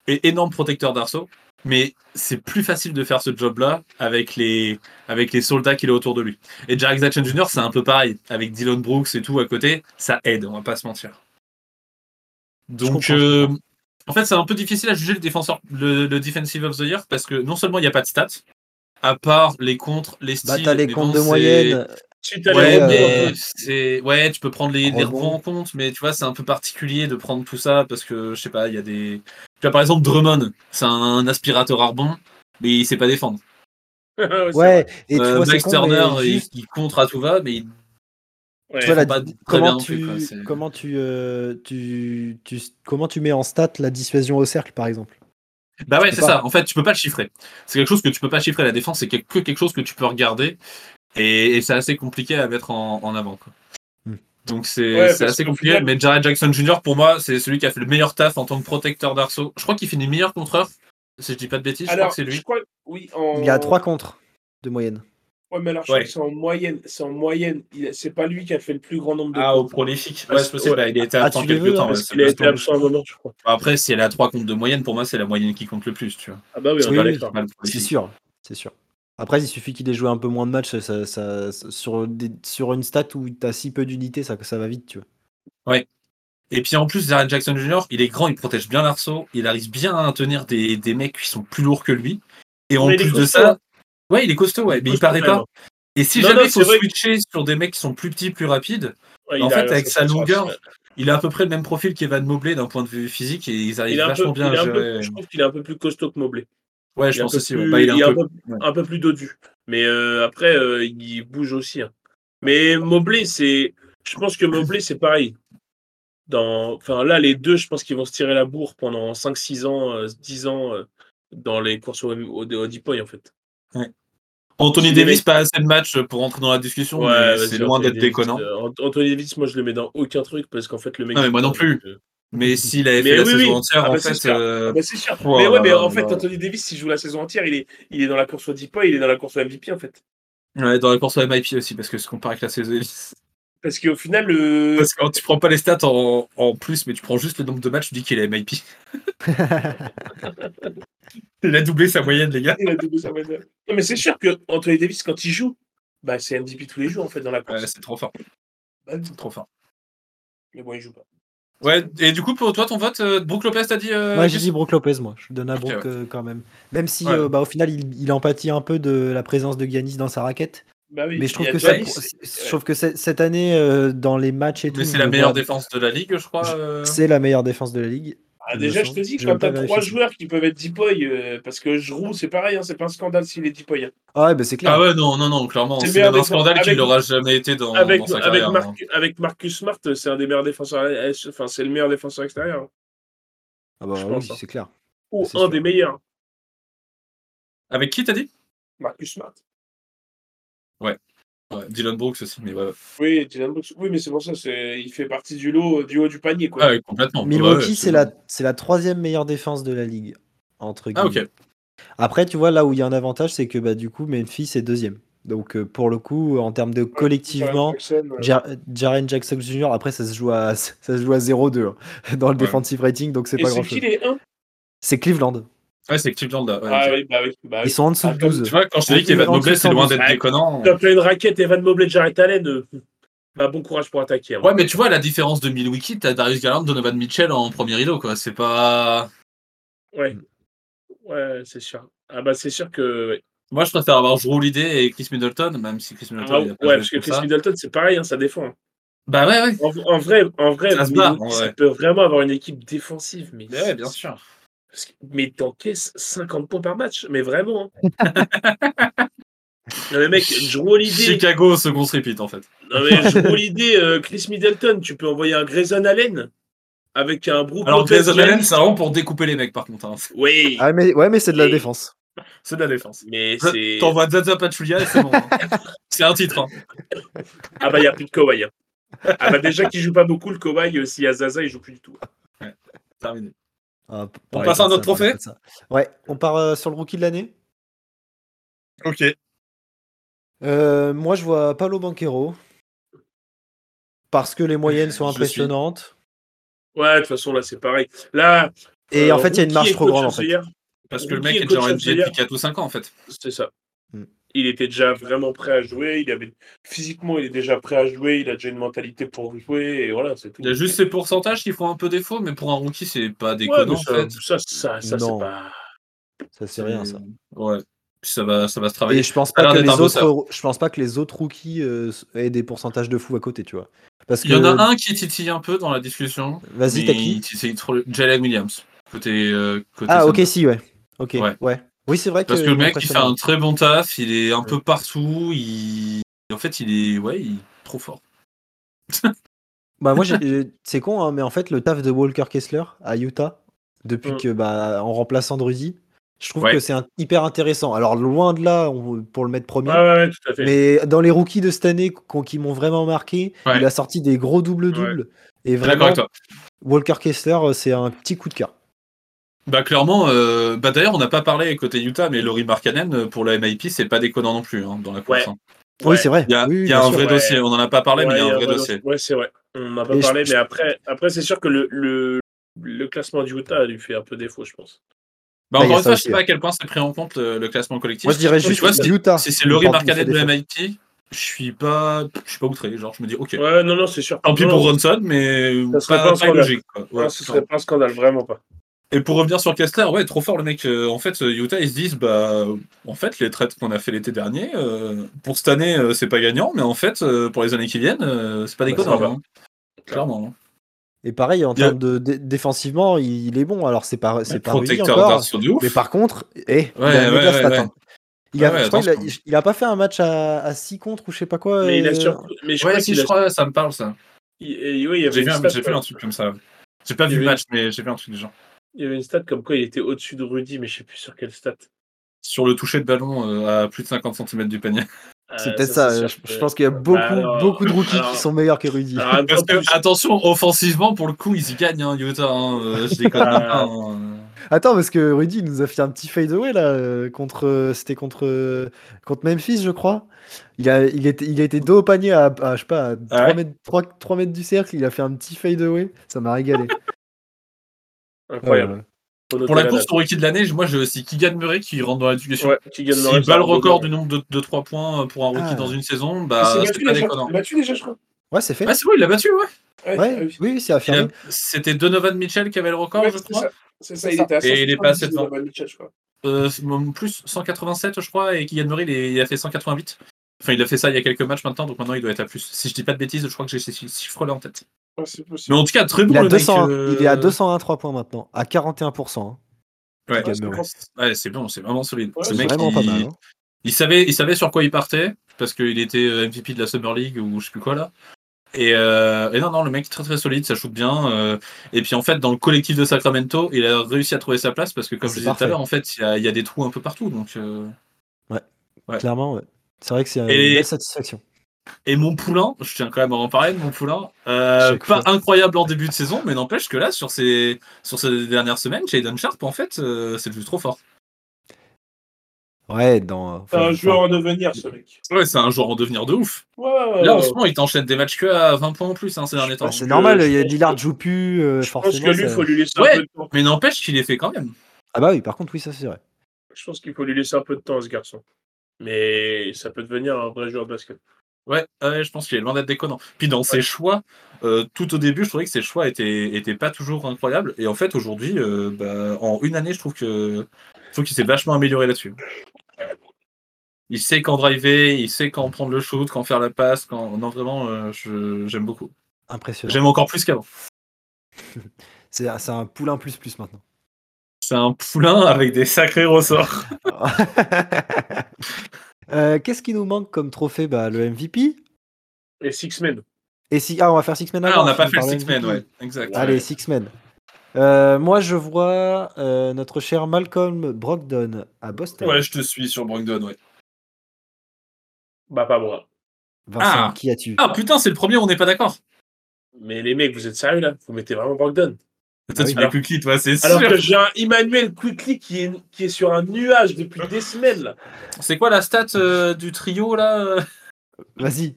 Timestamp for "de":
2.94-3.04, 6.14-6.22, 18.02-18.08, 21.20-21.24, 27.08-27.16, 61.58-61.64, 64.64-64.70, 69.34-69.40, 74.46-74.54, 80.46-80.52, 93.14-93.26, 102.84-102.88, 125.60-125.66, 147.60-147.70, 168.78-169.12, 169.58-169.66, 175.70-175.80, 177.74-177.82, 209.64-209.74, 216.74-216.84, 228.14-228.20, 235.42-235.50, 271.34-271.38, 272.58-272.62, 278.06-278.10, 286.98-287.02, 296.96-297.00, 322.90-322.98, 341.82-341.92, 348.34-348.42, 351.42-351.52, 358.30-358.34, 380.06-380.12, 401.80-401.98, 405.40-405.50, 420.16-420.24, 422.80-422.86, 423.84-423.88, 427.66-427.72, 450.16-450.22, 454.08-454.24, 454.30-454.40, 465.12-465.18, 472.94-472.98, 486.54-486.60, 492.78-492.86, 503.54-503.58, 505.88-505.94, 516.08-516.14, 523.04-523.08, 527.56-527.62, 530.66-530.72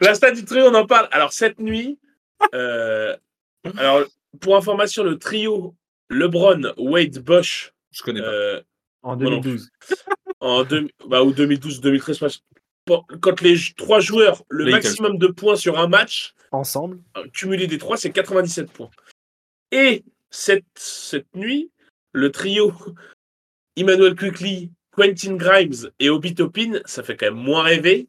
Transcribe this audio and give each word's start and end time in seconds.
La 0.00 0.14
stade 0.14 0.34
du 0.36 0.44
trio, 0.44 0.66
on 0.66 0.74
en 0.74 0.86
parle. 0.86 1.08
Alors, 1.12 1.32
cette 1.32 1.58
nuit, 1.60 1.98
euh, 2.54 3.14
alors, 3.76 4.04
pour 4.40 4.56
information, 4.56 5.04
le 5.04 5.18
trio 5.18 5.74
LeBron, 6.08 6.72
Wade, 6.78 7.18
Bosch, 7.18 7.72
Je 7.92 8.02
connais 8.02 8.20
pas. 8.20 8.26
euh, 8.26 8.60
En 9.02 9.16
Moi 9.16 9.30
non 9.30 9.38
2012. 9.40 9.70
en 10.40 10.64
deux, 10.64 10.88
bah, 11.08 11.22
ou 11.22 11.32
2012-2013, 11.32 12.22
match. 12.22 12.38
Bon, 12.86 13.04
quand 13.20 13.40
les 13.42 13.56
trois 13.76 14.00
joueurs, 14.00 14.42
le 14.48 14.70
maximum 14.70 15.18
de 15.18 15.26
points 15.26 15.56
sur 15.56 15.78
un 15.78 15.86
match, 15.88 16.34
Ensemble. 16.52 16.98
cumulé 17.32 17.66
des 17.66 17.78
trois, 17.78 17.96
c'est 17.98 18.10
97 18.10 18.72
points. 18.72 18.90
Et 19.72 20.04
cette, 20.30 20.64
cette 20.74 21.34
nuit, 21.34 21.70
le 22.12 22.30
trio 22.30 22.72
Emmanuel 23.76 24.14
Quickly, 24.14 24.70
Quentin 24.92 25.34
Grimes 25.36 25.90
et 25.98 26.10
Obi 26.10 26.34
Toppin, 26.34 26.80
ça 26.84 27.02
fait 27.02 27.16
quand 27.16 27.26
même 27.26 27.34
moins 27.42 27.62
rêver. 27.62 28.08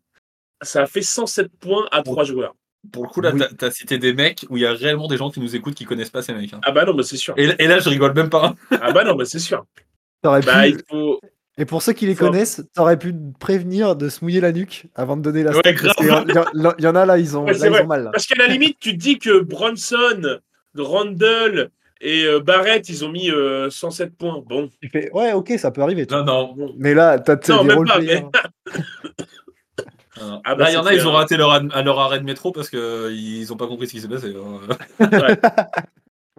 Ça 0.63 0.83
a 0.83 0.85
fait 0.87 1.01
107 1.01 1.47
points 1.59 1.87
à 1.91 2.01
trois 2.03 2.23
joueurs. 2.23 2.55
Pour 2.91 3.03
le 3.03 3.09
coup, 3.09 3.21
là, 3.21 3.31
oui. 3.31 3.39
t'as- 3.39 3.53
t'as 3.53 3.71
cité 3.71 3.99
des 3.99 4.13
mecs 4.13 4.45
où 4.49 4.57
il 4.57 4.61
y 4.63 4.65
a 4.65 4.73
réellement 4.73 5.07
des 5.07 5.17
gens 5.17 5.29
qui 5.29 5.39
nous 5.39 5.55
écoutent 5.55 5.75
qui 5.75 5.85
connaissent 5.85 6.09
pas 6.09 6.23
ces 6.23 6.33
mecs. 6.33 6.51
hein. 6.53 6.59
Ah 6.63 6.71
bah 6.71 6.83
non, 6.83 6.95
mais 6.95 7.03
c'est 7.03 7.17
sûr. 7.17 7.35
Et, 7.37 7.49
et 7.59 7.67
là, 7.67 7.79
je 7.79 7.89
rigole 7.89 8.13
même 8.13 8.29
pas. 8.29 8.55
Ah 8.81 8.91
bah 8.91 9.03
non, 9.03 9.15
mais 9.15 9.25
c'est 9.25 9.39
sûr. 9.39 9.65
T'aurais 10.23 10.41
Bah, 10.41 10.63
pu- 10.63 10.69
il 10.69 10.81
faut. 10.89 11.19
Et 11.57 11.65
pour 11.65 11.83
ceux 11.83 11.93
qui 11.93 12.07
les 12.07 12.15
Faut- 12.15 12.25
connaissent, 12.25 12.63
t'aurais 12.73 12.97
pu 12.97 13.13
prévenir 13.39 13.95
de 13.95 14.09
se 14.09 14.23
mouiller 14.23 14.39
la 14.41 14.51
nuque 14.51 14.87
avant 14.95 15.15
de 15.15 15.21
donner 15.21 15.43
la 15.43 15.51
Ouais, 15.51 15.59
stat, 15.59 15.73
parce 15.73 15.83
grave. 15.83 15.95
qu'il 15.97 16.07
y 16.07 16.11
en- 16.39 16.45
il 16.53 16.61
y, 16.63 16.67
en- 16.67 16.73
il 16.79 16.83
y 16.83 16.87
en 16.87 16.95
a 16.95 17.05
là, 17.05 17.17
ils 17.19 17.37
ont, 17.37 17.43
Ouais, 17.45 17.53
là, 17.53 17.59
c'est 17.59 17.67
ils 17.67 17.69
vrai. 17.69 17.83
ont 17.83 17.87
mal. 17.87 18.03
là. 18.05 18.09
Parce 18.11 18.25
qu'à 18.25 18.35
la 18.35 18.47
limite, 18.47 18.77
tu 18.79 18.91
te 18.93 18.97
dis 18.97 19.19
que 19.19 19.41
Bronson, 19.41 20.39
Randall 20.75 21.69
et 21.99 22.25
euh, 22.25 22.39
Barrett, 22.39 22.87
ils 22.89 23.05
ont 23.05 23.09
mis 23.11 23.29
euh, 23.29 23.69
107 23.69 24.15
points. 24.17 24.43
Bon. 24.47 24.69
Tu 24.81 24.89
fais, 24.89 25.11
ouais, 25.11 25.33
ok, 25.33 25.53
ça 25.57 25.69
peut 25.71 25.81
arriver. 25.81 26.07
Non, 26.09 26.23
non. 26.23 26.53
bon. 26.53 26.73
Mais 26.77 26.93
là, 26.93 27.19
t'as 27.19 27.35
Non, 27.49 27.61
des 27.63 27.67
même 27.75 27.85
pas, 27.85 27.97
players. 27.97 28.21
non. 30.19 30.41
Ah 30.43 30.55
bah, 30.55 30.63
là, 30.65 30.71
il 30.71 30.73
y 30.73 30.77
en 30.77 30.85
a, 30.85 30.93
ils 30.93 31.07
ont 31.07 31.11
raté 31.11 31.37
leur, 31.37 31.51
à 31.51 31.81
leur 31.83 31.99
arrêt 31.99 32.19
de 32.19 32.25
métro 32.25 32.51
parce 32.51 32.69
qu'ils 32.69 33.53
ont 33.53 33.57
pas 33.57 33.67
compris 33.67 33.87
ce 33.87 33.91
qui 33.93 34.01
s'est 34.01 34.07
passé. 34.09 34.33
hein. 34.35 35.37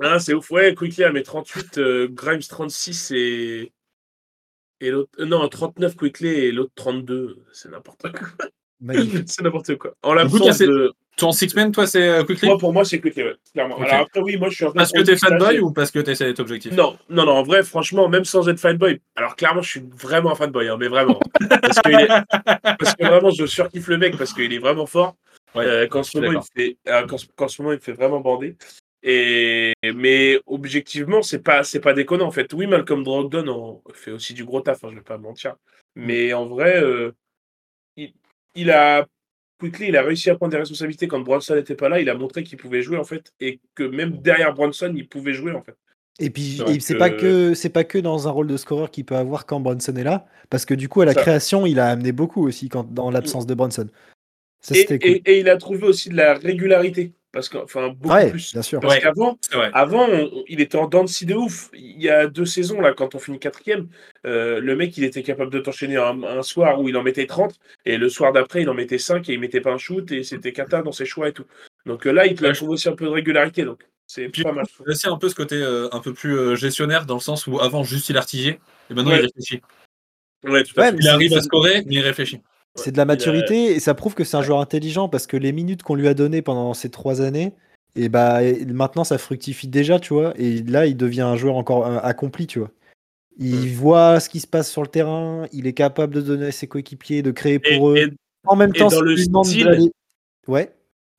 Hein, 0.01 0.19
c'est 0.19 0.35
ouf. 0.35 0.51
Ouais, 0.51 0.75
Quickly 0.75 1.05
a 1.05 1.13
mis 1.13 1.23
38, 1.23 1.79
euh, 1.79 2.09
Grimes 2.11 2.41
36 2.41 3.13
et. 3.15 3.73
Et 4.81 4.91
l'autre. 4.91 5.11
euh, 5.21 5.27
non, 5.27 5.49
39 5.49 5.95
Quickly 5.97 6.29
et 6.29 6.51
l'autre 6.53 6.73
32. 6.75 7.45
C'est 7.53 7.71
n'importe 7.71 8.11
quoi. 8.11 8.29
C'est 9.27 9.43
n'importe 9.43 9.77
quoi. 9.77 9.95
En 10.03 10.15
l'absence 10.15 10.59
de. 10.59 10.93
Ton 11.15 11.31
six-man, 11.31 11.71
toi, 11.73 11.87
c'est 11.87 12.09
euh, 12.09 12.25
Quickly? 12.25 12.49
Moi, 12.49 12.57
pour 12.57 12.73
moi, 12.73 12.87
c'est 12.87 12.99
Quickly, 12.99 13.23
ouais, 13.23 13.35
clairement. 13.53 13.77
Ok. 13.77 13.83
Alors 13.87 14.07
après, 14.07 14.21
oui, 14.21 14.39
moi, 14.39 14.49
je 14.49 14.55
suis 14.55 14.65
un. 14.65 14.71
Parce 14.73 14.91
que 14.91 15.03
t'es 15.03 15.17
fanboy 15.17 15.59
ou 15.61 15.71
parce 15.71 15.91
que 15.91 15.99
t'essaies 15.99 16.25
d'être 16.25 16.41
objectif? 16.41 16.73
Non, 16.73 16.99
non, 17.11 17.27
non, 17.27 17.33
en 17.33 17.43
vrai, 17.43 17.63
franchement, 17.63 18.09
même 18.09 18.25
sans 18.25 18.49
être 18.49 18.59
fanboy, 18.59 18.99
alors 19.15 19.37
clairement, 19.37 19.61
je 19.61 19.69
suis 19.69 19.83
vraiment 19.95 20.33
un 20.33 20.35
fanboy, 20.35 20.69
hein, 20.69 20.79
mais 20.81 20.89
vraiment. 20.89 21.21
parce, 21.61 21.81
que 21.81 21.91
il 21.91 22.01
est- 22.01 22.09
parce 22.79 22.95
que 22.95 23.05
vraiment, 23.07 23.29
je 23.31 23.45
surkiffe 23.45 23.89
le 23.89 23.99
mec 23.99 24.17
parce 24.17 24.33
qu'il 24.33 24.51
est 24.53 24.59
vraiment 24.59 24.87
fort. 24.87 25.15
Ouais, 25.55 25.67
Euh, 25.67 25.87
qu'en 25.87 26.03
je 26.03 26.13
ce 26.13 26.19
moment, 26.19 26.41
il 26.57 26.63
fait, 26.63 26.77
euh, 26.89 27.07
qu'en 27.07 27.19
ce- 27.19 27.27
qu'en 27.37 27.47
ce 27.49 27.61
moment, 27.61 27.73
il 27.75 27.77
me 27.77 27.81
fait 27.83 27.93
vraiment 27.93 28.21
bander. 28.21 28.57
Et, 29.03 29.75
mais 29.95 30.41
objectivement, 30.47 31.21
c'est 31.21 31.41
pas, 31.43 31.63
c'est 31.63 31.81
pas 31.81 31.93
déconnant 31.93 32.27
en 32.27 32.31
fait. 32.31 32.53
Oui, 32.55 32.67
Malcolm 32.67 33.03
Brogdon 33.03 33.49
en 33.49 33.83
fait 33.93 34.13
aussi 34.13 34.33
du 34.33 34.45
gros 34.47 34.63
taf, 34.63 34.83
hein, 34.85 34.89
je 34.91 34.95
vais 34.97 35.03
pas 35.03 35.19
mentir. 35.19 35.57
Mais 35.95 36.33
en 36.33 36.47
vrai, 36.47 36.83
euh, 36.83 37.13
il, 38.55 38.71
a 38.71 39.07
Quickly, 39.59 39.89
il 39.89 39.97
a 39.97 40.03
réussi 40.03 40.29
à 40.31 40.35
prendre 40.35 40.51
des 40.53 40.59
responsabilités 40.59 41.07
quand 41.09 41.21
Bronson 41.21 41.55
n'était 41.55 41.75
pas 41.77 41.89
là. 41.89 42.01
Il 42.01 42.11
a 42.11 42.15
montré 42.15 42.43
qu'il 42.43 42.59
pouvait 42.59 42.83
jouer 42.83 42.97
en 42.99 43.05
fait, 43.05 43.33
et 43.41 43.61
que 43.75 43.85
même 43.85 44.19
derrière 44.19 44.53
Bronson, 44.55 44.93
il 44.95 45.09
pouvait 45.09 45.35
jouer 45.35 45.53
en 45.53 45.63
fait. 45.63 45.77
Et 46.19 46.29
puis, 46.31 46.61
C'est 46.67 46.77
et 46.77 46.81
c'est 46.81 46.95
que- 46.95 46.99
pas 46.99 47.11
que 47.11 47.55
c'est 47.55 47.69
pas 47.71 47.85
que 47.85 47.99
dans 47.99 48.29
un 48.29 48.31
rôle 48.31 48.47
de 48.49 48.57
scoreur 48.57 48.91
qu'il 48.91 49.05
peut 49.05 49.17
avoir 49.17 49.47
quand 49.47 49.61
Bronson 49.61 49.95
est 49.97 50.05
là, 50.05 50.27
parce 50.51 50.65
que 50.67 50.75
du 50.75 50.89
coup 50.89 51.01
à 51.01 51.07
la 51.07 51.15
Ça. 51.15 51.23
création 51.23 51.65
il 51.65 51.79
a 51.81 51.89
amené 51.89 52.13
beaucoup 52.13 52.47
aussi 52.47 52.69
quand 52.69 52.93
dans 52.93 53.11
l'absence 53.11 53.47
de 53.47 53.55
Bronson. 53.55 53.89
Ça 54.61 54.75
Et, 54.75 54.79
c'était 54.81 54.99
cool. 54.99 55.11
et- 55.11 55.23
et 55.27 55.39
il 55.41 55.49
a 55.49 55.57
trouvé 55.57 55.85
aussi 55.87 56.09
de 56.11 56.17
la 56.17 56.35
régularité, 56.35 57.13
parce 57.33 57.49
que, 57.49 57.59
enfin, 57.59 57.89
beaucoup 57.89 58.15
ouais, 58.15 58.31
plus. 58.31 58.53
bien 58.53 58.63
sûr. 58.63 58.81
Parce 58.81 58.95
Ouais. 58.95 59.01
qu'avant. 59.01 59.39
Avant, 59.73 60.07
on- 60.09 60.45
il 60.49 60.61
était 60.61 60.77
en 60.77 60.87
dents 60.87 61.03
de 61.05 61.09
scie 61.09 61.27
de 61.27 61.35
ouf. 61.35 61.71
Il 61.75 62.01
y 62.01 62.09
a 62.09 62.27
deux 62.27 62.45
saisons, 62.45 62.81
là, 62.81 62.93
quand 62.93 63.15
on 63.15 63.19
finit 63.19 63.39
quatrième, 63.39 63.89
euh, 64.27 64.61
le 64.61 64.77
mec, 64.77 64.97
il 64.99 65.05
était 65.05 65.23
capable 65.23 65.51
de 65.51 65.59
t'enchaîner 65.59 65.97
un, 65.97 66.23
un 66.23 66.43
soir 66.43 66.81
où 66.81 66.89
il 66.89 66.97
en 66.97 67.03
mettait 67.03 67.27
30, 67.27 67.55
et 67.87 67.97
le 67.97 68.09
soir 68.09 68.33
d'après, 68.33 68.63
il 68.63 68.69
en 68.69 68.75
mettait 68.75 68.99
5 68.99 69.29
et 69.29 69.33
il 69.33 69.41
mettait 69.41 69.61
pas 69.61 69.73
un 69.73 69.79
shoot, 69.79 70.11
et 70.13 70.23
c'était 70.23 70.53
cata 70.53 70.83
dans 70.83 70.93
ses 70.93 71.07
choix 71.07 71.29
et 71.29 71.33
tout. 71.33 71.47
Donc 71.87 72.07
euh, 72.07 72.13
là, 72.13 72.27
il 72.27 72.35
te 72.35 72.45
Ouais, 72.45 72.53
trouve 72.53 72.71
aussi 72.71 72.89
un 72.89 72.95
peu 72.95 73.07
de 73.07 73.11
régularité. 73.11 73.65
Donc 73.65 73.83
C'est 74.07 74.29
pas 74.43 74.53
mal. 74.53 74.67
Il 74.87 74.91
aussi 74.91 75.09
un 75.09 75.17
peu 75.17 75.29
ce 75.31 75.35
côté 75.35 75.57
euh, 75.57 75.89
un 75.93 76.01
peu 76.01 76.13
plus 76.13 76.37
euh, 76.37 76.55
gestionnaire 76.55 77.07
dans 77.07 77.15
le 77.15 77.21
sens 77.21 77.47
où 77.47 77.59
avant 77.61 77.83
juste 77.83 78.11
il 78.11 78.17
artillait 78.19 78.61
et 78.91 78.95
maintenant 78.95 79.13
Ouais. 79.13 79.19
il 79.21 79.23
réfléchit. 79.23 79.63
Ouais, 80.45 80.65
tout 80.65 80.79
à 80.79 80.83
Ouais, 80.85 80.91
fait. 80.91 80.97
Il 81.01 81.09
arrive 81.09 81.33
à 81.35 81.41
scorer, 81.41 81.83
mais 81.87 81.95
il 81.95 82.01
réfléchit. 82.01 82.41
C'est 82.75 82.93
de 82.93 82.97
la 82.97 83.03
a- 83.03 83.07
maturité 83.07 83.73
et 83.73 83.81
ça 83.81 83.95
prouve 83.95 84.15
que 84.15 84.25
c'est 84.25 84.37
un 84.37 84.43
joueur 84.43 84.61
intelligent 84.61 85.09
parce 85.09 85.27
que 85.27 85.37
les 85.37 85.53
minutes 85.53 85.83
qu'on 85.83 85.95
lui 85.95 86.09
a 86.09 86.15
données 86.15 86.43
pendant 86.43 86.73
ces 86.75 86.91
trois 86.91 87.21
années, 87.21 87.53
et 87.97 88.09
bah 88.09 88.43
et 88.43 88.65
maintenant 88.65 89.05
ça 89.05 89.19
fructifie 89.19 89.69
déjà, 89.69 90.01
tu 90.01 90.15
vois. 90.15 90.33
Et 90.37 90.63
là, 90.63 90.87
il 90.87 90.97
devient 90.97 91.21
un 91.23 91.37
joueur 91.37 91.57
encore 91.57 91.87
euh, 91.87 91.99
accompli, 92.03 92.47
tu 92.47 92.59
vois. 92.61 92.71
Il 93.39 93.71
voit 93.75 94.21
ce 94.21 94.29
qui 94.29 94.41
se 94.41 94.47
passe 94.47 94.71
sur 94.71 94.83
le 94.83 94.89
terrain, 94.89 95.47
il 95.53 95.67
est 95.67 95.73
capable 95.73 96.15
de 96.15 96.21
donner 96.21 96.47
à 96.47 96.53
ses 96.53 96.67
coéquipiers, 96.67 97.23
de 97.23 97.31
créer 97.31 97.61
Et, 97.65 97.77
pour 97.77 97.91
eux. 97.91 97.97
et- 97.97 98.13
en 98.47 98.57
même 98.57 98.73
temps, 98.73 98.89
dans 98.89 99.01
le 99.01 99.17
style- 99.17 99.91
Ouais. 100.49 100.73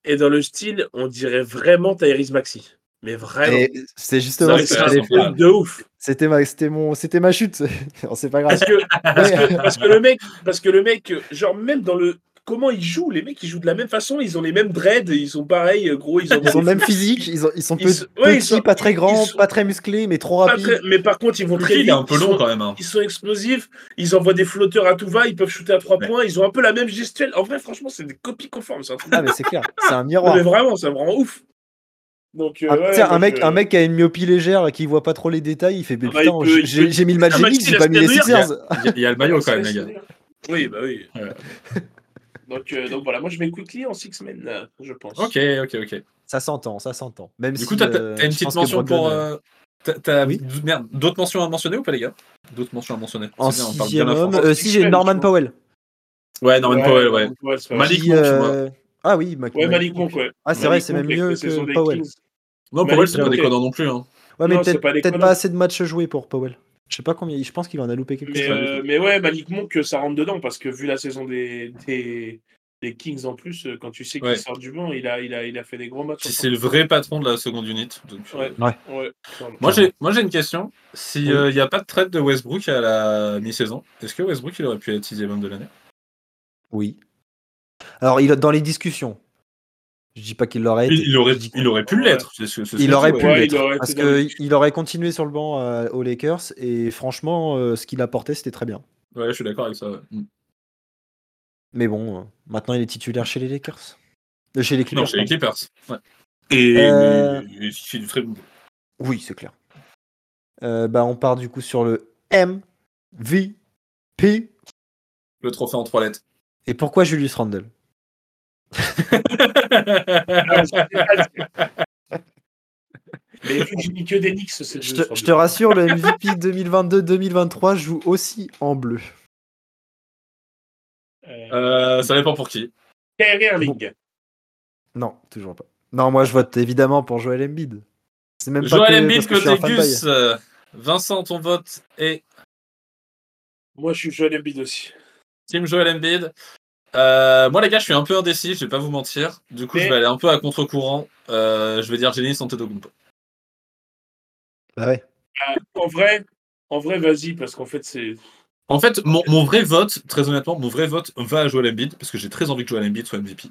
et 0.06 0.18
dans 0.18 0.30
le 0.30 0.42
style, 0.42 0.88
on 0.94 1.08
dirait 1.08 1.42
vraiment 1.42 1.96
Tyrese 1.96 2.32
Maxi. 2.32 2.76
Mais 3.04 3.16
vraiment. 3.16 3.58
C'est 3.98 4.22
justement 4.22 4.58
ce 4.58 4.64
que 4.64 4.68
C'est 4.70 4.90
c'est 4.90 5.36
de 5.36 5.46
ouf. 5.46 5.84
C'était 6.00 6.28
ma, 6.28 6.44
c'était 6.46 6.70
mon, 6.70 6.96
c'était 6.96 7.20
ma 7.20 7.32
chute. 7.32 7.62
C'est 8.16 8.30
pas 8.30 8.42
grave. 8.42 8.58
Parce 8.58 8.70
que, 8.70 8.80
parce, 9.04 9.30
Ouais. 9.32 9.48
que, 9.50 9.54
parce 9.62 9.78
que 9.78 9.86
le 9.88 10.00
mec, 10.00 10.20
parce 10.46 10.60
que 10.62 10.70
le 10.70 10.84
mec, 10.84 11.14
genre 11.32 11.54
même 11.56 11.82
dans 11.82 11.96
le 11.96 12.16
comment 12.46 12.72
ils 12.72 12.84
jouent, 12.84 13.10
les 13.10 13.22
mecs 13.22 13.42
ils 13.42 13.48
jouent 13.48 13.60
de 13.60 13.66
la 13.66 13.74
même 13.74 13.88
façon, 13.88 14.20
ils 14.20 14.38
ont 14.38 14.42
les 14.42 14.52
mêmes 14.52 14.68
dreads, 14.70 15.10
ils 15.14 15.30
sont 15.30 15.46
pareils, 15.46 15.90
gros, 15.98 16.20
ils 16.20 16.34
ont, 16.34 16.42
Ils 16.44 16.58
ont 16.58 16.60
le 16.60 16.66
même 16.66 16.80
physique, 16.82 17.26
ils, 17.28 17.46
ont- 17.46 17.52
ils 17.56 17.64
sont 17.64 17.78
Ils 17.78 17.86
pe- 17.86 17.92
sont- 17.94 18.06
ouais, 18.22 18.34
ils 18.36 18.38
petits, 18.40 18.48
sont- 18.48 18.60
pas 18.62 18.76
très 18.76 18.94
grands, 18.94 19.24
sont- 19.26 19.38
pas 19.38 19.48
très 19.48 19.64
musclés, 19.64 20.08
mais 20.08 20.18
trop 20.18 20.38
rapides. 20.40 20.66
très- 20.66 20.80
mais 20.84 21.00
par 21.00 21.20
contre 21.20 21.40
ils 21.40 21.48
vont 21.48 21.58
très 21.58 21.76
il 21.76 21.80
vite, 21.84 21.88
est 21.90 21.92
un 21.92 22.04
peu 22.04 22.18
long 22.18 22.32
sont- 22.34 22.38
quand 22.38 22.48
même. 22.48 22.62
hein. 22.62 22.76
Ils 22.78 22.84
sont 22.86 23.00
explosifs, 23.00 23.70
ils 23.96 24.14
envoient 24.16 24.34
des 24.34 24.44
flotteurs 24.44 24.88
à 24.88 24.96
tout 24.96 25.08
va, 25.08 25.26
ils 25.28 25.36
peuvent 25.38 25.48
shooter 25.50 25.72
à 25.74 25.78
trois 25.78 25.96
Ouais. 25.98 26.08
points, 26.08 26.24
ils 26.26 26.38
ont 26.38 26.46
un 26.46 26.50
peu 26.50 26.62
la 26.62 26.74
même 26.74 26.90
gestuelle. 26.90 27.32
En 27.36 27.44
vrai, 27.44 27.60
franchement, 27.60 27.88
c'est 27.90 28.04
des 28.06 28.16
copies 28.22 28.50
conformes. 28.50 28.84
C'est 28.84 28.92
un 28.94 28.98
truc. 28.98 29.14
Ah 29.16 29.22
mais 29.22 29.32
c'est 29.34 29.44
clair, 29.44 29.62
c'est 29.88 29.94
un 29.94 30.04
Non, 30.04 30.10
miroir. 30.10 30.36
mais 30.36 30.42
vraiment, 30.42 30.76
ça 30.76 30.90
me 30.90 30.96
rend 30.98 31.14
ouf. 31.16 31.44
Donc, 32.34 32.64
euh, 32.64 32.68
Ah, 32.70 32.78
ouais, 32.78 32.92
tiens, 32.94 33.08
un 33.12 33.20
mec, 33.20 33.36
euh, 33.40 33.46
un 33.48 33.52
mec 33.52 33.70
qui 33.70 33.78
a 33.78 33.84
une 33.84 33.94
myopie 33.94 34.26
légère 34.26 34.66
et 34.68 34.72
qui 34.72 34.86
voit 34.88 35.04
pas 35.04 35.14
trop 35.14 35.30
les 35.30 35.42
détails, 35.42 35.78
il 35.78 35.84
fait 35.84 35.98
mais 35.98 36.08
Ah 36.10 36.12
bah, 36.14 36.20
putain, 36.22 36.40
j'ai 36.66 36.84
peut- 36.88 37.04
mis 37.06 37.14
le 37.14 37.24
Ah, 37.24 37.38
Maxi, 37.38 37.66
j'ai 37.66 37.78
pas 37.78 37.88
mis 37.88 38.00
les 38.00 38.08
Sixers. 38.08 38.48
Il 38.80 38.86
y 38.86 38.88
a- 38.90 38.94
il 38.96 39.02
y 39.02 39.06
a 39.06 39.12
le 39.12 39.18
maillot 39.18 39.40
quand 39.42 39.52
même, 39.56 39.64
les 39.64 39.74
gars. 39.74 39.86
Oui, 40.50 40.68
bah 40.68 40.80
oui. 40.82 41.08
Donc, 42.50 42.74
euh, 42.74 42.90
donc 42.90 43.04
voilà, 43.06 43.22
moi 43.22 43.30
je 43.30 43.40
vais 43.40 43.50
quickly 43.50 43.86
en 43.86 43.94
six 43.94 44.12
semaines, 44.12 44.44
euh, 44.48 44.66
je 44.82 44.94
pense. 44.94 45.18
Ok, 45.18 45.38
ok, 45.64 45.76
ok. 45.82 46.04
Ça 46.28 46.40
s'entend, 46.40 46.78
ça 46.78 46.94
s'entend. 46.94 47.32
Même 47.40 47.54
Du 47.54 47.62
si, 47.62 47.66
coup, 47.68 47.76
t'as 47.76 47.88
euh, 47.88 48.16
t'as 48.18 48.26
une 48.26 48.32
petite 48.34 48.54
mention 48.54 48.84
pour. 48.84 49.08
Euh, 49.08 49.38
t'as- 49.84 50.26
Oui. 50.28 50.42
Merde, 50.64 50.88
d'autres 50.92 51.18
mentions 51.20 51.42
à 51.42 51.50
mentionner 51.50 51.78
ou 51.78 51.84
pas, 51.84 51.92
les 51.94 52.02
gars? 52.02 52.14
D'autres 52.56 52.76
mentions 52.76 52.96
à 52.96 52.98
mentionner? 52.98 53.30
En 53.38 53.50
bien, 53.50 53.66
on 53.66 53.74
parle 53.74 53.90
bien 53.90 54.08
homme, 54.08 54.36
euh, 54.36 54.54
si 54.54 54.70
j'ai 54.70 54.88
Norman 54.90 55.20
Powell. 55.20 55.54
Ouais, 56.42 56.60
Norman 56.60 56.84
Powell, 56.84 57.08
ouais. 57.10 57.30
Malik 57.72 58.06
Monk, 58.06 58.18
tu 58.24 58.30
euh, 58.30 58.70
Ah 59.04 59.18
oui, 59.18 59.36
Malik 59.38 59.96
Monk, 59.96 60.14
ouais. 60.16 60.32
Ah 60.46 60.54
c'est 60.54 60.68
vrai, 60.68 60.82
c'est 60.82 60.94
même 60.94 61.08
mieux 61.08 61.36
que 61.36 61.74
Powell. 61.74 62.02
Non, 62.74 62.86
Powell, 62.86 63.08
c'est 63.08 63.20
pas 63.22 63.30
déconnant 63.30 63.60
non 63.62 63.72
plus. 63.72 63.88
Hein. 63.88 64.06
Ouais, 64.40 64.48
mais 64.48 64.58
peut-être 64.60 65.20
pas 65.20 65.30
assez 65.30 65.48
de 65.50 65.56
matchs 65.56 65.84
joués 65.84 66.08
pour 66.08 66.28
Powell. 66.28 66.58
Je 66.90 66.98
sais 66.98 67.04
pas 67.04 67.14
combien, 67.14 67.42
je 67.42 67.52
pense 67.52 67.68
qu'il 67.68 67.80
en 67.82 67.90
a 67.90 67.96
loupé 67.96 68.18
quelques 68.18 68.34
Mais, 68.36 68.50
euh, 68.50 68.82
mais 68.84 68.98
ouais, 69.00 69.20
Malik 69.20 69.50
Monk, 69.50 69.80
ça 69.84 70.00
rentre 70.00 70.16
dedans 70.16 70.40
parce 70.40 70.58
que 70.58 70.70
vu 70.70 70.86
la 70.86 70.98
saison 70.98 71.26
des, 71.26 71.74
des, 71.88 72.42
des 72.82 72.96
Kings 72.96 73.26
en 73.26 73.34
plus, 73.36 73.66
euh, 73.66 73.78
quand 73.80 73.90
tu 73.92 74.04
sais 74.04 74.20
qu'il 74.20 74.28
Ouais. 74.28 74.36
sort 74.36 74.58
du 74.58 74.72
banc, 74.72 74.92
il 74.92 75.08
a, 75.08 75.20
il, 75.22 75.34
a, 75.34 75.46
il 75.46 75.58
a 75.58 75.64
fait 75.64 75.78
des 75.78 75.88
gros 75.88 76.04
matchs. 76.04 76.24
C'est 76.28 76.50
le 76.50 76.58
vrai 76.58 76.88
patron 76.88 77.20
de 77.20 77.30
la 77.30 77.38
seconde 77.38 77.68
unit. 77.68 77.88
donc, 78.10 78.20
euh, 78.36 78.38
Ouais. 78.38 78.52
Ouais. 78.60 78.76
Ouais, 78.90 79.12
clairement. 79.38 79.58
Moi, 79.62 79.72
j'ai 79.72 79.94
moi, 80.02 80.12
j'ai 80.12 80.22
une 80.22 80.30
question. 80.30 80.72
S'il 80.94 81.34
Oui. 81.34 81.54
n'y 81.54 81.60
a 81.60 81.68
pas 81.68 81.80
de 81.80 81.86
trade 81.86 82.10
de 82.10 82.20
Westbrook 82.20 82.68
à 82.68 82.82
la 82.82 83.40
mi-saison, 83.40 83.84
est-ce 84.02 84.14
que 84.14 84.22
Westbrook 84.24 84.54
il 84.60 84.66
aurait 84.66 84.78
pu 84.78 84.94
être 84.94 85.06
sixième 85.06 85.32
homme 85.32 85.42
de 85.42 85.48
l'année? 85.48 85.68
Oui. 86.72 86.98
Alors 88.02 88.20
il 88.22 88.32
a- 88.32 88.36
dans 88.36 88.52
les 88.52 88.62
discussions, 88.62 89.18
je 90.16 90.22
dis 90.22 90.36
pas 90.36 90.46
qu'il 90.48 90.62
l'aurait 90.64 90.86
été. 90.88 90.96
il, 90.96 91.18
aurait, 91.18 91.36
il 91.36 91.86
pu 91.86 92.02
l'être. 92.02 92.32
c'est 92.36 92.46
ce- 92.48 92.66
c'est 92.66 92.78
ce 92.78 92.82
Il 92.82 92.94
aurait 92.94 93.14
pu 93.14 93.26
l'être. 93.26 93.78
Parce 93.78 93.94
qu'il 93.94 94.54
aurait 94.54 94.72
continué 94.72 95.12
sur 95.12 95.26
le 95.26 95.32
banc 95.32 95.60
euh, 95.60 95.90
aux 95.90 96.04
Lakers 96.04 96.54
et 96.58 96.92
franchement, 96.92 97.56
euh, 97.58 97.76
ce 97.76 97.88
qu'il 97.88 98.02
apportait, 98.02 98.36
c'était 98.36 98.52
très 98.52 98.66
bien. 98.66 98.84
Ouais, 99.16 99.28
je 99.30 99.34
suis 99.34 99.44
d'accord 99.44 99.66
avec 99.66 99.78
ça. 99.78 99.90
ouais. 99.90 100.00
Mm. 100.12 100.24
Mais 101.74 101.88
bon, 101.88 102.20
euh, 102.20 102.24
maintenant 102.48 102.76
il 102.76 102.82
est 102.82 102.86
titulaire 102.88 103.26
chez 103.26 103.40
les 103.40 103.48
Lakers. 103.48 103.98
Euh, 104.58 104.62
chez 104.62 104.78
les 104.78 104.84
Clippers. 104.84 105.04
Non, 105.04 105.08
chez 105.10 105.18
les. 105.18 105.26
Clippers. 105.26 105.56
Ouais. 105.90 105.98
Et, 106.52 106.78
Euh, 106.78 107.42
fait 107.72 107.98
du 107.98 108.06
très 108.08 108.22
bon. 108.22 108.36
Oui, 109.00 109.20
c'est 109.20 109.34
clair. 109.34 109.52
Euh, 110.62 110.88
bah, 110.88 111.04
on 111.04 111.16
part 111.16 111.36
du 111.36 111.50
coup 111.50 111.62
sur 111.62 111.84
le 111.84 112.14
MVP. 112.32 113.56
Le 115.42 115.52
trophée 115.52 115.76
en 115.76 115.84
trois 115.84 116.02
lettres. 116.02 116.22
Et 116.68 116.74
pourquoi 116.76 117.04
Julius 117.04 117.34
Randle? 117.36 117.66
c'est- 117.66 117.70
Mais 123.44 123.60
vu 123.60 123.76
que 123.76 123.82
j'ai 123.82 123.92
mis 123.92 124.06
que 124.06 124.16
des 124.16 124.32
Knicks, 124.32 124.52
c'est 124.52 124.82
je 124.82 124.96
te, 124.96 125.16
je 125.16 125.24
te 125.24 125.32
rassure, 125.32 125.74
le 125.74 125.86
MVP 125.86 126.30
2022-2023 126.30 127.76
joue 127.84 128.02
aussi 128.06 128.50
en 128.60 128.76
bleu. 128.76 129.00
Euh, 131.28 131.50
Euh, 131.52 132.02
ça 132.04 132.16
dépend 132.16 132.34
pour 132.34 132.50
qui. 132.50 132.72
Kyrie 133.18 133.46
Irving. 133.46 133.92
Non, 134.96 135.16
toujours 135.30 135.56
pas. 135.56 135.66
Non, 135.92 136.10
moi 136.12 136.24
je 136.26 136.34
vote 136.34 136.56
évidemment 136.58 137.04
pour 137.04 137.20
Joel 137.20 137.44
Embiid. 137.44 137.82
C'est 138.40 138.52
même 138.52 138.64
pas 138.64 138.70
Joel 138.78 138.90
que 138.90 139.04
Embiid 139.04 139.16
parce 139.18 139.28
que 139.28 139.36
je 139.36 139.40
suis 139.42 139.50
un 139.50 139.56
côté 139.58 139.68
fanboy. 139.76 139.90
Gus. 139.90 140.04
euh, 140.06 140.38
Vincent, 140.74 141.24
ton 141.24 141.40
vote 141.40 141.84
est 141.98 142.24
Moi, 143.76 143.94
je 143.94 144.00
suis 144.00 144.12
Joel 144.12 144.38
Embiid 144.38 144.60
aussi. 144.60 144.92
Team 145.46 145.66
Joel 145.66 145.96
Embiid. 145.96 146.34
Euh, 146.96 147.50
moi, 147.50 147.62
les 147.62 147.70
gars, 147.70 147.80
je 147.80 147.86
suis 147.86 147.94
un 147.94 148.04
peu 148.04 148.18
indécis, 148.18 148.54
je 148.54 148.62
vais 148.66 148.70
pas 148.70 148.78
vous 148.78 148.92
mentir. 148.92 149.42
Du 149.52 149.68
coup, 149.68 149.78
Mais- 149.78 149.84
je 149.86 149.90
vais 149.90 149.96
aller 149.96 150.06
un 150.06 150.18
peu 150.18 150.30
à 150.30 150.40
contre-courant. 150.40 151.08
Euh, 151.30 151.82
je 151.82 151.92
vais 151.92 151.98
dire 151.98 152.14
Giannis 152.14 152.38
Antetokounmpo. 152.40 152.90
Bah 154.78 154.88
ouais. 154.88 155.04
Ah, 155.48 155.56
en 155.76 155.88
vrai, 155.88 156.24
en 156.70 156.80
vrai, 156.80 157.00
vas-y, 157.00 157.34
parce 157.34 157.56
qu'en 157.56 157.66
fait, 157.66 157.84
c'est. 157.84 158.16
En 158.68 158.80
fait, 158.80 159.04
mon, 159.06 159.22
mon 159.28 159.44
vrai 159.44 159.62
vote, 159.64 160.00
très 160.08 160.30
honnêtement, 160.30 160.58
mon 160.58 160.68
vrai 160.70 160.88
vote 160.88 161.12
va 161.18 161.42
à 161.42 161.48
Joel 161.48 161.72
Embiid 161.72 161.96
parce 161.98 162.12
que 162.12 162.18
j'ai 162.18 162.30
très 162.30 162.50
envie 162.50 162.64
que 162.64 162.70
Joel 162.70 162.88
Embiid 162.88 163.06
soit 163.06 163.20
MVP. 163.20 163.50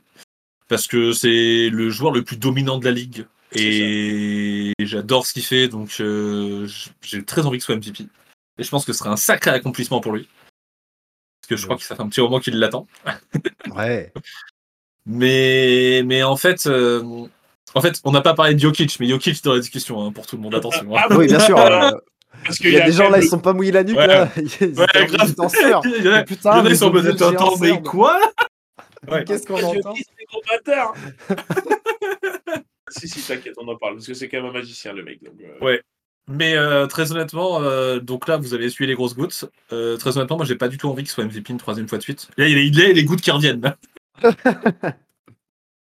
Parce 0.68 0.86
que 0.86 1.12
c'est 1.12 1.68
le 1.70 1.90
joueur 1.90 2.12
le 2.12 2.24
plus 2.24 2.36
dominant 2.38 2.78
de 2.78 2.84
la 2.86 2.92
ligue 2.92 3.26
et 3.54 4.72
j'adore 4.80 5.26
ce 5.26 5.34
qu'il 5.34 5.42
fait, 5.44 5.68
donc 5.68 5.96
euh, 6.00 6.66
j'ai 7.02 7.22
très 7.24 7.44
envie 7.44 7.58
que 7.58 7.62
ce 7.62 7.66
soit 7.66 7.76
MVP. 7.76 8.04
Et 8.58 8.62
je 8.62 8.70
pense 8.70 8.86
que 8.86 8.92
ce 8.92 9.00
serait 9.00 9.10
un 9.10 9.16
sacré 9.16 9.50
accomplissement 9.50 10.00
pour 10.00 10.12
lui. 10.12 10.28
Parce 11.42 11.48
que 11.48 11.56
je 11.56 11.64
crois 11.64 11.76
que 11.76 11.82
ça 11.82 11.96
fait 11.96 12.02
un 12.02 12.08
petit 12.08 12.20
moment 12.20 12.38
qu'il 12.40 12.58
l'attend. 12.58 12.86
Ouais. 13.74 14.12
Mais, 15.06 16.02
mais 16.04 16.22
en 16.22 16.36
fait, 16.36 16.66
euh, 16.66 17.02
en 17.74 17.80
fait, 17.80 18.00
on 18.04 18.12
n'a 18.12 18.20
pas 18.20 18.34
parlé 18.34 18.54
de 18.54 18.60
Jokic, 18.60 18.98
mais 19.00 19.08
Jokic 19.08 19.42
dans 19.42 19.54
la 19.54 19.60
discussion 19.60 20.00
hein, 20.04 20.12
pour 20.12 20.26
tout 20.26 20.36
le 20.36 20.42
monde. 20.42 20.54
Attention. 20.54 20.94
hein. 20.96 21.02
Ah, 21.08 21.16
Oui, 21.16 21.26
bien 21.26 21.40
sûr. 21.40 21.58
euh, 21.58 21.90
Parce 22.44 22.60
Il 22.60 22.70
y 22.70 22.76
a 22.80 22.86
des 22.86 22.92
gens 22.92 23.08
là, 23.10 23.18
ils 23.18 23.28
sont 23.28 23.40
pas 23.40 23.52
mouillés 23.52 23.72
la 23.72 23.82
nuque 23.82 23.96
Ouais. 23.96 24.06
là. 24.06 24.28
Ils 24.36 24.78
Ouais, 24.78 24.86
grave. 25.06 25.34
Il 25.98 26.04
y 26.04 26.08
en 26.08 26.12
a, 26.12 26.22
Putain, 26.22 26.50
il 26.52 26.56
y 26.56 26.58
en 26.58 26.60
a, 26.60 26.62
mais 26.62 26.70
ils 26.70 26.76
sont 27.18 27.24
attends, 27.24 27.56
mais 27.58 27.82
quoi 27.82 28.20
Ouais. 29.08 29.24
Qu'est-ce 29.24 29.46
qu'on 29.46 29.60
entend 29.60 29.92
dis, 29.94 30.04
c'est 30.18 30.24
gros 30.26 30.42
bâtard 30.48 30.94
Si, 32.88 33.08
si, 33.08 33.20
t'inquiète, 33.26 33.54
on 33.58 33.66
en 33.66 33.76
parle, 33.76 33.94
parce 33.94 34.06
que 34.06 34.14
c'est 34.14 34.28
quand 34.28 34.36
même 34.42 34.50
un 34.50 34.52
magicien, 34.52 34.92
le 34.92 35.02
mec. 35.02 35.22
Donc, 35.24 35.34
euh, 35.40 35.64
Ouais. 35.64 35.82
Mais 36.28 36.54
euh, 36.56 36.86
très 36.86 37.10
honnêtement, 37.12 37.60
euh, 37.62 37.98
donc 37.98 38.28
là, 38.28 38.36
vous 38.36 38.54
avez 38.54 38.66
essuyé 38.66 38.86
les 38.86 38.94
grosses 38.94 39.14
gouttes. 39.16 39.44
Euh, 39.72 39.96
très 39.96 40.16
honnêtement, 40.16 40.36
moi, 40.36 40.46
j'ai 40.46 40.54
pas 40.56 40.68
du 40.68 40.78
tout 40.78 40.88
envie 40.88 41.02
qu'il 41.02 41.10
soit 41.10 41.24
MVP 41.24 41.50
une 41.52 41.58
troisième 41.58 41.88
fois 41.88 41.98
de 41.98 42.02
suite. 42.02 42.28
Là, 42.36 42.46
il 42.48 42.74
y 42.76 42.82
a 42.84 42.92
les 42.92 43.04
gouttes 43.04 43.20
qui 43.20 43.30
reviennent. 43.32 43.74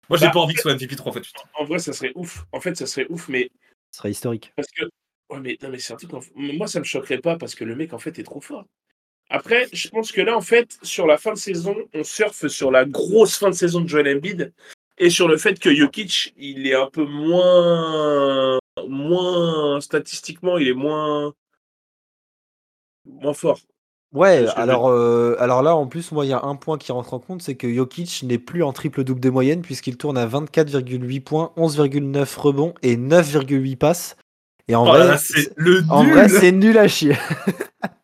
moi, 0.09 0.19
j'ai 0.19 0.27
Bah, 0.27 0.33
pas 0.33 0.41
envie 0.41 0.53
qu'il 0.55 0.61
soit 0.63 0.75
MVP 0.75 0.97
trois 0.97 1.13
fois 1.13 1.21
de 1.21 1.27
suite. 1.27 1.39
En 1.59 1.65
vrai, 1.65 1.79
ça 1.79 1.93
serait 1.93 2.13
ouf. 2.15 2.45
En 2.53 2.61
fait, 2.61 2.77
ça 2.77 2.87
serait 2.87 3.07
ouf, 3.09 3.29
mais 3.29 3.51
Ce 3.93 3.99
serait 3.99 4.11
historique. 4.11 4.53
parce 4.57 4.69
que. 4.71 4.85
Ouais, 5.31 5.41
mais, 5.41 5.59
non, 5.63 5.71
mais 5.71 5.79
c'est 5.79 5.93
un 5.93 5.97
truc. 5.97 6.13
en- 6.15 6.21
Moi, 6.37 6.67
ça 6.69 6.79
me 6.79 6.85
choquerait 6.85 7.19
pas 7.19 7.37
parce 7.37 7.55
que 7.55 7.65
le 7.65 7.75
mec, 7.75 7.93
en 7.93 7.99
fait, 7.99 8.19
est 8.19 8.23
trop 8.23 8.41
fort. 8.41 8.65
Après, 9.29 9.67
je 9.73 9.89
pense 9.89 10.13
que 10.13 10.21
là, 10.21 10.37
en 10.37 10.41
fait, 10.41 10.79
sur 10.83 11.07
la 11.07 11.19
fin 11.19 11.33
de 11.33 11.39
saison, 11.39 11.75
on 11.95 12.05
surfe 12.05 12.47
sur 12.47 12.71
la 12.71 12.85
grosse 12.85 13.37
fin 13.39 13.49
de 13.51 13.55
saison 13.57 13.81
de 13.81 13.89
Joel 13.89 14.17
Embiid 14.17 14.53
et 14.99 15.11
sur 15.11 15.27
le 15.27 15.37
fait 15.37 15.59
que 15.59 15.75
Jokic, 15.75 16.33
il 16.37 16.67
est 16.69 16.75
un 16.75 16.89
peu 16.89 17.05
moins. 17.05 18.59
Moins. 18.89 19.81
statistiquement, 19.81 20.59
il 20.59 20.69
est 20.69 20.75
moins. 20.75 21.33
moins 23.05 23.35
fort. 23.35 23.59
Ouais, 24.13 24.47
alors, 24.57 24.89
euh, 24.89 25.37
alors 25.41 25.63
là, 25.63 25.77
en 25.77 25.87
plus, 25.87 26.11
moi, 26.13 26.25
il 26.25 26.29
y 26.29 26.33
a 26.33 26.43
un 26.43 26.55
point 26.55 26.79
qui 26.79 26.91
rentre 26.93 27.13
en 27.13 27.19
compte, 27.19 27.43
c'est 27.43 27.57
que 27.57 27.73
Jokic 27.73 28.23
n'est 28.23 28.39
plus 28.39 28.63
en 28.63 28.73
triple-double 28.73 29.21
de 29.21 29.31
moyenne, 29.31 29.63
puisqu'il 29.63 29.97
tourne 29.99 30.17
à 30.17 30.27
24,8 30.27 31.21
points, 31.21 31.53
11,9 31.57 32.37
rebonds 32.39 32.75
et 32.83 32.97
9,8 32.97 33.77
passes. 33.77 34.17
Et 34.69 34.75
en 34.75 34.85
Oh 34.85 34.87
vrai, 34.87 35.01
là, 35.01 35.19
c'est 35.19 35.53
le 35.57 35.83
en 35.91 36.03
nul 36.05 36.13
vrai, 36.15 36.29
c'est 36.29 36.53
nul 36.53 36.79
à 36.79 36.89
chier. 36.89 37.17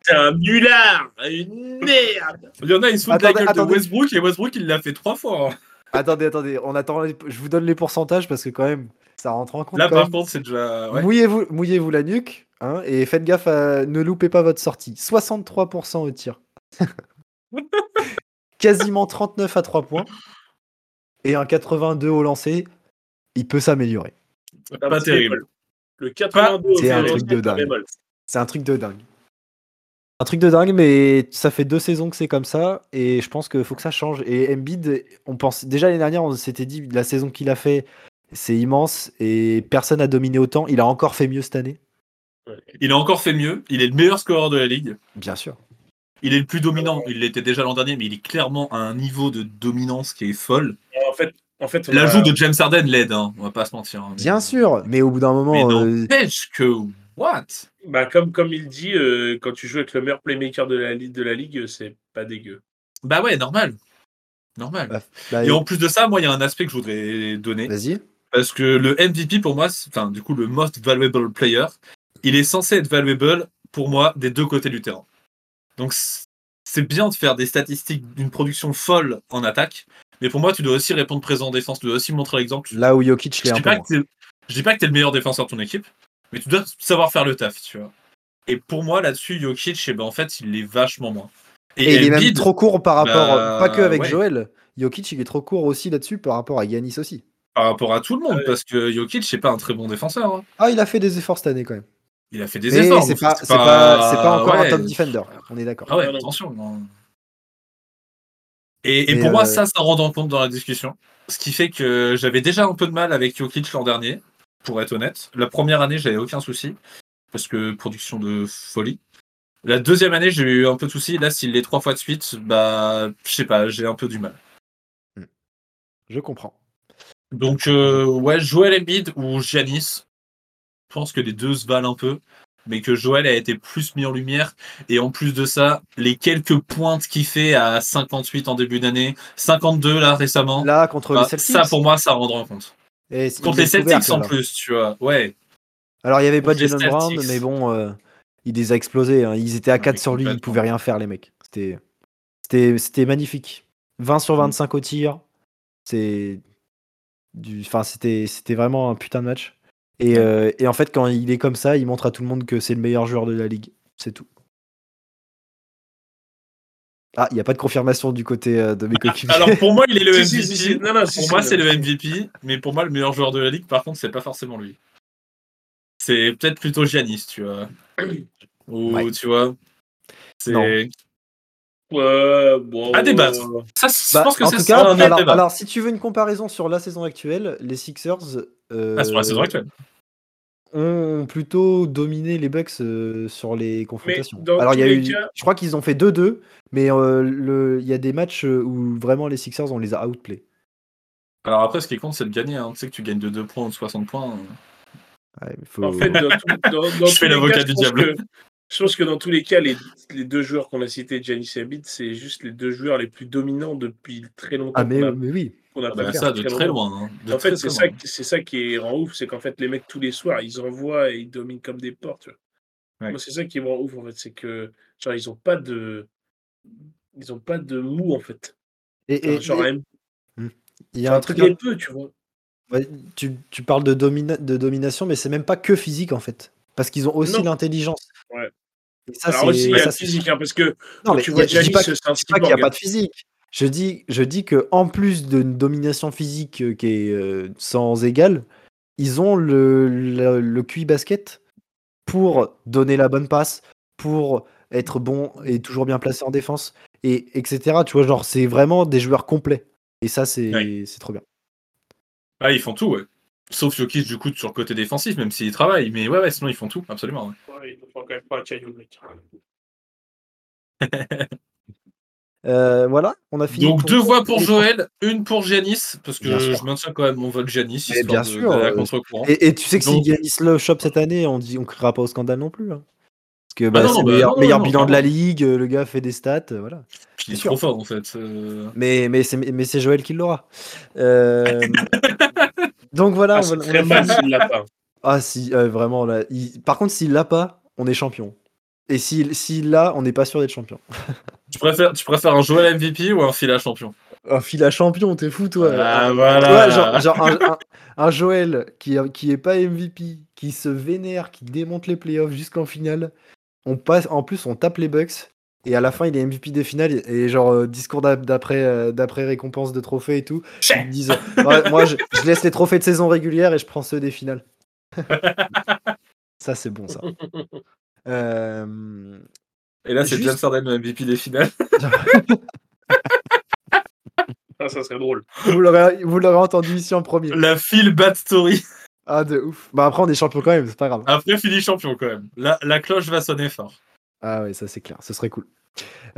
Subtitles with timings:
[0.05, 3.71] C'est un nulard Une merde Il y en a, ils se foutent la gueule attendez.
[3.73, 5.51] de Westbrook et Westbrook, il l'a fait trois fois.
[5.51, 5.57] hein.
[5.93, 8.89] attendez, attendez, on attend, je vous donne les pourcentages parce que quand même,
[9.23, 9.79] ça rentre en compte.
[9.79, 10.11] Là, quand par même.
[10.11, 10.91] contre, c'est déjà.
[10.91, 11.01] Ouais.
[11.01, 14.95] Mouillez-vous, mouillez-vous la nuque, hein, et faites gaffe à ne loupez pas votre sortie.
[14.95, 16.41] 63% au tir.
[18.59, 20.03] Quasiment 39 à 3 points.
[21.23, 22.67] Et un 82 au lancer.
[23.35, 24.13] Il peut s'améliorer.
[24.81, 25.45] Pas terrible.
[25.99, 27.83] Le 82 C'est un au truc de dingue.
[28.25, 28.99] C'est un truc de dingue.
[30.19, 33.29] Un truc de dingue, mais ça fait deux saisons que c'est comme ça, et je
[33.29, 34.21] pense qu'il faut que ça change.
[34.25, 37.85] Et Embiid, on pense déjà l'année dernière, on s'était dit la saison qu'il a fait,
[38.33, 40.67] c'est immense, et personne n'a dominé autant.
[40.67, 41.79] Il a encore fait mieux cette année,
[42.81, 43.63] Il a encore fait mieux.
[43.69, 44.97] Il est le meilleur scoreur de la ligue.
[45.15, 45.55] bien sûr.
[46.25, 47.01] Il est le plus dominant.
[47.07, 50.29] Il l'était déjà l'an dernier, mais il est clairement à un niveau de dominance qui
[50.29, 50.77] est folle.
[51.09, 53.75] En fait, en fait, L'ajout a- de James Harden l'aide, hein, on va pas se
[53.75, 54.03] mentir.
[54.03, 54.13] hein.
[54.15, 56.71] Bien sûr, mais au bout d'un Mais moment, euh, n'empêche que.
[57.17, 57.45] What?
[57.87, 60.95] Bah, comme, comme il dit, euh, quand tu joues avec le meilleur playmaker de la,
[60.95, 62.61] de la ligue, c'est pas dégueu.
[63.03, 63.75] Bah ouais, normal.
[64.57, 64.87] Normal.
[64.89, 66.77] Bah, bah, Et en plus de ça, moi, il y a un aspect que je
[66.77, 67.67] voudrais donner.
[67.67, 67.99] vas-y.
[68.33, 71.67] Parce que le MVP, pour moi, enfin, du coup, le most valuable player,
[72.23, 75.05] il est censé être valuable, pour moi, des deux côtés du terrain.
[75.77, 79.85] Donc, c'est bien de faire des statistiques d'une production folle en attaque,
[80.19, 82.71] mais pour moi, tu dois aussi répondre présent en défense, tu dois aussi montrer l'exemple.
[82.73, 84.03] Là où Jokic l'est un peu moins.
[84.47, 85.85] je dis pas que tu es le meilleur défenseur de ton équipe,
[86.31, 87.91] mais tu dois savoir faire le taf, tu vois.
[88.47, 91.29] Et pour moi, là-dessus, Jokic, eh ben, en fait, il est vachement moins.
[91.77, 94.09] Et il est même trop court par rapport, bah, pas que avec ouais.
[94.09, 94.49] Joel.
[94.75, 97.23] Jokic, il est trop court aussi là-dessus par rapport à Yanis aussi.
[97.53, 98.43] Par rapport à tout le monde, Ouais.
[98.45, 100.35] parce que Jokic, c'est pas un très bon défenseur.
[100.35, 100.43] hein.
[100.57, 101.83] Ah, il a fait des efforts cette année quand même.
[102.31, 103.03] Il a fait des Mais efforts.
[103.03, 105.21] c'est mais pas, encore un top defender.
[105.51, 105.87] On est d'accord.
[105.91, 106.49] Ah ouais, attention.
[106.51, 106.81] non.
[108.83, 110.97] Et, pour moi, euh, ça, ça rend en compte dans la discussion.
[111.29, 114.21] Ce qui fait que j'avais déjà un peu de mal avec Jokic l'an dernier,
[114.63, 115.29] pour être honnête.
[115.35, 116.75] La première année, j'avais aucun souci,
[117.31, 118.99] parce que production de folie.
[119.63, 121.17] La deuxième année, j'ai eu un peu de soucis.
[121.17, 124.19] Là, s'il l'est trois fois de suite, bah, je sais pas, j'ai un peu du
[124.19, 124.35] mal.
[126.09, 126.53] Je comprends.
[127.33, 130.05] Donc, euh, ouais, Joel Embiid ou Giannis.
[130.89, 132.19] Je pense que les deux se valent un peu,
[132.67, 134.55] mais que Joel a été plus mis en lumière.
[134.89, 139.15] Et en plus de ça, les quelques pointes qu'il fait à 58 en début d'année,
[139.35, 141.47] 52 là récemment, Là, contre bah, les Celtics.
[141.55, 142.75] ça pour moi, ça rendra en compte.
[143.09, 144.95] et Contre les Celtics en plus, tu vois.
[144.99, 145.35] Ouais,
[146.03, 147.89] Alors, il n'y avait pas Contre Jalen Brown, mais bon, euh,
[148.45, 149.25] il les a explosés.
[149.25, 149.33] hein.
[149.35, 150.41] Ils étaient à Ouais, 4 sur lui, ils complètement.
[150.45, 151.31] pouvaient rien faire, les mecs.
[151.43, 151.79] C'était,
[152.43, 153.65] c'était, c'était magnifique.
[153.97, 155.19] 20 sur 25 au tir.
[155.85, 156.39] C'est
[157.33, 159.57] du, enfin, c'était, c'était vraiment un putain de match.
[159.99, 162.27] Et, euh, et en fait, quand il est comme ça, il montre à tout le
[162.27, 163.71] monde que c'est le meilleur joueur de la ligue.
[163.97, 164.27] C'est tout.
[167.15, 169.35] Ah, il n'y a pas de confirmation du côté euh, de mes coéquipiers.
[169.35, 170.25] Alors pour moi, il est le MVP.
[170.25, 170.79] si, si, si.
[170.79, 173.31] Non, non, si, pour si, moi, c'est le MVP, mais pour moi, le meilleur joueur
[173.31, 174.77] de la ligue, par contre, c'est pas forcément lui.
[175.99, 177.69] C'est peut-être plutôt Giannis, tu vois.
[178.67, 179.11] Ou Ouais.
[179.11, 179.55] tu vois.
[180.39, 180.89] C'est.
[181.93, 183.37] Ouais, bon, À débattre.
[183.77, 185.33] ça, je Bah, pense que ça alors, débat.
[185.33, 188.17] alors, si tu veux une comparaison sur la saison actuelle, les Sixers
[188.71, 189.67] euh, Ah, sur la saison actuelle.
[190.73, 194.43] ont plutôt dominé les Bucks euh, sur les confrontations.
[194.59, 196.41] alors, il y a eu, cas- je crois qu'ils ont fait 2-2,
[196.71, 200.07] mais euh, le- il y a des matchs où vraiment les Sixers on les a
[200.07, 200.43] outplay.
[201.45, 202.55] Alors après, ce qui compte, c'est de gagner.
[202.55, 202.71] hein.
[202.71, 204.29] Tu sais que tu gagnes de 2 points ou de 60 points.
[205.41, 208.15] Ouais, mais faut- En fait, dans, tout- dans- dans Je fais l'avocat du diable.
[208.73, 209.75] Je pense que dans tous les cas, les,
[210.15, 213.07] les deux joueurs qu'on a cités, Giannis et Embiid, c'est juste les deux joueurs les
[213.07, 214.73] plus dominants depuis très longtemps.
[214.75, 215.55] ah mais, qu'on a- mais oui.
[215.75, 216.89] qu'on a Ah pas bah, fait ça, depuis de très longtemps.
[216.89, 217.03] loin.
[217.03, 217.09] hein.
[217.27, 219.85] De En fait, c'est ça, c'est ça qui rend ouf, c'est qu'en fait, les mecs,
[219.87, 222.23] tous les soirs, ils envoient et ils dominent comme des portes.
[222.23, 222.39] tu vois.
[223.01, 223.09] Ouais.
[223.11, 225.55] Moi, c'est ça qui me rend ouf, en fait, c'est que, genre, ils ont pas
[225.55, 226.07] de.
[227.15, 228.57] Ils ont pas de mou, en fait.
[229.07, 229.79] Et, et- genre, et-
[230.37, 230.49] M-
[230.93, 231.37] il y a genre, un truc.
[231.37, 232.09] très peu, tu vois.
[232.71, 236.19] ouais, tu, tu parles de, domina- de domination, mais c'est même pas que physique en
[236.19, 237.43] fait, parce qu'ils ont aussi Non.
[237.43, 238.07] l'intelligence.
[238.31, 238.49] Ouais.
[239.11, 240.75] Et ça, Alors aussi, il y a ça, physique, hein, parce que
[241.05, 242.39] Non, mais tu vois a- je dis Giannis, pas, c'est que- un je dis pas
[242.39, 243.25] qu'il n'y a pas de physique.
[243.51, 248.03] Je dis, je dis que en plus d'une domination physique euh, qui est euh, sans
[248.05, 248.43] égal,
[248.97, 251.41] ils ont le, le, le QI basket
[252.05, 253.61] pour donner la bonne passe,
[253.97, 256.73] pour être bon et toujours bien placé en défense,
[257.03, 257.83] et etc.
[257.85, 259.65] Tu vois, genre, c'est vraiment des joueurs complets.
[260.01, 260.83] Et ça, c'est Ouais.
[260.87, 261.21] c'est trop bien.
[262.39, 263.01] Ah, ils font tout, ouais.
[263.49, 265.91] Sauf Jokic, du coup, sur le côté défensif, même s'il travaille.
[265.91, 267.27] Mais ouais, ouais, sinon, ils font tout, absolument.
[267.27, 267.53] ouais.
[267.61, 268.43] Ouais, il ne quand même pas.
[272.45, 273.67] Euh, voilà, on a fini.
[273.67, 277.15] Donc, pour- deux voix pour Joël, une pour Giannis, parce que je maintiens quand même
[277.15, 278.75] mon vote Giannis, Mais bien de- sûr, euh.
[279.29, 281.63] Et, et tu sais que Donc- si Giannis le chope cette année, on dit on
[281.63, 282.73] criera pas au scandale non plus.
[282.73, 282.83] hein.
[283.47, 284.91] Parce que bah, Ah non, c'est le bah, meilleur, non, non, meilleur non, bilan de
[284.91, 286.83] la ligue, euh, le gars fait des stats, euh, voilà.
[287.29, 287.51] Il est sûr.
[287.51, 288.13] trop fort, en fait.
[288.17, 288.67] euh.
[288.75, 290.45] Mais, mais c'est mais c'est Joël qui l'aura.
[292.93, 294.65] Donc voilà, Ah, on, va- très mal s'il l'a pas.
[295.03, 296.23] Ah si, euh, vraiment là.
[296.29, 298.33] il- Par contre, s'il l'a pas, on est champion.
[298.89, 300.79] Et s'il s'il l'a, on n'est pas sûr d'être champion.
[301.51, 303.93] Tu, préfères, tu préfères un Joël MVP ou un Fila champion?
[304.27, 305.71] Un fil à champion, t'es fou toi.
[305.77, 306.65] Ah, Un- voilà.
[306.67, 307.57] Ouais, genre, genre un, un-
[307.97, 312.65] un Joël qui, qui est pas MVP, qui se vénère, qui démonte les playoffs jusqu'en
[312.65, 313.11] finale.
[313.67, 315.31] On passe, en plus, on tape les Bucks.
[315.65, 317.01] Et à la fin, il est MVP des finales.
[317.07, 320.41] Et, genre, euh, discours d'après euh, d'après récompense de trophées et tout.
[320.75, 323.81] Ils disent Ouais, Moi, je, je laisse les trophées de saison régulière et je prends
[323.81, 324.43] ceux des finales.
[326.39, 327.01] ça, c'est bon, ça.
[328.05, 329.17] Euh,
[329.87, 331.49] Et là, c'est Juste- James Harden le MVP des finales.
[334.59, 335.23] Ah, ça serait drôle.
[335.45, 337.29] vous l'aurez entendu ici en premier.
[337.29, 338.63] La feel bad story.
[339.05, 339.69] Ah, de ouf.
[339.73, 341.03] Bah, après, on est champion quand même, c'est pas grave.
[341.07, 342.27] Après, Philly champion quand même.
[342.37, 343.73] La, la cloche va sonner fort.
[344.23, 345.45] Ah ouais, ça c'est clair, ce serait cool.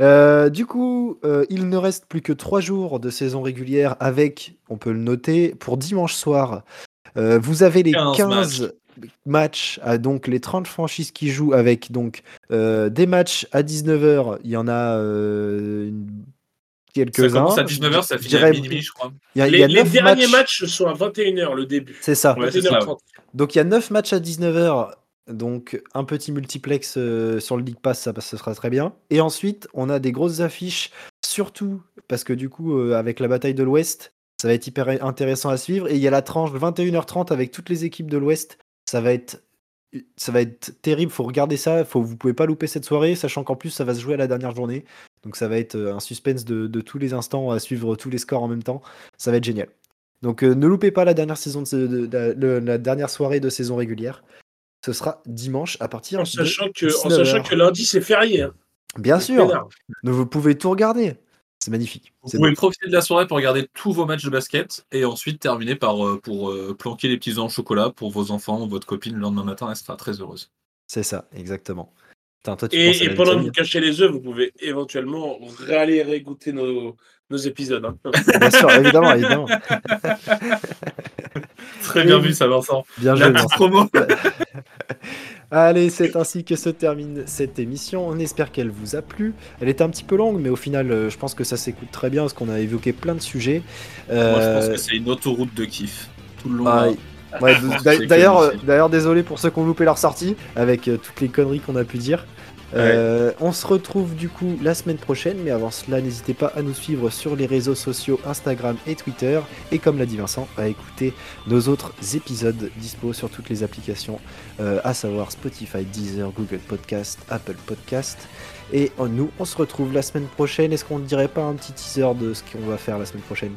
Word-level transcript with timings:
Euh, 0.00 0.48
du 0.50 0.64
coup, 0.66 1.18
euh, 1.24 1.44
il 1.50 1.68
ne 1.68 1.76
reste 1.76 2.06
plus 2.06 2.20
que 2.22 2.32
trois 2.32 2.60
jours 2.60 3.00
de 3.00 3.10
saison 3.10 3.42
régulière 3.42 3.96
avec, 4.00 4.56
on 4.68 4.76
peut 4.76 4.92
le 4.92 4.98
noter, 4.98 5.54
pour 5.54 5.76
dimanche 5.76 6.14
soir. 6.14 6.62
euh, 7.16 7.38
vous 7.38 7.62
avez 7.62 7.82
les 7.82 7.92
15 7.92 8.16
15, 8.16 8.72
matchs, 9.24 9.80
ah, 9.82 9.98
donc 9.98 10.26
les 10.26 10.40
30 10.40 10.66
franchises 10.66 11.10
qui 11.10 11.30
jouent 11.30 11.52
avec 11.54 11.90
donc 11.92 12.22
euh, 12.50 12.88
des 12.90 13.06
matchs 13.06 13.46
à 13.52 13.62
19h, 13.62 14.38
il 14.44 14.50
y 14.50 14.56
en 14.56 14.68
a 14.68 14.96
euh, 14.98 15.90
Ça 15.90 16.92
quelques-uns. 16.92 17.30
commence 17.40 17.58
à 17.58 17.64
19h, 17.64 18.02
ça 18.02 18.18
finit 18.18 18.36
à 18.36 18.50
minuit, 18.50 18.82
je 18.82 18.92
crois. 18.92 19.12
Il 19.34 19.38
y 19.38 19.42
a, 19.42 19.48
il 19.48 19.54
y 19.54 19.56
Les, 19.56 19.62
a 19.64 19.66
les 19.68 19.84
derniers 19.84 20.26
matchs- 20.26 20.30
matchs 20.32 20.64
sont 20.66 20.86
à 20.86 20.92
21h, 20.94 21.54
le 21.54 21.66
début. 21.66 21.96
C'est 22.02 22.14
ça. 22.14 22.38
Ouais, 22.38 22.50
c'est 22.50 22.60
ça, 22.62 22.78
21h30. 22.78 22.98
Donc 23.34 23.54
il 23.54 23.58
y 23.58 23.60
a 23.60 23.64
9 23.64 23.90
matchs 23.90 24.12
à 24.12 24.18
19h, 24.20 24.92
donc 25.28 25.82
un 25.94 26.04
petit 26.04 26.32
multiplex 26.32 26.94
euh, 26.96 27.40
sur 27.40 27.56
le 27.56 27.62
League 27.62 27.80
Pass, 27.80 28.00
ça, 28.00 28.20
sera 28.20 28.54
très 28.54 28.70
bien. 28.70 28.94
Et 29.10 29.20
ensuite, 29.20 29.68
on 29.74 29.90
a 29.90 29.98
des 29.98 30.12
grosses 30.12 30.40
affiches, 30.40 30.92
surtout 31.24 31.82
parce 32.08 32.24
que 32.24 32.32
du 32.32 32.48
coup, 32.48 32.78
euh, 32.78 32.94
avec 32.94 33.20
la 33.20 33.28
bataille 33.28 33.54
de 33.54 33.64
l'Ouest, 33.64 34.12
ça 34.40 34.48
va 34.48 34.54
être 34.54 34.66
hyper 34.66 34.88
intéressant 35.04 35.48
à 35.48 35.56
suivre. 35.56 35.88
Et 35.88 35.94
il 35.94 36.00
y 36.00 36.06
a 36.06 36.10
la 36.10 36.22
tranche 36.22 36.52
21h30 36.52 37.32
avec 37.32 37.50
toutes 37.50 37.68
les 37.68 37.84
équipes 37.84 38.10
de 38.10 38.18
l'Ouest. 38.18 38.58
Ça 38.88 39.00
va 39.00 39.12
être 39.12 39.42
ça 40.16 40.30
va 40.30 40.44
terrible, 40.44 41.10
faut 41.10 41.24
regarder 41.24 41.56
ça, 41.56 41.84
faut, 41.84 42.02
vous 42.02 42.16
pouvez 42.16 42.34
pas 42.34 42.44
louper 42.44 42.66
cette 42.66 42.84
soirée, 42.84 43.14
sachant 43.14 43.44
qu'en 43.44 43.56
plus 43.56 43.70
ça 43.70 43.84
va 43.84 43.94
se 43.94 44.00
jouer 44.00 44.14
à 44.14 44.18
la 44.18 44.26
dernière 44.26 44.54
journée. 44.54 44.84
Donc 45.22 45.36
ça 45.36 45.48
va 45.48 45.58
être 45.58 45.76
euh, 45.76 45.94
un 45.94 46.00
suspense 46.00 46.44
de, 46.44 46.80
tous 46.80 46.98
les 46.98 47.14
instants 47.14 47.50
à 47.50 47.58
suivre 47.58 47.96
tous 47.96 48.10
les 48.10 48.18
scores 48.18 48.42
en 48.42 48.48
même 48.48 48.62
temps. 48.62 48.82
Ça 49.16 49.30
va 49.30 49.38
être 49.38 49.44
génial. 49.44 49.68
Donc 50.22 50.42
ne 50.42 50.66
loupez 50.66 50.90
pas 50.90 51.04
la 51.04 51.14
dernière 51.14 51.38
soirée 53.10 53.40
de 53.40 53.48
saison 53.48 53.76
régulière. 53.76 54.22
Ce 54.86 54.92
sera 54.92 55.20
dimanche 55.26 55.76
à 55.80 55.88
partir 55.88 56.20
En 56.20 56.22
de 56.22 56.28
sachant, 56.28 56.66
que, 56.72 56.86
en 56.86 57.08
19 57.08 57.26
sachant 57.26 57.42
que 57.42 57.56
lundi, 57.56 57.84
c'est 57.84 58.00
férié. 58.00 58.42
hein. 58.42 58.54
Bien 58.96 59.18
sûr, 59.18 59.48
peinard. 59.48 59.68
mais 60.04 60.12
vous 60.12 60.26
pouvez 60.26 60.56
tout 60.56 60.70
regarder. 60.70 61.16
C'est 61.58 61.72
magnifique. 61.72 62.14
Vous 62.22 62.30
pouvez 62.38 62.52
profiter 62.52 62.86
de 62.86 62.92
la 62.92 63.00
soirée 63.00 63.26
pour 63.26 63.36
regarder 63.36 63.68
tous 63.74 63.92
vos 63.92 64.06
matchs 64.06 64.22
de 64.24 64.30
basket 64.30 64.86
et 64.92 65.04
ensuite 65.04 65.40
terminer 65.40 65.74
par 65.74 66.06
euh, 66.06 66.20
pour 66.22 66.50
euh, 66.52 66.76
planquer 66.78 67.08
les 67.08 67.16
petits 67.16 67.32
œufs 67.32 67.38
en 67.40 67.48
chocolat 67.48 67.90
pour 67.90 68.12
vos 68.12 68.30
enfants 68.30 68.62
ou 68.62 68.68
votre 68.68 68.86
copine 68.86 69.14
le 69.14 69.20
lendemain 69.20 69.42
matin. 69.42 69.66
Elle 69.68 69.74
sera 69.76 69.96
très 69.96 70.20
heureuse. 70.20 70.52
C'est 70.86 71.02
ça, 71.02 71.24
exactement. 71.32 71.92
Putain, 72.42 72.56
toi, 72.56 72.68
tu 72.68 72.76
penses 72.86 73.00
à 73.00 73.04
Et, 73.04 73.14
pendant 73.14 73.36
que 73.38 73.42
vous 73.44 73.50
cachez 73.50 73.80
les 73.80 74.00
œufs, 74.00 74.10
vous 74.10 74.20
pouvez 74.20 74.52
éventuellement 74.60 75.38
aller 75.70 76.02
réécouter 76.02 76.52
nos, 76.52 76.96
nos 77.30 77.36
épisodes. 77.36 77.84
hein. 77.84 77.96
Bien 78.40 78.50
sûr, 78.50 78.70
évidemment, 78.70 79.12
évidemment. 79.14 79.46
Très 81.82 82.04
bien 82.04 82.18
vu 82.18 82.32
ça, 82.32 82.46
Vincent. 82.46 82.84
Bien 82.98 83.14
joué. 83.16 83.26
petite 83.32 83.42
Vincent. 83.42 83.56
promo. 83.56 83.86
Allez, 85.50 85.90
c'est 85.90 86.16
ainsi 86.16 86.44
que 86.44 86.56
se 86.56 86.68
termine 86.70 87.22
cette 87.26 87.58
émission. 87.60 88.06
On 88.08 88.18
espère 88.18 88.50
qu'elle 88.50 88.70
vous 88.70 88.96
a 88.96 89.02
plu. 89.02 89.32
Elle 89.60 89.68
était 89.68 89.84
un 89.84 89.90
petit 89.90 90.02
peu 90.04 90.16
longue, 90.16 90.40
mais 90.40 90.48
au 90.48 90.56
final, 90.56 90.90
euh, 90.90 91.08
je 91.08 91.16
pense 91.18 91.34
que 91.34 91.44
ça 91.44 91.56
s'écoute 91.56 91.88
très 91.92 92.10
bien 92.10 92.22
parce 92.22 92.32
qu'on 92.32 92.48
a 92.48 92.58
évoqué 92.58 92.92
plein 92.92 93.14
de 93.14 93.20
sujets. 93.20 93.62
Moi, 94.08 94.40
je 94.40 94.50
pense 94.50 94.64
Euh, 94.64 94.72
que 94.72 94.76
c'est 94.76 94.96
une 94.96 95.08
autoroute 95.08 95.54
de 95.54 95.64
kiff. 95.64 96.08
Tout 96.42 96.48
le 96.48 96.56
long. 96.58 96.64
là. 96.64 96.88
Ouais, 97.40 97.56
D'ailleurs, 98.08 98.38
euh, 98.38 98.52
d'ailleurs, 98.62 98.88
désolé 98.88 99.22
pour 99.22 99.38
ceux 99.38 99.50
qui 99.50 99.58
ont 99.58 99.64
loupé 99.64 99.84
leur 99.84 99.98
sortie 99.98 100.36
avec 100.54 100.88
euh, 100.88 100.96
toutes 100.96 101.20
les 101.20 101.28
conneries 101.28 101.60
qu'on 101.60 101.76
a 101.76 101.84
pu 101.84 101.98
dire. 101.98 102.24
Euh, 102.74 103.32
on 103.40 103.52
se 103.52 103.66
retrouve 103.66 104.14
du 104.16 104.28
coup 104.28 104.58
la 104.62 104.74
semaine 104.74 104.96
prochaine, 104.96 105.38
mais 105.44 105.50
avant 105.50 105.70
cela, 105.70 106.00
n'hésitez 106.00 106.34
pas 106.34 106.52
à 106.56 106.62
nous 106.62 106.74
suivre 106.74 107.10
sur 107.10 107.36
les 107.36 107.46
réseaux 107.46 107.74
sociaux 107.74 108.20
Instagram 108.26 108.76
et 108.86 108.94
Twitter. 108.96 109.40
Et 109.70 109.78
comme 109.78 109.98
l'a 109.98 110.06
dit 110.06 110.16
Vincent, 110.16 110.48
à 110.58 110.66
écouter 110.66 111.14
nos 111.46 111.68
autres 111.68 111.92
épisodes 112.14 112.70
dispo 112.76 113.12
sur 113.12 113.30
toutes 113.30 113.48
les 113.48 113.62
applications, 113.62 114.20
euh, 114.60 114.80
à 114.84 114.94
savoir 114.94 115.30
Spotify, 115.30 115.84
Deezer, 115.84 116.30
Google 116.32 116.58
Podcast, 116.58 117.20
Apple 117.30 117.56
Podcast. 117.66 118.28
Et 118.72 118.90
euh, 118.98 119.06
nous, 119.06 119.30
on 119.38 119.44
se 119.44 119.56
retrouve 119.56 119.92
la 119.92 120.02
semaine 120.02 120.26
prochaine. 120.26 120.72
Est-ce 120.72 120.84
qu'on 120.84 120.98
ne 120.98 121.06
dirait 121.06 121.28
pas 121.28 121.42
un 121.42 121.54
petit 121.54 121.72
teaser 121.72 122.14
de 122.20 122.34
ce 122.34 122.42
qu'on 122.42 122.66
va 122.66 122.76
faire 122.76 122.98
la 122.98 123.06
semaine 123.06 123.22
prochaine? 123.22 123.52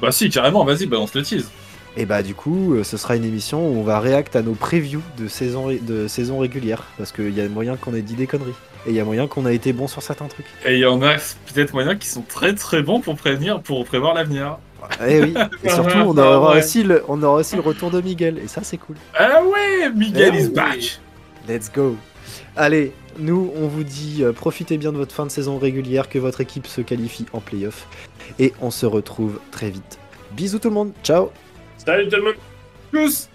Bah 0.00 0.10
si, 0.10 0.28
carrément, 0.28 0.64
vas-y, 0.64 0.86
balance 0.86 1.14
le 1.14 1.22
tease. 1.22 1.48
Et 1.96 2.06
bah 2.06 2.22
du 2.22 2.34
coup, 2.34 2.74
euh, 2.74 2.84
ce 2.84 2.96
sera 2.96 3.16
une 3.16 3.24
émission 3.24 3.68
où 3.68 3.76
on 3.78 3.82
va 3.82 4.00
réact 4.00 4.34
à 4.34 4.42
nos 4.42 4.54
previews 4.54 5.02
de 5.18 5.28
saison, 5.28 5.66
ré- 5.66 5.78
de 5.82 6.08
saison 6.08 6.38
régulière. 6.38 6.84
Parce 6.96 7.12
qu'il 7.12 7.30
y 7.36 7.40
a 7.40 7.48
moyen 7.48 7.76
qu'on 7.76 7.94
ait 7.94 8.00
dit 8.02 8.14
des 8.14 8.26
conneries. 8.26 8.54
Et 8.86 8.90
il 8.90 8.96
y 8.96 9.00
a 9.00 9.04
moyen 9.04 9.26
qu'on 9.28 9.44
a 9.46 9.52
été 9.52 9.72
bon 9.74 9.86
sur 9.88 10.02
certains 10.02 10.26
trucs. 10.26 10.46
Et 10.64 10.74
il 10.74 10.80
y 10.80 10.86
en 10.86 11.02
a 11.02 11.14
peut-être 11.52 11.72
moyen 11.74 11.94
qui 11.94 12.08
sont 12.08 12.22
très 12.22 12.54
très 12.54 12.82
bons 12.82 13.00
pour 13.00 13.14
prévenir, 13.16 13.60
pour 13.60 13.84
prévoir 13.84 14.14
l'avenir. 14.14 14.56
Eh 15.06 15.20
oui. 15.22 15.34
Et 15.64 15.68
surtout, 15.68 15.98
on 15.98 16.16
aura, 16.18 16.52
ouais. 16.54 16.58
aussi 16.58 16.82
le, 16.82 17.04
on 17.08 17.22
aura 17.22 17.34
aussi 17.40 17.54
le 17.56 17.62
retour 17.62 17.90
de 17.90 18.00
Miguel. 18.00 18.38
Et 18.42 18.48
ça, 18.48 18.62
c'est 18.64 18.78
cool. 18.78 18.96
Ah 19.14 19.40
ouais, 19.44 19.90
Miguel 19.94 20.32
Eh 20.34 20.40
is 20.40 20.46
oui. 20.46 20.52
back. 20.54 21.00
Let's 21.46 21.70
go. 21.72 21.96
Allez, 22.56 22.92
nous, 23.18 23.52
on 23.56 23.68
vous 23.68 23.84
dit 23.84 24.20
euh, 24.24 24.32
profitez 24.32 24.78
bien 24.78 24.92
de 24.92 24.96
votre 24.96 25.14
fin 25.14 25.26
de 25.26 25.30
saison 25.30 25.58
régulière, 25.58 26.08
que 26.08 26.18
votre 26.18 26.40
équipe 26.40 26.66
se 26.66 26.80
qualifie 26.80 27.26
en 27.34 27.40
playoff. 27.40 27.86
Et 28.38 28.52
on 28.62 28.70
se 28.70 28.86
retrouve 28.86 29.38
très 29.50 29.70
vite. 29.70 29.98
Bisous 30.32 30.58
tout 30.58 30.68
le 30.68 30.74
monde. 30.74 30.92
Ciao. 31.04 31.30
Salut 31.84 32.08
tout 32.08 32.16
le 32.16 32.22
monde 32.22 32.34
Tchuss 32.92 33.28